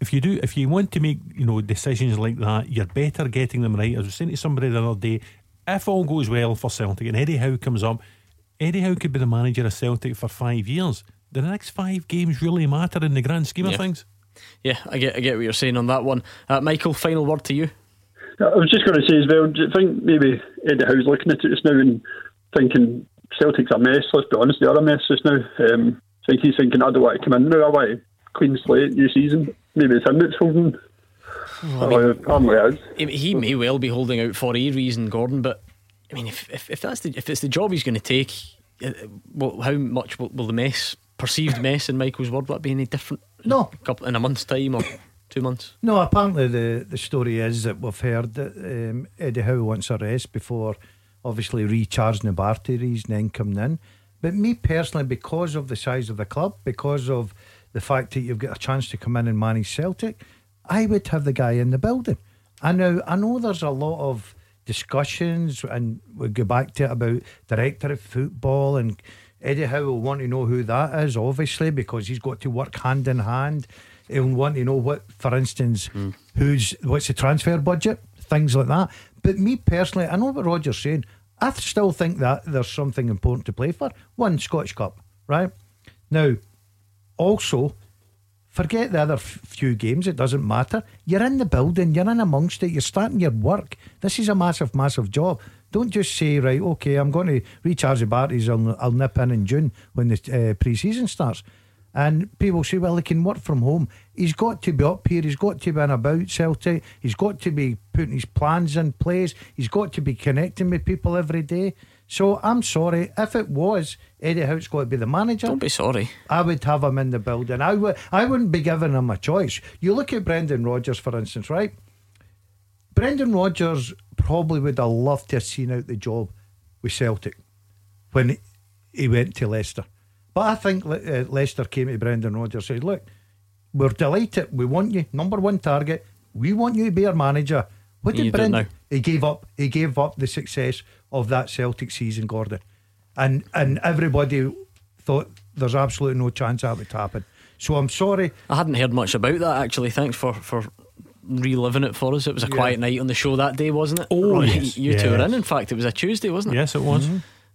[0.00, 3.28] if you do, if you want to make you know decisions like that, you're better
[3.28, 3.92] getting them right.
[3.92, 5.20] As I was saying to somebody the other day,
[5.68, 8.02] if all goes well for Celtic and Eddie Howe comes up,
[8.58, 11.04] Eddie Howe could be the manager of Celtic for five years.
[11.32, 13.72] Do the next five games really matter in the grand scheme yeah.
[13.72, 14.04] of things?
[14.64, 16.22] Yeah, I get, I get what you're saying on that one.
[16.48, 17.70] Uh, Michael, final word to you.
[18.40, 19.46] I was just going to say as well.
[19.46, 22.00] Do you think maybe Eddie Howe's looking at it just now and
[22.56, 23.06] thinking
[23.38, 24.04] Celtic's a mess?
[24.12, 25.36] Let's be honest, they are a mess just now.
[25.58, 27.66] Um, I think he's thinking, I don't want to come in now.
[27.66, 28.02] I want to
[28.32, 29.54] clean slate, new season.
[29.74, 30.76] Maybe it's him that's holding.
[31.62, 35.42] Well, I mean, he, he may well be holding out for a reason, Gordon.
[35.42, 35.62] But
[36.10, 38.32] I mean, if if, if that's the if it's the job he's going to take,
[38.84, 38.92] uh,
[39.32, 42.70] well, how much will, will, the mess, perceived mess, in Michael's word, will that be
[42.70, 43.22] any different?
[43.44, 44.82] No, in a, couple, in a month's time or
[45.28, 45.74] two months.
[45.82, 49.98] No, apparently the the story is that we've heard that um, Eddie Howe wants a
[49.98, 50.76] rest before,
[51.24, 53.78] obviously recharging the batteries and then coming in.
[54.22, 57.34] But me personally, because of the size of the club, because of
[57.72, 60.22] the fact that you've got a chance to come in and manage Celtic,
[60.64, 62.18] I would have the guy in the building.
[62.62, 64.34] I know I know there's a lot of
[64.66, 69.00] discussions and we'll go back to it about director of football and
[69.42, 72.76] Eddie Howe will want to know who that is, obviously, because he's got to work
[72.76, 73.66] hand in hand.
[74.06, 76.14] He'll want to know what, for instance, mm.
[76.36, 78.90] who's what's the transfer budget, things like that.
[79.22, 81.04] But me personally, I know what Roger's saying.
[81.40, 83.90] I still think that there's something important to play for.
[84.16, 85.50] One Scotch Cup, right?
[86.10, 86.36] Now,
[87.20, 87.74] also,
[88.48, 90.82] forget the other f- few games, it doesn't matter.
[91.04, 93.76] You're in the building, you're in amongst it, you're starting your work.
[94.00, 95.38] This is a massive, massive job.
[95.70, 99.30] Don't just say, right, okay, I'm going to recharge the batteries, I'll, I'll nip in
[99.32, 101.42] in June when the uh, pre season starts.
[101.92, 103.88] And people say, well, he can work from home.
[104.14, 105.22] He's got to be up here.
[105.22, 106.84] He's got to be in about Celtic.
[107.00, 109.34] He's got to be putting his plans in place.
[109.54, 111.74] He's got to be connecting with people every day.
[112.06, 113.10] So I'm sorry.
[113.18, 116.10] If it was Eddie Howe's got to be the manager, Don't be sorry.
[116.28, 117.60] I would have him in the building.
[117.60, 117.96] I would.
[118.12, 119.60] I wouldn't be giving him a choice.
[119.80, 121.72] You look at Brendan Rodgers, for instance, right?
[122.94, 126.30] Brendan Rodgers probably would have loved to have seen out the job
[126.82, 127.36] with Celtic
[128.12, 128.36] when
[128.92, 129.84] he went to Leicester.
[130.34, 133.06] But I think Le- uh, Leicester came to Brendan Rodgers and said, Look,
[133.72, 134.48] we're delighted.
[134.56, 135.06] We want you.
[135.12, 136.04] Number one target.
[136.34, 137.66] We want you to be our manager.
[138.02, 138.68] What did Brendan?
[138.88, 139.46] He gave up.
[139.56, 140.82] He gave up the success
[141.12, 142.60] of that Celtic season, Gordon.
[143.16, 144.52] And and everybody
[145.02, 147.24] thought there's absolutely no chance that would happen.
[147.58, 148.32] So I'm sorry.
[148.48, 149.90] I hadn't heard much about that actually.
[149.90, 150.64] Thanks for for
[151.28, 152.26] reliving it for us.
[152.26, 152.56] It was a Yeah.
[152.56, 154.06] quiet night on the show that day, wasn't it?
[154.10, 155.28] Oh, Right, yes, you two were yes.
[155.28, 155.34] in.
[155.34, 156.58] In fact, it was a Tuesday, wasn't it?
[156.58, 157.08] Yes, it was.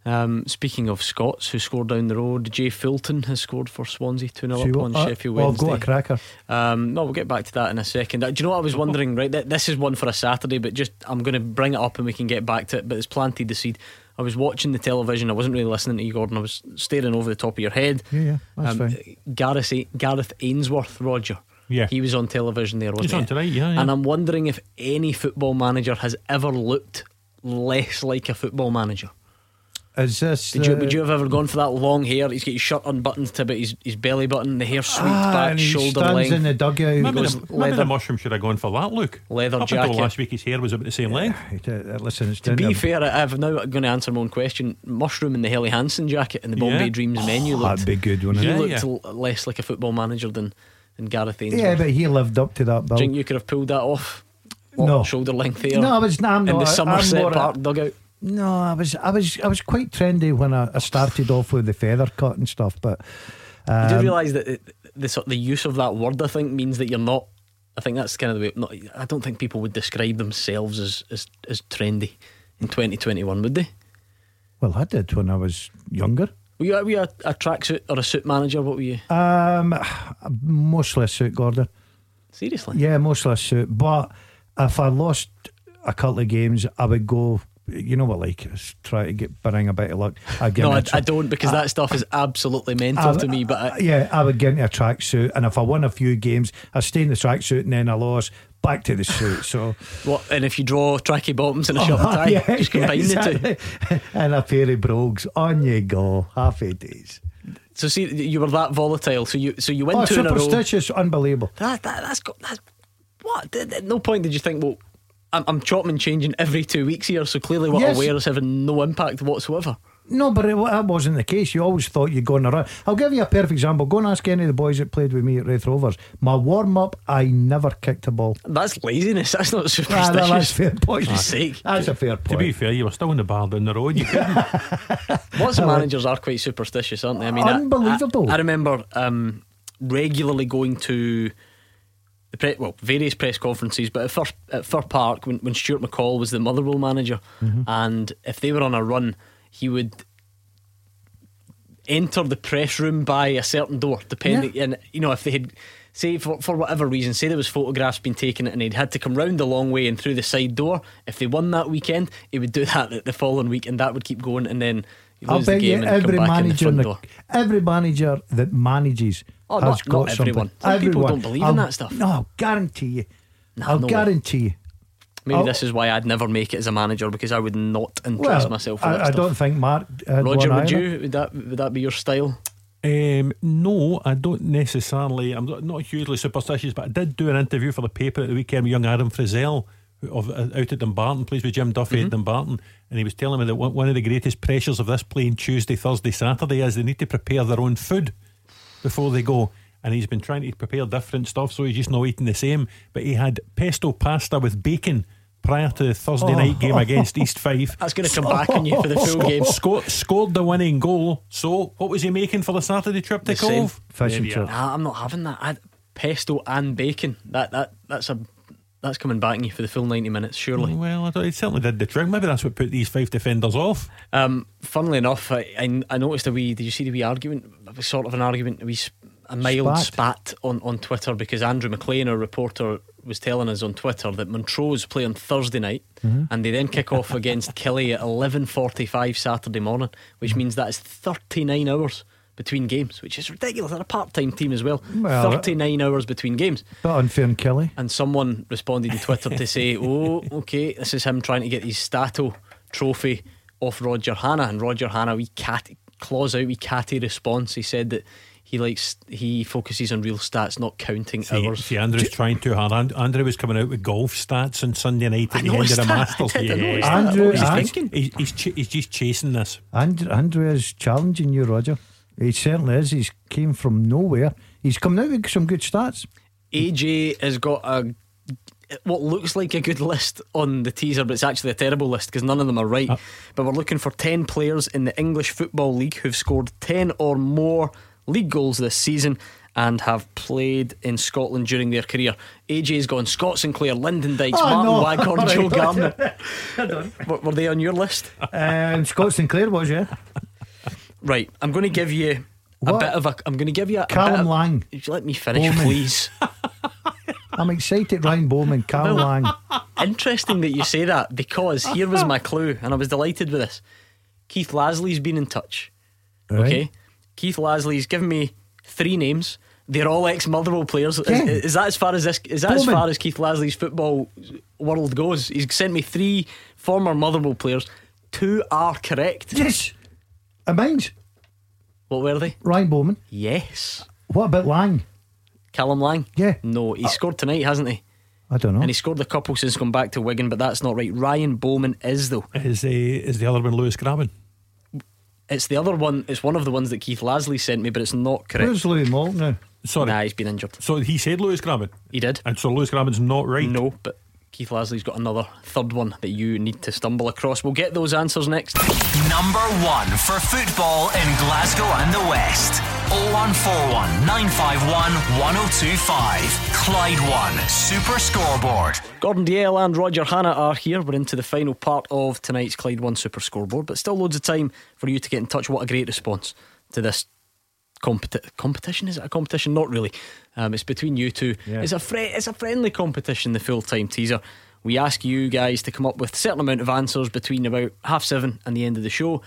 [0.07, 4.29] Um, speaking of Scots who scored down the road, Jay Fulton has scored for Swansea
[4.29, 6.19] 2 0 See up on uh, Sheffield well, I've got a cracker.
[6.47, 8.23] Um, no, we'll get back to that in a second.
[8.23, 9.15] Uh, Do you know what I was wondering?
[9.15, 11.79] Right, th- this is one for a Saturday, but just I'm going to bring it
[11.79, 12.87] up and we can get back to it.
[12.87, 13.79] But it's planted the seed.
[14.17, 15.29] I was watching the television.
[15.29, 16.37] I wasn't really listening to you, Gordon.
[16.37, 18.01] I was staring over the top of your head.
[18.11, 19.15] Yeah, yeah, that's Um, fine.
[19.33, 21.37] Gareth Gareth Ainsworth, Roger.
[21.67, 21.87] Yeah.
[21.89, 23.81] he was on television there, wasn't He's on tonight, yeah, yeah.
[23.81, 27.03] And I'm wondering if any football manager has ever looked
[27.41, 29.09] less like a football manager.
[29.97, 30.51] Is this?
[30.51, 32.27] Did you, would you have ever gone for that long hair?
[32.29, 35.31] He's got his shirt unbuttoned to about his, his belly button, the hair swept Ah,
[35.33, 36.31] back, and he shoulder stands length.
[36.33, 36.97] in the dugout.
[36.97, 39.21] Maybe, goes the, maybe leather- the mushroom should have gone for that look.
[39.29, 39.85] Leather Up jacket.
[39.89, 41.37] until last week, his hair was about the same length.
[41.67, 44.75] Uh, Listen, it's To be to- fair, I've now going to answer my own question.
[44.85, 46.89] Mushroom in the Helly Hansen jacket and the Bombay Yeah.
[46.89, 47.69] Dreams menu Oh, looked.
[47.79, 48.57] that'd be good, wouldn't he it?
[48.81, 50.53] looked Yeah, less like a football manager than,
[50.97, 51.61] than Gareth Ainsworth.
[51.61, 53.81] Yeah, but he lived up to that Do you think you could have pulled that
[53.81, 54.25] off?
[54.75, 55.03] What, No.
[55.03, 55.79] shoulder length there.
[55.79, 56.19] No, I was.
[56.19, 56.59] No, I'm in not.
[56.59, 57.93] the Somerset Park dugout.
[58.21, 58.95] No, I was.
[58.95, 59.39] I was.
[59.41, 62.75] I was quite trendy when I, I started off with the feather cut and stuff.
[62.81, 63.01] But
[63.67, 64.59] You do um, realise that
[64.95, 67.27] the sort- the use of that word, I think, means that you're not.
[67.77, 68.51] I think that's kind of the way.
[68.55, 72.13] Not, I don't think people would describe themselves as as, as trendy
[72.61, 73.69] in 2021, would they?
[74.61, 76.29] well, I did when I was younger.
[76.57, 78.61] Were you, were you a, a tracksuit or a suit manager?
[78.61, 78.99] What were you?
[79.09, 79.75] Um,
[80.41, 81.67] mostly a suit, Gordon.
[82.31, 82.77] Seriously?
[82.77, 83.77] Yeah, mostly a suit.
[83.77, 84.11] But
[84.57, 85.29] if I lost
[85.83, 87.41] a couple of games, I would go.
[87.67, 88.47] You know what, like
[88.83, 90.19] try to get bring a bit of luck.
[90.39, 93.27] I No, I, a tra- I don't because that stuff is absolutely mental I- to
[93.27, 93.43] me.
[93.43, 96.15] But I, yeah, I would get into a tracksuit, and if I won a few
[96.15, 98.31] games, I stay in the tracksuit, and then I lost
[98.61, 99.45] back to the suit.
[99.45, 100.29] So what?
[100.29, 102.71] And if you draw tracky bottoms and a oh, shirt and tie, Oh, yeah, just
[102.71, 103.57] combine yeah, the
[103.89, 103.99] two.
[104.13, 106.27] and a pair of brogues, on you go.
[106.35, 107.19] Happy days.
[107.73, 109.25] So see, you were that volatile.
[109.25, 110.37] So you so you win Oh, two in a row.
[110.37, 111.51] superstitious, unbelievable.
[111.55, 112.59] That, that that's got that's
[113.23, 113.55] what?
[113.55, 114.77] At at no point did you think, well,
[115.35, 117.95] I'm, I'm chopping and changing every two weeks here, so clearly what Yes.
[117.95, 119.77] I wear is having no impact whatsoever.
[120.07, 121.55] No, but it, that wasn't the case.
[121.55, 122.67] You always thought you'd go on a run.
[122.85, 123.87] I'll give you a perfect example.
[123.87, 125.97] Go and ask any of the boys that played with me at Raith Rovers.
[126.21, 128.37] My warm up, I never kicked a ball.
[128.45, 129.31] That's laziness.
[129.31, 130.29] That's not Ah, superstitious.
[130.29, 131.07] that's fair point.
[131.07, 131.59] For sake.
[131.63, 132.29] That's a fair point.
[132.29, 133.97] To be fair, you were still in the bar down the road.
[133.97, 134.35] You couldn't.
[135.39, 137.27] Lots of managers are quite superstitious, aren't they?
[137.27, 138.29] I mean, I- Unbelievable.
[138.29, 139.41] I, I remember um,
[139.81, 141.31] regularly going to
[142.35, 145.81] the pre- well various press conferences, but at Fir, at Fir Park when, when Stuart
[145.81, 147.61] McCall was the Motherwell manager, Mm-hmm.
[147.67, 149.15] and if they were on a run,
[149.49, 149.93] he would
[151.87, 155.53] enter the press room by a certain door, depending, and you know if they had.
[155.97, 158.99] Say for, for whatever reason, say there was photographs being taken and he'd had to
[158.99, 160.81] come round the long way and through the side door.
[161.07, 163.93] If they won that weekend, he would do that the- the following week, and that
[163.93, 164.45] would keep going.
[164.45, 164.85] And then
[165.25, 166.97] I'll the bet you game and come every back in the manager, in the,
[167.29, 170.49] every manager that manages Oh, has not- got not everyone.
[170.59, 170.71] something.
[170.71, 171.91] Some people don't believe in I'll- that stuff.
[171.91, 173.05] No, I'll guarantee you.
[173.57, 173.91] Nah, I'll no way.
[173.93, 174.53] guarantee you.
[175.27, 177.55] Maybe I'll- this is why I'd never make it as a manager because I would
[177.55, 179.87] not interest Well, myself in I, that I don't think Mark.
[180.07, 180.81] Had Roger, would either.
[180.81, 180.99] you?
[181.01, 182.37] Would that would that be your style?
[182.83, 185.31] Um, no, I don't necessarily.
[185.31, 188.27] I'm not, not hugely superstitious, but I did do an interview for the paper at
[188.29, 189.65] the weekend with young Adam Frizzell
[190.01, 192.05] who- of uh, out at Dumbarton, plays with Jim Duffy Mm-hmm.
[192.05, 192.59] at Dumbarton,
[192.91, 195.35] and he was telling me that one, one of the greatest pressures of this playing
[195.37, 198.13] Tuesday, Thursday, Saturday is they need to prepare their own food
[198.85, 199.51] before they go.
[199.83, 202.67] And he's been trying to prepare different stuff, so he's just not eating the same.
[202.93, 205.05] But he had pesto pasta with bacon
[205.43, 206.37] prior to the Thursday Oh.
[206.43, 207.77] night game against East Fife.
[207.77, 209.43] That's going to come back on you for the full game.
[209.45, 211.23] Scored, scored the winning goal.
[211.29, 213.61] So, what was he making for the Saturday trip to The same.
[213.63, 213.81] Cove?
[213.89, 214.45] Fish and There you are.
[214.47, 214.57] chips.
[214.57, 215.37] Uh, nah, I'm not having that.
[215.41, 215.57] I,
[215.93, 217.17] pesto and bacon.
[217.25, 218.17] That that that's a
[218.81, 220.73] that's coming back on you for the full ninety minutes, surely.
[220.73, 222.07] Well, I thought it certainly did the trick.
[222.07, 223.89] Maybe that's what put these five defenders off.
[224.13, 226.53] Um, funnily enough, I, I I noticed a wee.
[226.53, 227.51] Did you see the wee argument?
[227.67, 228.61] It was sort of an argument.
[228.61, 228.77] A wee,
[229.27, 230.29] a mild Spat.
[230.29, 234.27] spat, on, on Twitter because Andrew McLean, our reporter, was telling us on Twitter that
[234.27, 236.27] Montrose play on Thursday night Mhm.
[236.29, 239.89] and they then kick off against Kelly at 11.45 Saturday morning,
[240.19, 242.03] which means that is 39 hours
[242.35, 243.71] between games, which is ridiculous.
[243.71, 244.83] They're a part-time team as well.
[244.95, 246.63] Well, 39 hours between games.
[246.83, 247.71] Bit unfair on Kelly.
[247.77, 251.63] And someone responded on Twitter to say, "Oh, okay, this is him trying to get
[251.63, 252.35] his Stato
[252.71, 253.23] trophy
[253.59, 257.55] off Roger Hannah." And Roger Hannah, we cat claws out, we catty response.
[257.55, 258.03] He said that
[258.47, 261.65] he likes he focuses on real stats, not counting See, hours.
[261.65, 262.71] see, Andrew's trying too hard.
[262.73, 265.61] And, Andrew was coming out with golf stats on Sunday night at I the end
[265.63, 265.87] of the that.
[265.87, 266.31] Masters.
[266.35, 266.97] I did, I Yeah.
[266.97, 267.89] Andrew- What Andrew- thinking?
[267.97, 269.59] He's, he's, ch- he's just chasing this.
[269.73, 271.79] Andrew, Andrew is challenging you, Roger.
[272.19, 272.91] He certainly is.
[272.91, 274.33] He's came from nowhere.
[274.63, 276.05] He's coming out with some good stats.
[276.53, 277.93] AJ has got a
[278.83, 282.09] what looks like a good list on the teaser, but it's actually a terrible list
[282.09, 282.89] because none of them are right.
[283.35, 287.15] But we're looking for 10 players in the English Football League who've scored 10 or
[287.15, 287.71] more
[288.07, 289.19] league goals this season
[289.55, 292.15] and have played in Scotland during their career.
[292.49, 294.81] AJ's gone Scott Sinclair, Lyndon Dykes, Oh, Martin no.
[294.81, 295.35] Waghorn, All right.
[295.35, 296.91] Joe Garner.
[297.07, 298.11] Were- Were they on your list?
[298.33, 299.85] Um, Scott Sinclair was, yeah.
[301.05, 302.25] Right, I'm going to give you
[302.65, 303.15] a bit of a.
[303.25, 303.85] I'm going to give you a.
[303.85, 304.63] Callum of- Lang.
[304.87, 305.63] Let me finish, Bowman.
[305.65, 306.09] please?
[307.33, 308.03] I'm excited.
[308.05, 309.25] Ryan Bowman, Carl Well, Lang.
[309.81, 313.41] Interesting that you say that because here was my clue, and I was delighted with
[313.41, 313.61] this.
[314.29, 315.71] Keith Lasley's been in touch.
[316.29, 316.39] Right.
[316.45, 316.71] Okay,
[317.15, 318.31] Keith Lasley's given me
[318.63, 319.37] three names.
[319.67, 320.99] They're all ex Motherwell players.
[320.99, 321.23] Is, Yeah.
[321.25, 322.19] is that as far as this?
[322.29, 324.09] Is that as far as Keith Lasley's football
[324.59, 325.27] world goes?
[325.27, 327.67] He's sent me three former Motherwell players.
[328.11, 329.33] Two are correct.
[329.33, 329.73] Yes.
[330.47, 330.91] And mine's
[331.87, 332.35] What were they?
[332.41, 332.97] Ryan Bowman.
[333.09, 333.83] Yes.
[334.07, 334.83] What about Lang?
[335.51, 336.05] Callum Lang.
[336.15, 336.35] Yeah.
[336.43, 337.83] No, he scored tonight, hasn't he?
[338.29, 338.61] I don't know.
[338.61, 340.93] And he scored a couple since gone back to Wigan, but that's not right.
[340.93, 342.25] Ryan Bowman is though.
[342.33, 344.09] Is, uh, is the other one Lewis Graben?
[345.29, 346.05] It's the other one.
[346.07, 348.47] It's one of the ones that Keith Lasley sent me, but it's not correct.
[348.47, 349.35] Where's Louis Moulton now?
[349.63, 349.87] Sorry.
[349.87, 350.55] Nah, he's been injured.
[350.61, 351.69] So he said Lewis Graben?
[351.91, 352.21] He did.
[352.25, 353.49] And so Lewis Graben's not right?
[353.49, 353.99] No, but
[354.35, 357.41] Keith Lasley's got another third one that you need to stumble across.
[357.41, 358.57] We'll get those answers next.
[359.07, 362.59] Number one for football in Glasgow and the West.
[362.91, 364.91] 0141 951
[365.21, 366.19] 1025.
[366.51, 368.75] Clyde One Super Scoreboard.
[368.99, 370.81] Gordon Dalziel and Roger Hannah are here.
[370.81, 374.21] We're into the final part of tonight's Clyde One Super Scoreboard, but still loads of
[374.21, 375.49] time for you to get in touch.
[375.49, 376.35] What a great response
[376.73, 377.05] to this
[377.81, 378.89] competi- competition.
[378.89, 379.53] Is it a competition?
[379.53, 379.93] Not really.
[380.37, 381.35] Um, it's between you two.
[381.45, 381.61] Yeah.
[381.61, 383.31] It's a fri- it's a friendly competition.
[383.33, 384.19] The full time teaser.
[384.63, 387.71] We ask you guys to come up with a certain amount of answers between about
[387.83, 389.21] half seven and the end of the show,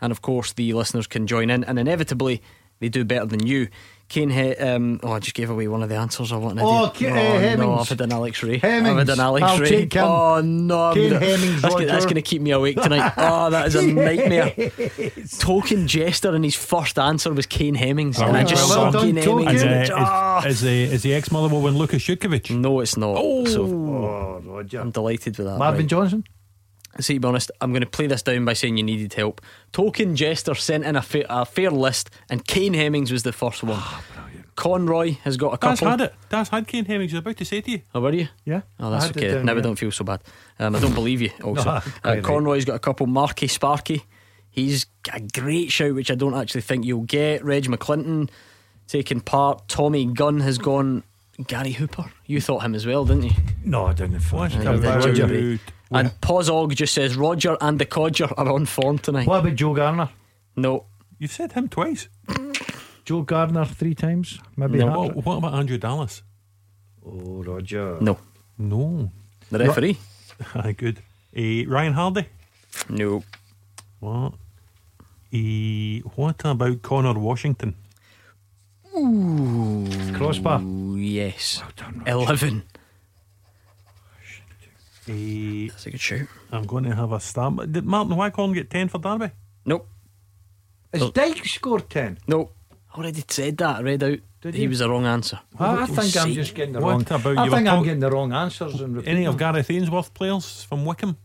[0.00, 1.64] and of course the listeners can join in.
[1.64, 2.42] And inevitably,
[2.78, 3.68] they do better than you.
[4.14, 6.62] Kane, he- um, oh, I just gave away one of the answers I wanted.
[6.64, 7.06] Oh, to do.
[7.10, 8.54] K- uh, no, I've had an Alex Ray.
[8.54, 8.98] I've Hemmings.
[8.98, 9.68] had an Alex I'll Ray.
[9.68, 10.04] take him.
[10.04, 12.14] Oh no, I'm Kane gonna- Hemmings, that's, gonna, that's Roger.
[12.14, 13.12] going to keep me awake tonight.
[13.18, 14.54] Oh, that is a nightmare.
[15.38, 18.98] Token Jester, and his first answer was Kane Hemmings, and I Oh, just well saw
[19.00, 19.46] done, Kane Token.
[19.46, 19.62] Hemmings.
[19.62, 20.38] Is, and uh, ah.
[20.46, 22.56] is, is, the, is the ex Motherwell one Lucas Jutkiewicz?
[22.56, 23.16] No, it's not.
[23.18, 24.80] Oh, So Oh, Roger.
[24.80, 25.58] I'm delighted with that.
[25.58, 25.86] Marvin right.
[25.88, 26.24] Johnson.
[27.00, 29.40] See, to be honest, I'm going to play this down by saying you needed help.
[29.72, 33.62] Token Jester sent in a, fa- a fair list, and Kane Hemmings was the first
[33.64, 33.82] one.
[34.56, 35.90] Conroy has got a That's couple.
[35.90, 36.14] had it.
[36.28, 37.12] That's had Kane Hemmings.
[37.12, 37.80] I was about to say to you.
[37.94, 38.28] Oh, were you?
[38.44, 38.60] Yeah.
[38.78, 39.34] Oh, that's I had it okay.
[39.34, 39.64] down, Never yeah.
[39.64, 40.20] don't feel so bad.
[40.60, 41.30] Um, I don't believe you.
[41.42, 42.20] Also, No, uh.
[42.22, 43.06] Conroy's got a couple.
[43.06, 44.04] Marky Sparky,
[44.50, 47.44] he's a great shout, which I don't actually think you'll get.
[47.44, 48.30] Reg McClinton
[48.86, 49.66] taking part.
[49.68, 51.02] Tommy Gunn has gone.
[51.48, 53.30] Gary Hooper, you thought him as well, didn't you?
[53.64, 54.20] No, I didn't.
[54.30, 55.56] What Yeah,
[55.94, 59.26] about you did, And Pozog just says Roger and the Codger are on form tonight.
[59.26, 60.08] What about Joe Garner?
[60.56, 60.86] No,
[61.18, 62.08] You've said him twice.
[63.04, 65.00] Joe Garner three times, maybe No.
[65.00, 66.22] What, what about Andrew Dallas?
[67.06, 67.98] Oh, Roger.
[68.00, 68.18] no.
[68.58, 69.10] No.
[69.50, 69.98] The referee?
[70.54, 70.98] Aye, good.
[71.36, 72.26] Uh, Ryan Hardie?
[72.88, 73.22] No.
[74.00, 74.34] What?
[75.32, 77.74] Eh, what about Conor Washington?
[78.96, 79.86] Ooh.
[80.14, 80.60] Crossbar.
[80.60, 81.62] Ooh, yes.
[82.06, 82.62] Eleven.
[85.08, 86.28] Eh, That's a good shout.
[86.52, 87.72] I'm going to have a stab.
[87.72, 89.30] Did Martin Waghorn get 10 for Derby?
[89.66, 89.88] Nope.
[90.92, 92.18] Has Dyke scored 10?
[92.26, 92.54] Nope.
[92.92, 93.76] I already said that.
[93.76, 94.18] I read out.
[94.40, 94.68] Did he you?
[94.68, 95.40] was the wrong answer.
[95.58, 97.00] I, I For think I'm just getting the What wrong.
[97.20, 99.36] about I you think I'm getting the wrong answers and Any of.
[99.38, 101.16] Gareth Ainsworth players from Wycombe?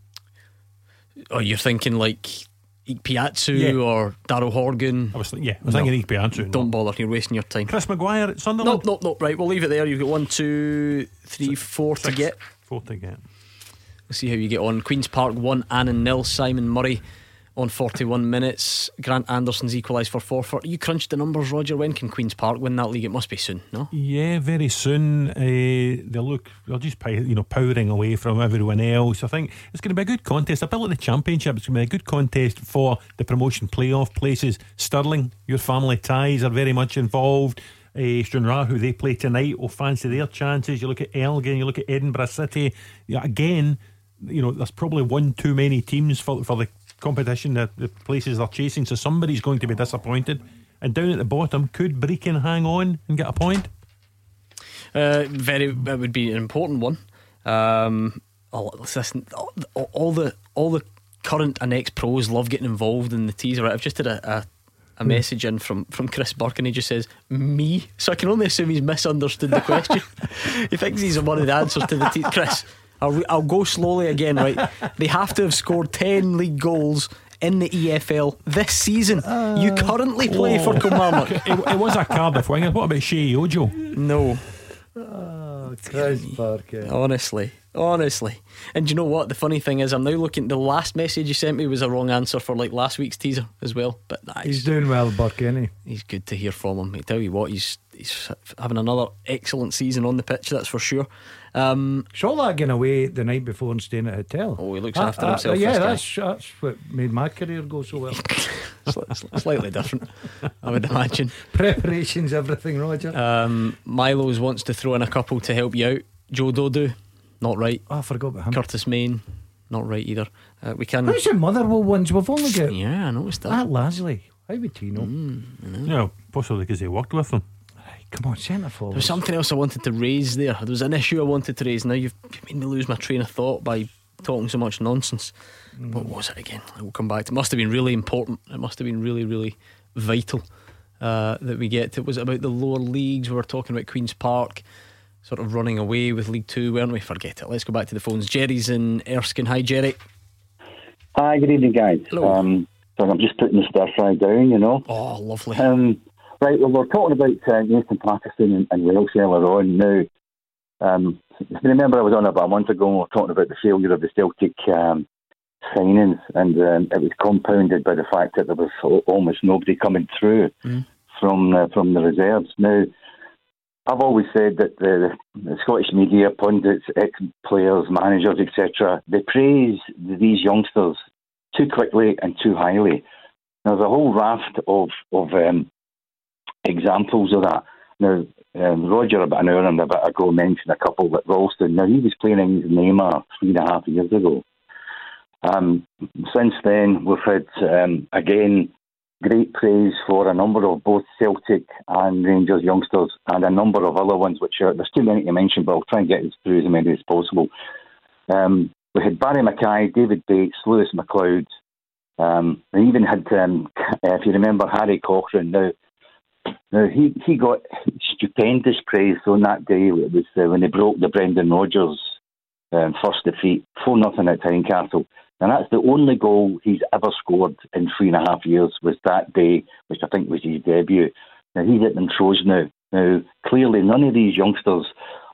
[1.30, 2.26] Oh, you're thinking like
[2.88, 3.74] Ikpeazu Yeah.
[3.80, 5.12] or Daryl Horgan.
[5.14, 6.50] I was, yeah, I was thinking Ikpeazu.
[6.50, 6.92] Don't bother.
[6.98, 7.66] You're wasting your time.
[7.66, 8.78] Chris Maguire at Sunderland?
[8.78, 9.22] Nope, nope, nope.
[9.22, 9.86] Right, we'll leave it there.
[9.86, 12.16] You've got one, two, three, four to Six.
[12.16, 12.38] get.
[12.62, 13.18] Four to get.
[14.10, 14.80] We'll see how you get on.
[14.80, 16.24] Queen's Park one, Annan nil.
[16.24, 17.00] Simon Murray
[17.56, 18.90] on 41 minutes.
[19.00, 20.60] Grant Anderson's equalised for Forfar.
[20.64, 21.76] You crunched the numbers, Roger.
[21.76, 23.04] When can Queen's Park win that league?
[23.04, 23.88] It must be soon, no?
[23.92, 25.30] Yeah, very soon.
[25.30, 26.50] Uh, they'll look.
[26.66, 29.22] They'll just you know powering away from everyone else.
[29.22, 30.62] I think it's going to be a good contest.
[30.62, 31.56] A bit like the championship.
[31.56, 34.58] It's going to be a good contest for the promotion playoff places.
[34.76, 37.60] Stirling, your family ties are very much involved.
[37.94, 40.80] uh, Stranraer, who they play tonight, will fancy their chances.
[40.82, 42.74] You look at Elgin, you look at Edinburgh City.
[43.08, 43.78] Again,
[44.26, 46.68] you know, there's probably one too many teams for, for the
[47.00, 48.86] competition, the, the places they're chasing.
[48.86, 50.42] So somebody's going to be disappointed.
[50.80, 53.68] And down at the bottom, could Brechin hang on and get a point?
[54.94, 56.98] Uh, very, it would be an important one.
[57.44, 58.20] Um,
[58.52, 59.52] oh, listen, all,
[59.92, 60.82] all the all the
[61.22, 63.66] current and ex pros love getting involved in the teaser.
[63.66, 64.44] I've just had a, a,
[64.98, 67.86] a message in from, from Chris Burke and he just says, Me.
[67.96, 70.00] So I can only assume he's misunderstood the question.
[70.70, 72.30] he thinks he's one of the answers to the teaser.
[72.30, 72.64] Chris,
[73.00, 74.58] I'll, I'll go slowly again, right?
[74.96, 77.08] They have to have scored 10 league goals
[77.40, 79.18] in the EFL this season.
[79.18, 79.76] you ah.
[79.76, 81.30] currently play for Kilmarnock.
[81.46, 82.70] it, it was a Cardiff winger.
[82.70, 83.66] What about Sheyi Ojo?
[83.66, 84.38] No.
[84.96, 86.88] Oh, Chris Parker.
[86.90, 88.38] Honestly, honestly.
[88.74, 89.28] And you know what?
[89.28, 90.48] The funny thing is, I'm now looking.
[90.48, 93.48] The last message you sent me was a wrong answer for like last week's teaser
[93.62, 94.00] as well.
[94.08, 95.70] But nah, He's doing well, Burke, isn't he?
[95.84, 96.94] he's good to hear from him.
[96.94, 100.50] I tell you what, he's he's having another excellent season on the pitch.
[100.50, 101.06] That's for sure.
[101.54, 104.56] Um, Saw that getting away the night before and staying at a hotel.
[104.58, 107.82] Oh, he looks Ah, after ah, himself, yeah, that's that's what made my career go
[107.82, 108.14] so well.
[109.36, 110.08] slightly different,
[110.62, 111.30] I would imagine.
[111.52, 113.16] Preparations, everything, Roger.
[113.16, 116.00] Um, Milo's wants to throw in a couple to help you out.
[116.30, 116.92] Joe Dodoo,
[117.40, 117.82] not right.
[117.90, 118.52] Oh, I forgot about him.
[118.52, 119.20] Curtis Main,
[119.70, 120.28] not right either.
[120.62, 121.06] Uh, we can.
[121.06, 122.12] How's the Motherwell ones?
[122.12, 123.50] We've only got Yeah, I noticed that.
[123.50, 124.20] that Lasley.
[124.48, 125.02] How would he know?
[125.02, 125.88] Mm.
[125.88, 127.42] Yeah, possibly because he worked with them.
[128.10, 128.94] Come on, centre forward.
[128.94, 130.54] There was something else I wanted to raise there.
[130.54, 131.84] There was an issue I wanted to raise.
[131.84, 132.14] Now you've
[132.44, 133.88] made me lose my train of thought by
[134.22, 135.32] talking so much nonsense.
[135.78, 136.60] What was it again?
[136.76, 137.32] I will come back to.
[137.32, 138.40] It must have been really important.
[138.52, 139.56] It must have been really, really
[139.94, 140.42] vital
[141.00, 142.00] uh, that we get to.
[142.00, 143.30] It was it about the lower leagues?
[143.30, 144.62] We were talking about Queens Park,
[145.22, 147.00] sort of running away with League Two, weren't we?
[147.00, 147.48] Forget it.
[147.48, 148.26] Let's go back to the phones.
[148.26, 149.46] Jerry's in Erskine.
[149.46, 149.94] Hi, Jerry.
[151.16, 152.00] Hi, good evening, guys.
[152.10, 152.28] Hello.
[152.32, 152.68] Um,
[152.98, 154.84] so I'm just putting the stir fry down, you know.
[154.88, 155.56] Oh, lovely.
[155.56, 156.00] Um,
[156.40, 159.76] right, well, we're talking about uh, Nathan Patterson and, and Welsh earlier on.
[159.76, 160.02] Now,
[160.80, 161.20] um,
[161.62, 163.92] remember, I was on about a month ago and we were talking about the failure
[163.92, 165.06] of the Celtic um,
[165.76, 168.70] signings, and um, it was compounded by the fact that there was
[169.06, 170.86] almost nobody coming through Mm.
[171.20, 172.48] from uh, from the reserves.
[172.58, 172.84] Now,
[173.86, 180.42] I've always said that the, the Scottish media, pundits, ex-players, managers, etc., they praise these
[180.42, 180.96] youngsters
[181.56, 183.04] too quickly and too highly.
[183.64, 185.70] There's a whole raft of of um,
[186.64, 187.64] examples of that.
[187.98, 188.24] Now,
[188.54, 191.74] um, Roger, about an hour and a bit ago, mentioned a couple at Ralston.
[191.74, 194.42] Now, he was playing against Neymar three and a half years ago.
[195.42, 195.86] Um,
[196.34, 198.72] since then, we've had, um, again,
[199.22, 203.96] great praise for a number of both Celtic and Rangers youngsters and a number of
[203.96, 206.64] other ones, which are, there's too many to mention, but I'll try and get through
[206.64, 207.48] as many as possible.
[208.32, 211.46] Um, we had Barrie McKay, David Bates, Lewis McLeod.
[212.18, 213.68] Um, we even had, um,
[214.02, 215.50] if you remember, Harry Cochrane.
[215.50, 215.70] Now,
[216.72, 217.60] now he, he got
[218.14, 219.88] stupendous praise on that day.
[219.88, 222.00] It was uh, when they broke the Brendan Rodgers
[222.72, 225.06] um, first defeat, 4 nothing at Tynecastle.
[225.40, 228.96] And that's the only goal he's ever scored in three and a half years was
[229.04, 231.10] that day, which I think was his debut.
[231.54, 232.70] Now he's at Montrose now.
[232.92, 234.86] Now, clearly, none of these youngsters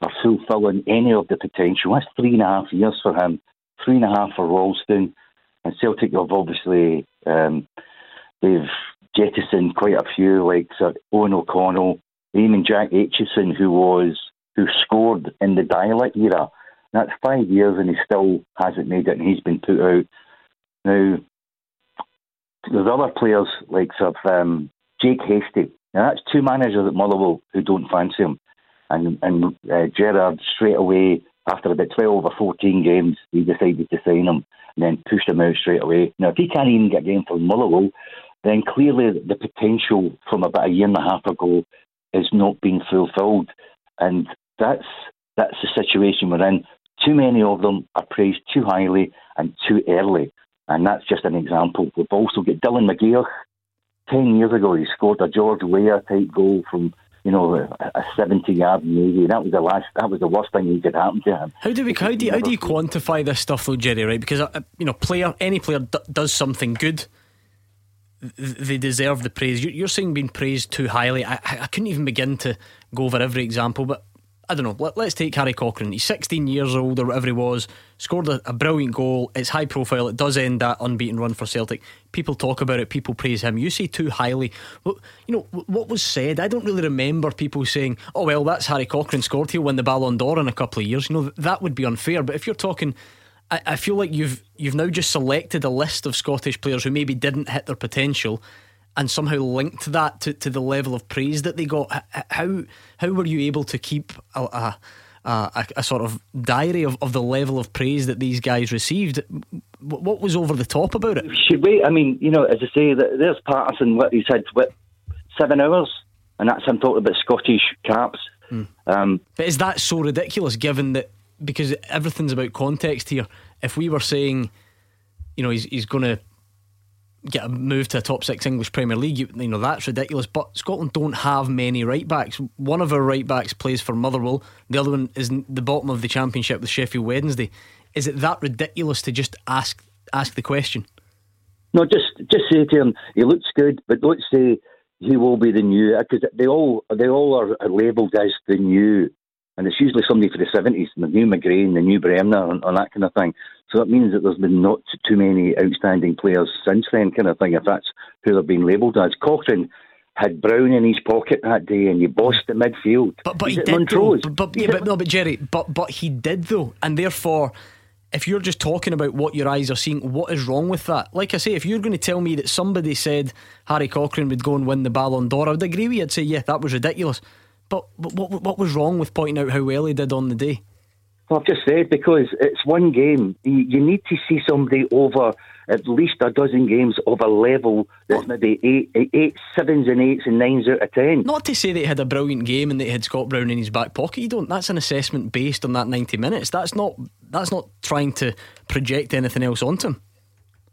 [0.02, 1.94] are fulfilling any of the potential.
[1.94, 3.40] That's three and a half years for him,
[3.84, 5.14] three and a half for Ralston.
[5.64, 7.66] And Celtic have obviously um,
[8.42, 8.68] they've
[9.16, 12.00] jettisoned quite a few, like Sir Eoghan O'Connell,
[12.34, 14.18] even Jack Aitchison, who was
[14.56, 16.48] who scored in the Deila era.
[16.92, 20.06] That's five years, and he still hasn't made it, and he's been put out.
[20.84, 21.18] Now,
[22.70, 24.70] there's other players like Sir um,
[25.00, 25.72] Jake Hastie.
[25.94, 28.38] Now that's two managers at Motherwell who don't fancy him,
[28.90, 33.98] and and uh, Gerrard straight away after about twelve or fourteen games, he decided to
[34.04, 34.44] sign him
[34.76, 36.12] and then pushed him out straight away.
[36.18, 37.90] Now, if he can't even get a game for Motherwell,
[38.46, 41.64] then clearly the potential from about a year and a half ago
[42.12, 43.50] is not being fulfilled,
[43.98, 44.28] and
[44.58, 44.84] that's
[45.36, 46.64] that's the situation we're in.
[47.04, 50.32] Too many of them are praised too highly and too early,
[50.68, 51.90] and that's just an example.
[51.96, 53.26] We've also got Dylan McGeoch.
[54.08, 56.94] Ten years ago, he scored a George Weah type goal from
[57.24, 59.26] you know a, seventy-yard navy.
[59.26, 59.86] That was the last.
[59.96, 61.52] That was the worst thing that could happen to him.
[61.60, 61.92] How do we?
[61.92, 64.04] How do how do you quantify this stuff, though, Jerry?
[64.04, 64.20] Right?
[64.20, 67.06] Because uh, you know, player, any player d- does something good,
[68.20, 69.62] they deserve the praise.
[69.64, 71.24] You- You're saying being praised too highly.
[71.24, 72.56] I, I I couldn't even begin to
[72.94, 74.04] go over every example, but
[74.48, 74.76] I don't know.
[74.78, 75.90] Let, us take Harry Cochrane.
[75.90, 77.66] He's 16 years old or whatever he was.
[77.98, 79.32] Scored a, a brilliant goal.
[79.34, 80.06] It's high profile.
[80.06, 81.82] It does end that unbeaten run for Celtic.
[82.12, 82.88] People talk about it.
[82.88, 83.58] People praise him.
[83.58, 84.52] You say too highly.
[84.84, 86.38] Well, you know what was said.
[86.38, 89.50] I don't really remember people saying, "Oh well, that's Harry Cochrane scored.
[89.50, 91.84] He'll win the Ballon d'Or in a couple of years." You know that would be
[91.84, 92.22] unfair.
[92.22, 92.94] But if you're talking
[93.50, 96.90] I, I feel like you've you've now just selected a list of Scottish players who
[96.90, 98.42] maybe didn't hit their potential,
[98.96, 102.04] and somehow linked that to, to the level of praise that they got.
[102.30, 102.62] How
[102.98, 104.78] how were you able to keep a, a,
[105.24, 109.20] a, a sort of diary of, of the level of praise that these guys received?
[109.80, 111.26] What was over the top about it?
[111.48, 111.84] Should we?
[111.84, 113.96] I mean, you know, as I say, there's Patterson.
[113.96, 114.72] What he said, what
[115.38, 115.92] seven hours,
[116.38, 118.18] and that's him talking about Scottish caps.
[118.50, 118.68] Mm.
[118.86, 120.56] Um, but is that so ridiculous?
[120.56, 121.10] Given that
[121.44, 123.26] because everything's about context here.
[123.62, 124.50] If we were saying,
[125.36, 126.18] you know, he's he's going to
[127.30, 130.26] get a move to a top six English Premier League, you, you, know that's ridiculous.
[130.26, 132.40] But Scotland don't have many right backs.
[132.56, 134.42] One of our right backs plays for Motherwell.
[134.70, 137.50] The other one is the bottom of the Championship with Sheffield Wednesday.
[137.94, 139.82] Is it that ridiculous to just ask
[140.12, 140.86] ask the question?
[141.72, 144.58] No, just just say to him, he looks good, but don't say
[144.98, 148.56] he will be the new because they all they all are, are labelled as the
[148.56, 149.10] new
[149.56, 152.76] and it's usually somebody for the 70s, the new McGrain, the new Bremner, and, and,
[152.76, 153.34] that kind of thing.
[153.70, 157.38] So that means that there's been not too many outstanding players since then, kind of
[157.38, 157.86] thing, if that's
[158.24, 159.12] who they've been labelled as.
[159.20, 159.70] Cochrane
[160.14, 163.14] had Brown in his pocket that day and he bossed the midfield.
[163.24, 164.16] But, but he did, though.
[164.16, 166.74] But, but, yeah, but, no, but Jerry, but, but he did, though.
[166.82, 167.52] And therefore,
[168.12, 171.14] if you're just talking about what your eyes are seeing, what is wrong with that?
[171.14, 173.32] Like I say, if you're going to tell me that somebody said
[173.66, 176.02] Harry Cochrane would go and win the Ballon d'Or, I would agree with you.
[176.02, 177.20] I'd say, yeah, that was ridiculous.
[177.68, 180.34] But, but what, what was wrong with pointing out how well he did on the
[180.34, 180.62] day?
[181.28, 183.36] Well, I've just said because it's one game.
[183.42, 185.32] You, you need to see somebody over
[185.68, 190.00] at least a dozen games of a level that's maybe eight, eight, eight sevens and
[190.00, 191.22] eights and nines out of ten.
[191.22, 193.50] Not to say that he had a brilliant game and that he had Scott Brown
[193.50, 194.20] in his back pocket.
[194.20, 194.48] You don't.
[194.48, 196.50] That's an assessment based on that ninety minutes.
[196.50, 196.94] That's not.
[197.30, 198.32] That's not trying to
[198.68, 200.02] project anything else onto him.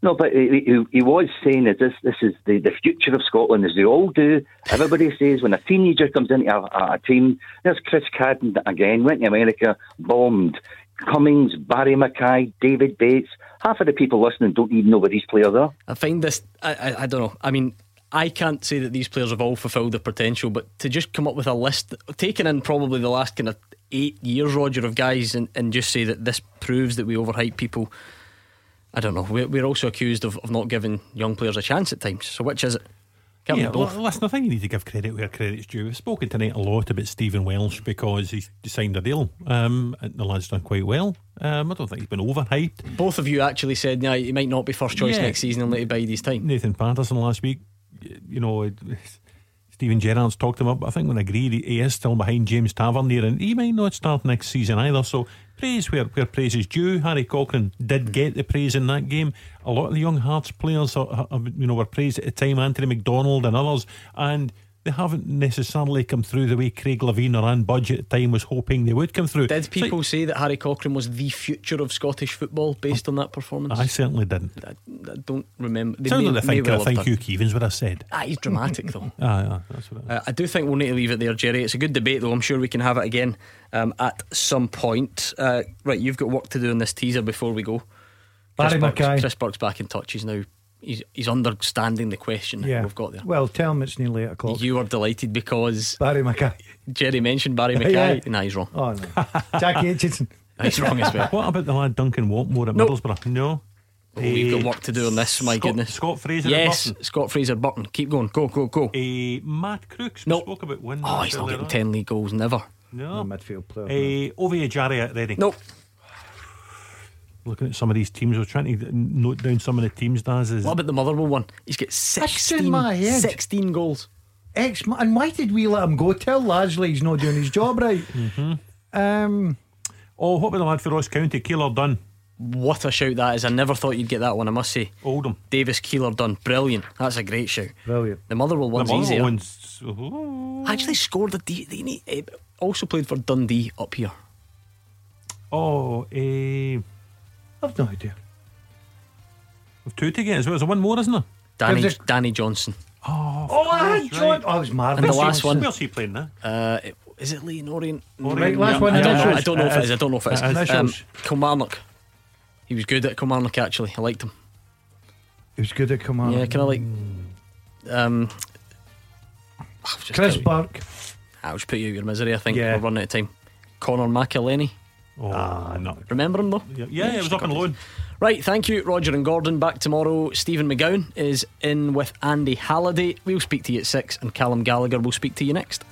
[0.04, 3.22] No, but he, he, he, was saying that this this is the, the future of
[3.22, 4.44] Scotland, as they all do.
[4.68, 6.60] Everybody says when a teenager comes into a,
[6.92, 10.60] a, team, there's Chris Cadden again, went to America, bombed.
[10.98, 13.28] Cummings, Barrie McKay, David Bates.
[13.62, 15.74] Half of the people listening don't even know where these players are.
[15.88, 17.36] I find this, I, I, I don't know.
[17.40, 17.74] I mean,
[18.12, 21.26] I can't say that these players have all fulfilled their potential, but to just come
[21.26, 23.56] up with a list, taking in probably the last kind of
[23.90, 27.56] eight years, Roger, of guys and, and just say that this proves that we overhype
[27.56, 27.90] people
[28.94, 29.26] I don't know.
[29.28, 32.26] We're, we're also accused of, of not giving young players a chance at times.
[32.26, 32.82] So which is it?
[33.44, 35.84] Can't yeah, well, listen, I think you need to give credit where credit's due.
[35.84, 39.28] We've spoken tonight a lot about Stephen Welsh because he's signed a deal.
[39.46, 41.14] Um, and the lad's done quite well.
[41.42, 42.96] Um, I don't think he's been overhyped.
[42.96, 45.22] Both of you actually said, yeah, he might not be first choice yeah.
[45.22, 46.46] next season and let him bide his time.
[46.46, 47.60] Nathan Patterson last week,
[48.26, 48.70] you know,
[49.72, 50.82] Steven Gerrard's talked him up.
[50.82, 54.24] I think when agreed, he is still behind James Tavernier and he might not start
[54.24, 55.02] next season either.
[55.02, 55.26] So
[55.64, 56.98] praise where, where praise is due.
[56.98, 58.12] Harry Cochrane did mm.
[58.12, 59.32] get the praise in that game.
[59.64, 62.30] A lot of the young Hearts players, are, are, you know, were praised at the
[62.32, 62.58] time.
[62.58, 64.52] Anthony McDonald and others, and
[64.84, 68.30] they haven't necessarily come through the way Craig Levein or Anne Budge at the time
[68.30, 69.46] was hoping they would come through.
[69.46, 73.14] Did people so, say that Harry Cochrane was the future of Scottish football based on
[73.16, 73.78] that performance?
[73.78, 74.52] I certainly didn't.
[74.62, 74.72] I,
[75.10, 75.96] I don't remember.
[75.98, 78.04] They Sounds like I think, well I think Hugh Keevins would have said.
[78.12, 79.10] Ah, he's dramatic though.
[79.20, 81.64] ah, yeah, that's what uh, I do think we'll need to leave it there, Jerry.
[81.64, 82.32] It's a good debate though.
[82.32, 83.38] I'm sure we can have it again
[83.72, 85.32] um, at some point.
[85.38, 87.82] Uh, right, you've got work to do in this teaser before we go.
[88.56, 90.12] Barry Chris Burke's, Chris Burke's back in touch.
[90.12, 90.42] He's now
[90.84, 92.82] he's, he's understanding the question yeah.
[92.82, 93.22] we've got there.
[93.24, 94.60] Well, tell him it's nearly eight o'clock.
[94.60, 96.54] You were delighted because Barrie McKay.
[96.92, 98.24] Jerry mentioned Barrie McKay.
[98.24, 98.30] yeah.
[98.30, 98.68] Nah, he's wrong.
[98.74, 100.28] Oh no, Jackie Aitchison.
[100.62, 101.28] he's wrong as well.
[101.28, 102.90] What about the lad Duncan Watmore at nope.
[102.90, 103.26] Middlesbrough?
[103.26, 103.62] No.
[104.16, 105.94] Oh, we've got work to do on this, my Scott, goodness.
[105.94, 107.86] Scott Fraser Yes, Scott Fraser Burton.
[107.86, 108.28] Keep going.
[108.28, 108.84] Go, go, go.
[108.86, 110.24] Uh, Matt Crooks.
[110.24, 110.44] Nope.
[110.44, 111.04] spoke about winning.
[111.04, 112.62] Oh, he's not getting 10 league goals, never.
[112.92, 113.24] No.
[113.24, 113.86] no midfield player.
[113.86, 115.38] Uh, Ovie Ejaria at Reading.
[115.40, 115.56] Nope
[117.44, 118.38] looking at some of these teams.
[118.38, 120.22] We're trying to note down some of the teams.
[120.22, 121.46] Does is what about the Motherwell one?
[121.66, 124.08] He's got 16, 16 goals.
[124.54, 126.12] Ex- and why did we let him go?
[126.12, 127.98] Tell Lasley he's not doing his job right.
[127.98, 128.98] mm-hmm.
[128.98, 129.56] um,
[130.18, 131.98] oh, what about the lad for Ross County, Keillor-Dunn?
[132.36, 133.44] What a shout that is!
[133.44, 134.48] I never thought you'd get that one.
[134.48, 136.84] I must say, Oldham, Davis Keillor-Dunn, brilliant.
[136.98, 137.68] That's a great shout.
[137.86, 138.20] Brilliant.
[138.28, 139.22] The Motherwell one's the easier.
[139.22, 140.64] One's, oh.
[140.66, 141.64] Actually scored a D.
[141.64, 142.22] They eh,
[142.58, 144.10] also played for Dundee up here.
[145.52, 146.80] Oh, eh.
[147.64, 148.14] I've no idea.
[149.84, 150.52] We've two to get as well.
[150.58, 151.24] There's one more, isn't there?
[151.58, 152.74] Danny, Danny Johnson.
[153.06, 154.42] Oh, oh, I had John.
[154.46, 155.04] Oh, it was marvellous.
[155.04, 155.60] And the last one.
[155.60, 156.30] Where's he playing now?
[156.42, 156.80] Uh,
[157.18, 158.02] is it Leyton Orient?
[158.22, 158.40] Orient.
[158.40, 158.94] Right, last one.
[158.94, 159.90] I don't, know, I don't know if it is.
[159.90, 160.70] I don't know if it is.
[160.70, 160.92] Um,
[161.22, 161.78] Kilmarnock.
[162.66, 163.92] He was good at Kilmarnock, actually.
[163.96, 164.32] I liked him.
[165.54, 166.38] He was good at Kilmarnock.
[166.38, 166.82] Yeah, kind of like.
[167.90, 168.30] Um,
[169.82, 170.80] Chris Burke.
[171.42, 172.56] I was put you out your misery, I think.
[172.56, 172.76] Yeah.
[172.76, 173.28] We're running out of time.
[173.80, 174.70] Conor McAleny.
[175.20, 175.96] Oh, uh, no.
[176.08, 176.62] Remember him though?
[176.74, 177.76] Yeah, yeah, yeah it was up on loan.
[178.20, 179.58] Right, thank you, Roger and Gordon.
[179.58, 180.30] Back tomorrow.
[180.32, 183.16] Stephen McGowan is in with Andy Halliday.
[183.24, 185.84] We'll speak to you at six, and Callum Gallagher will speak to you next.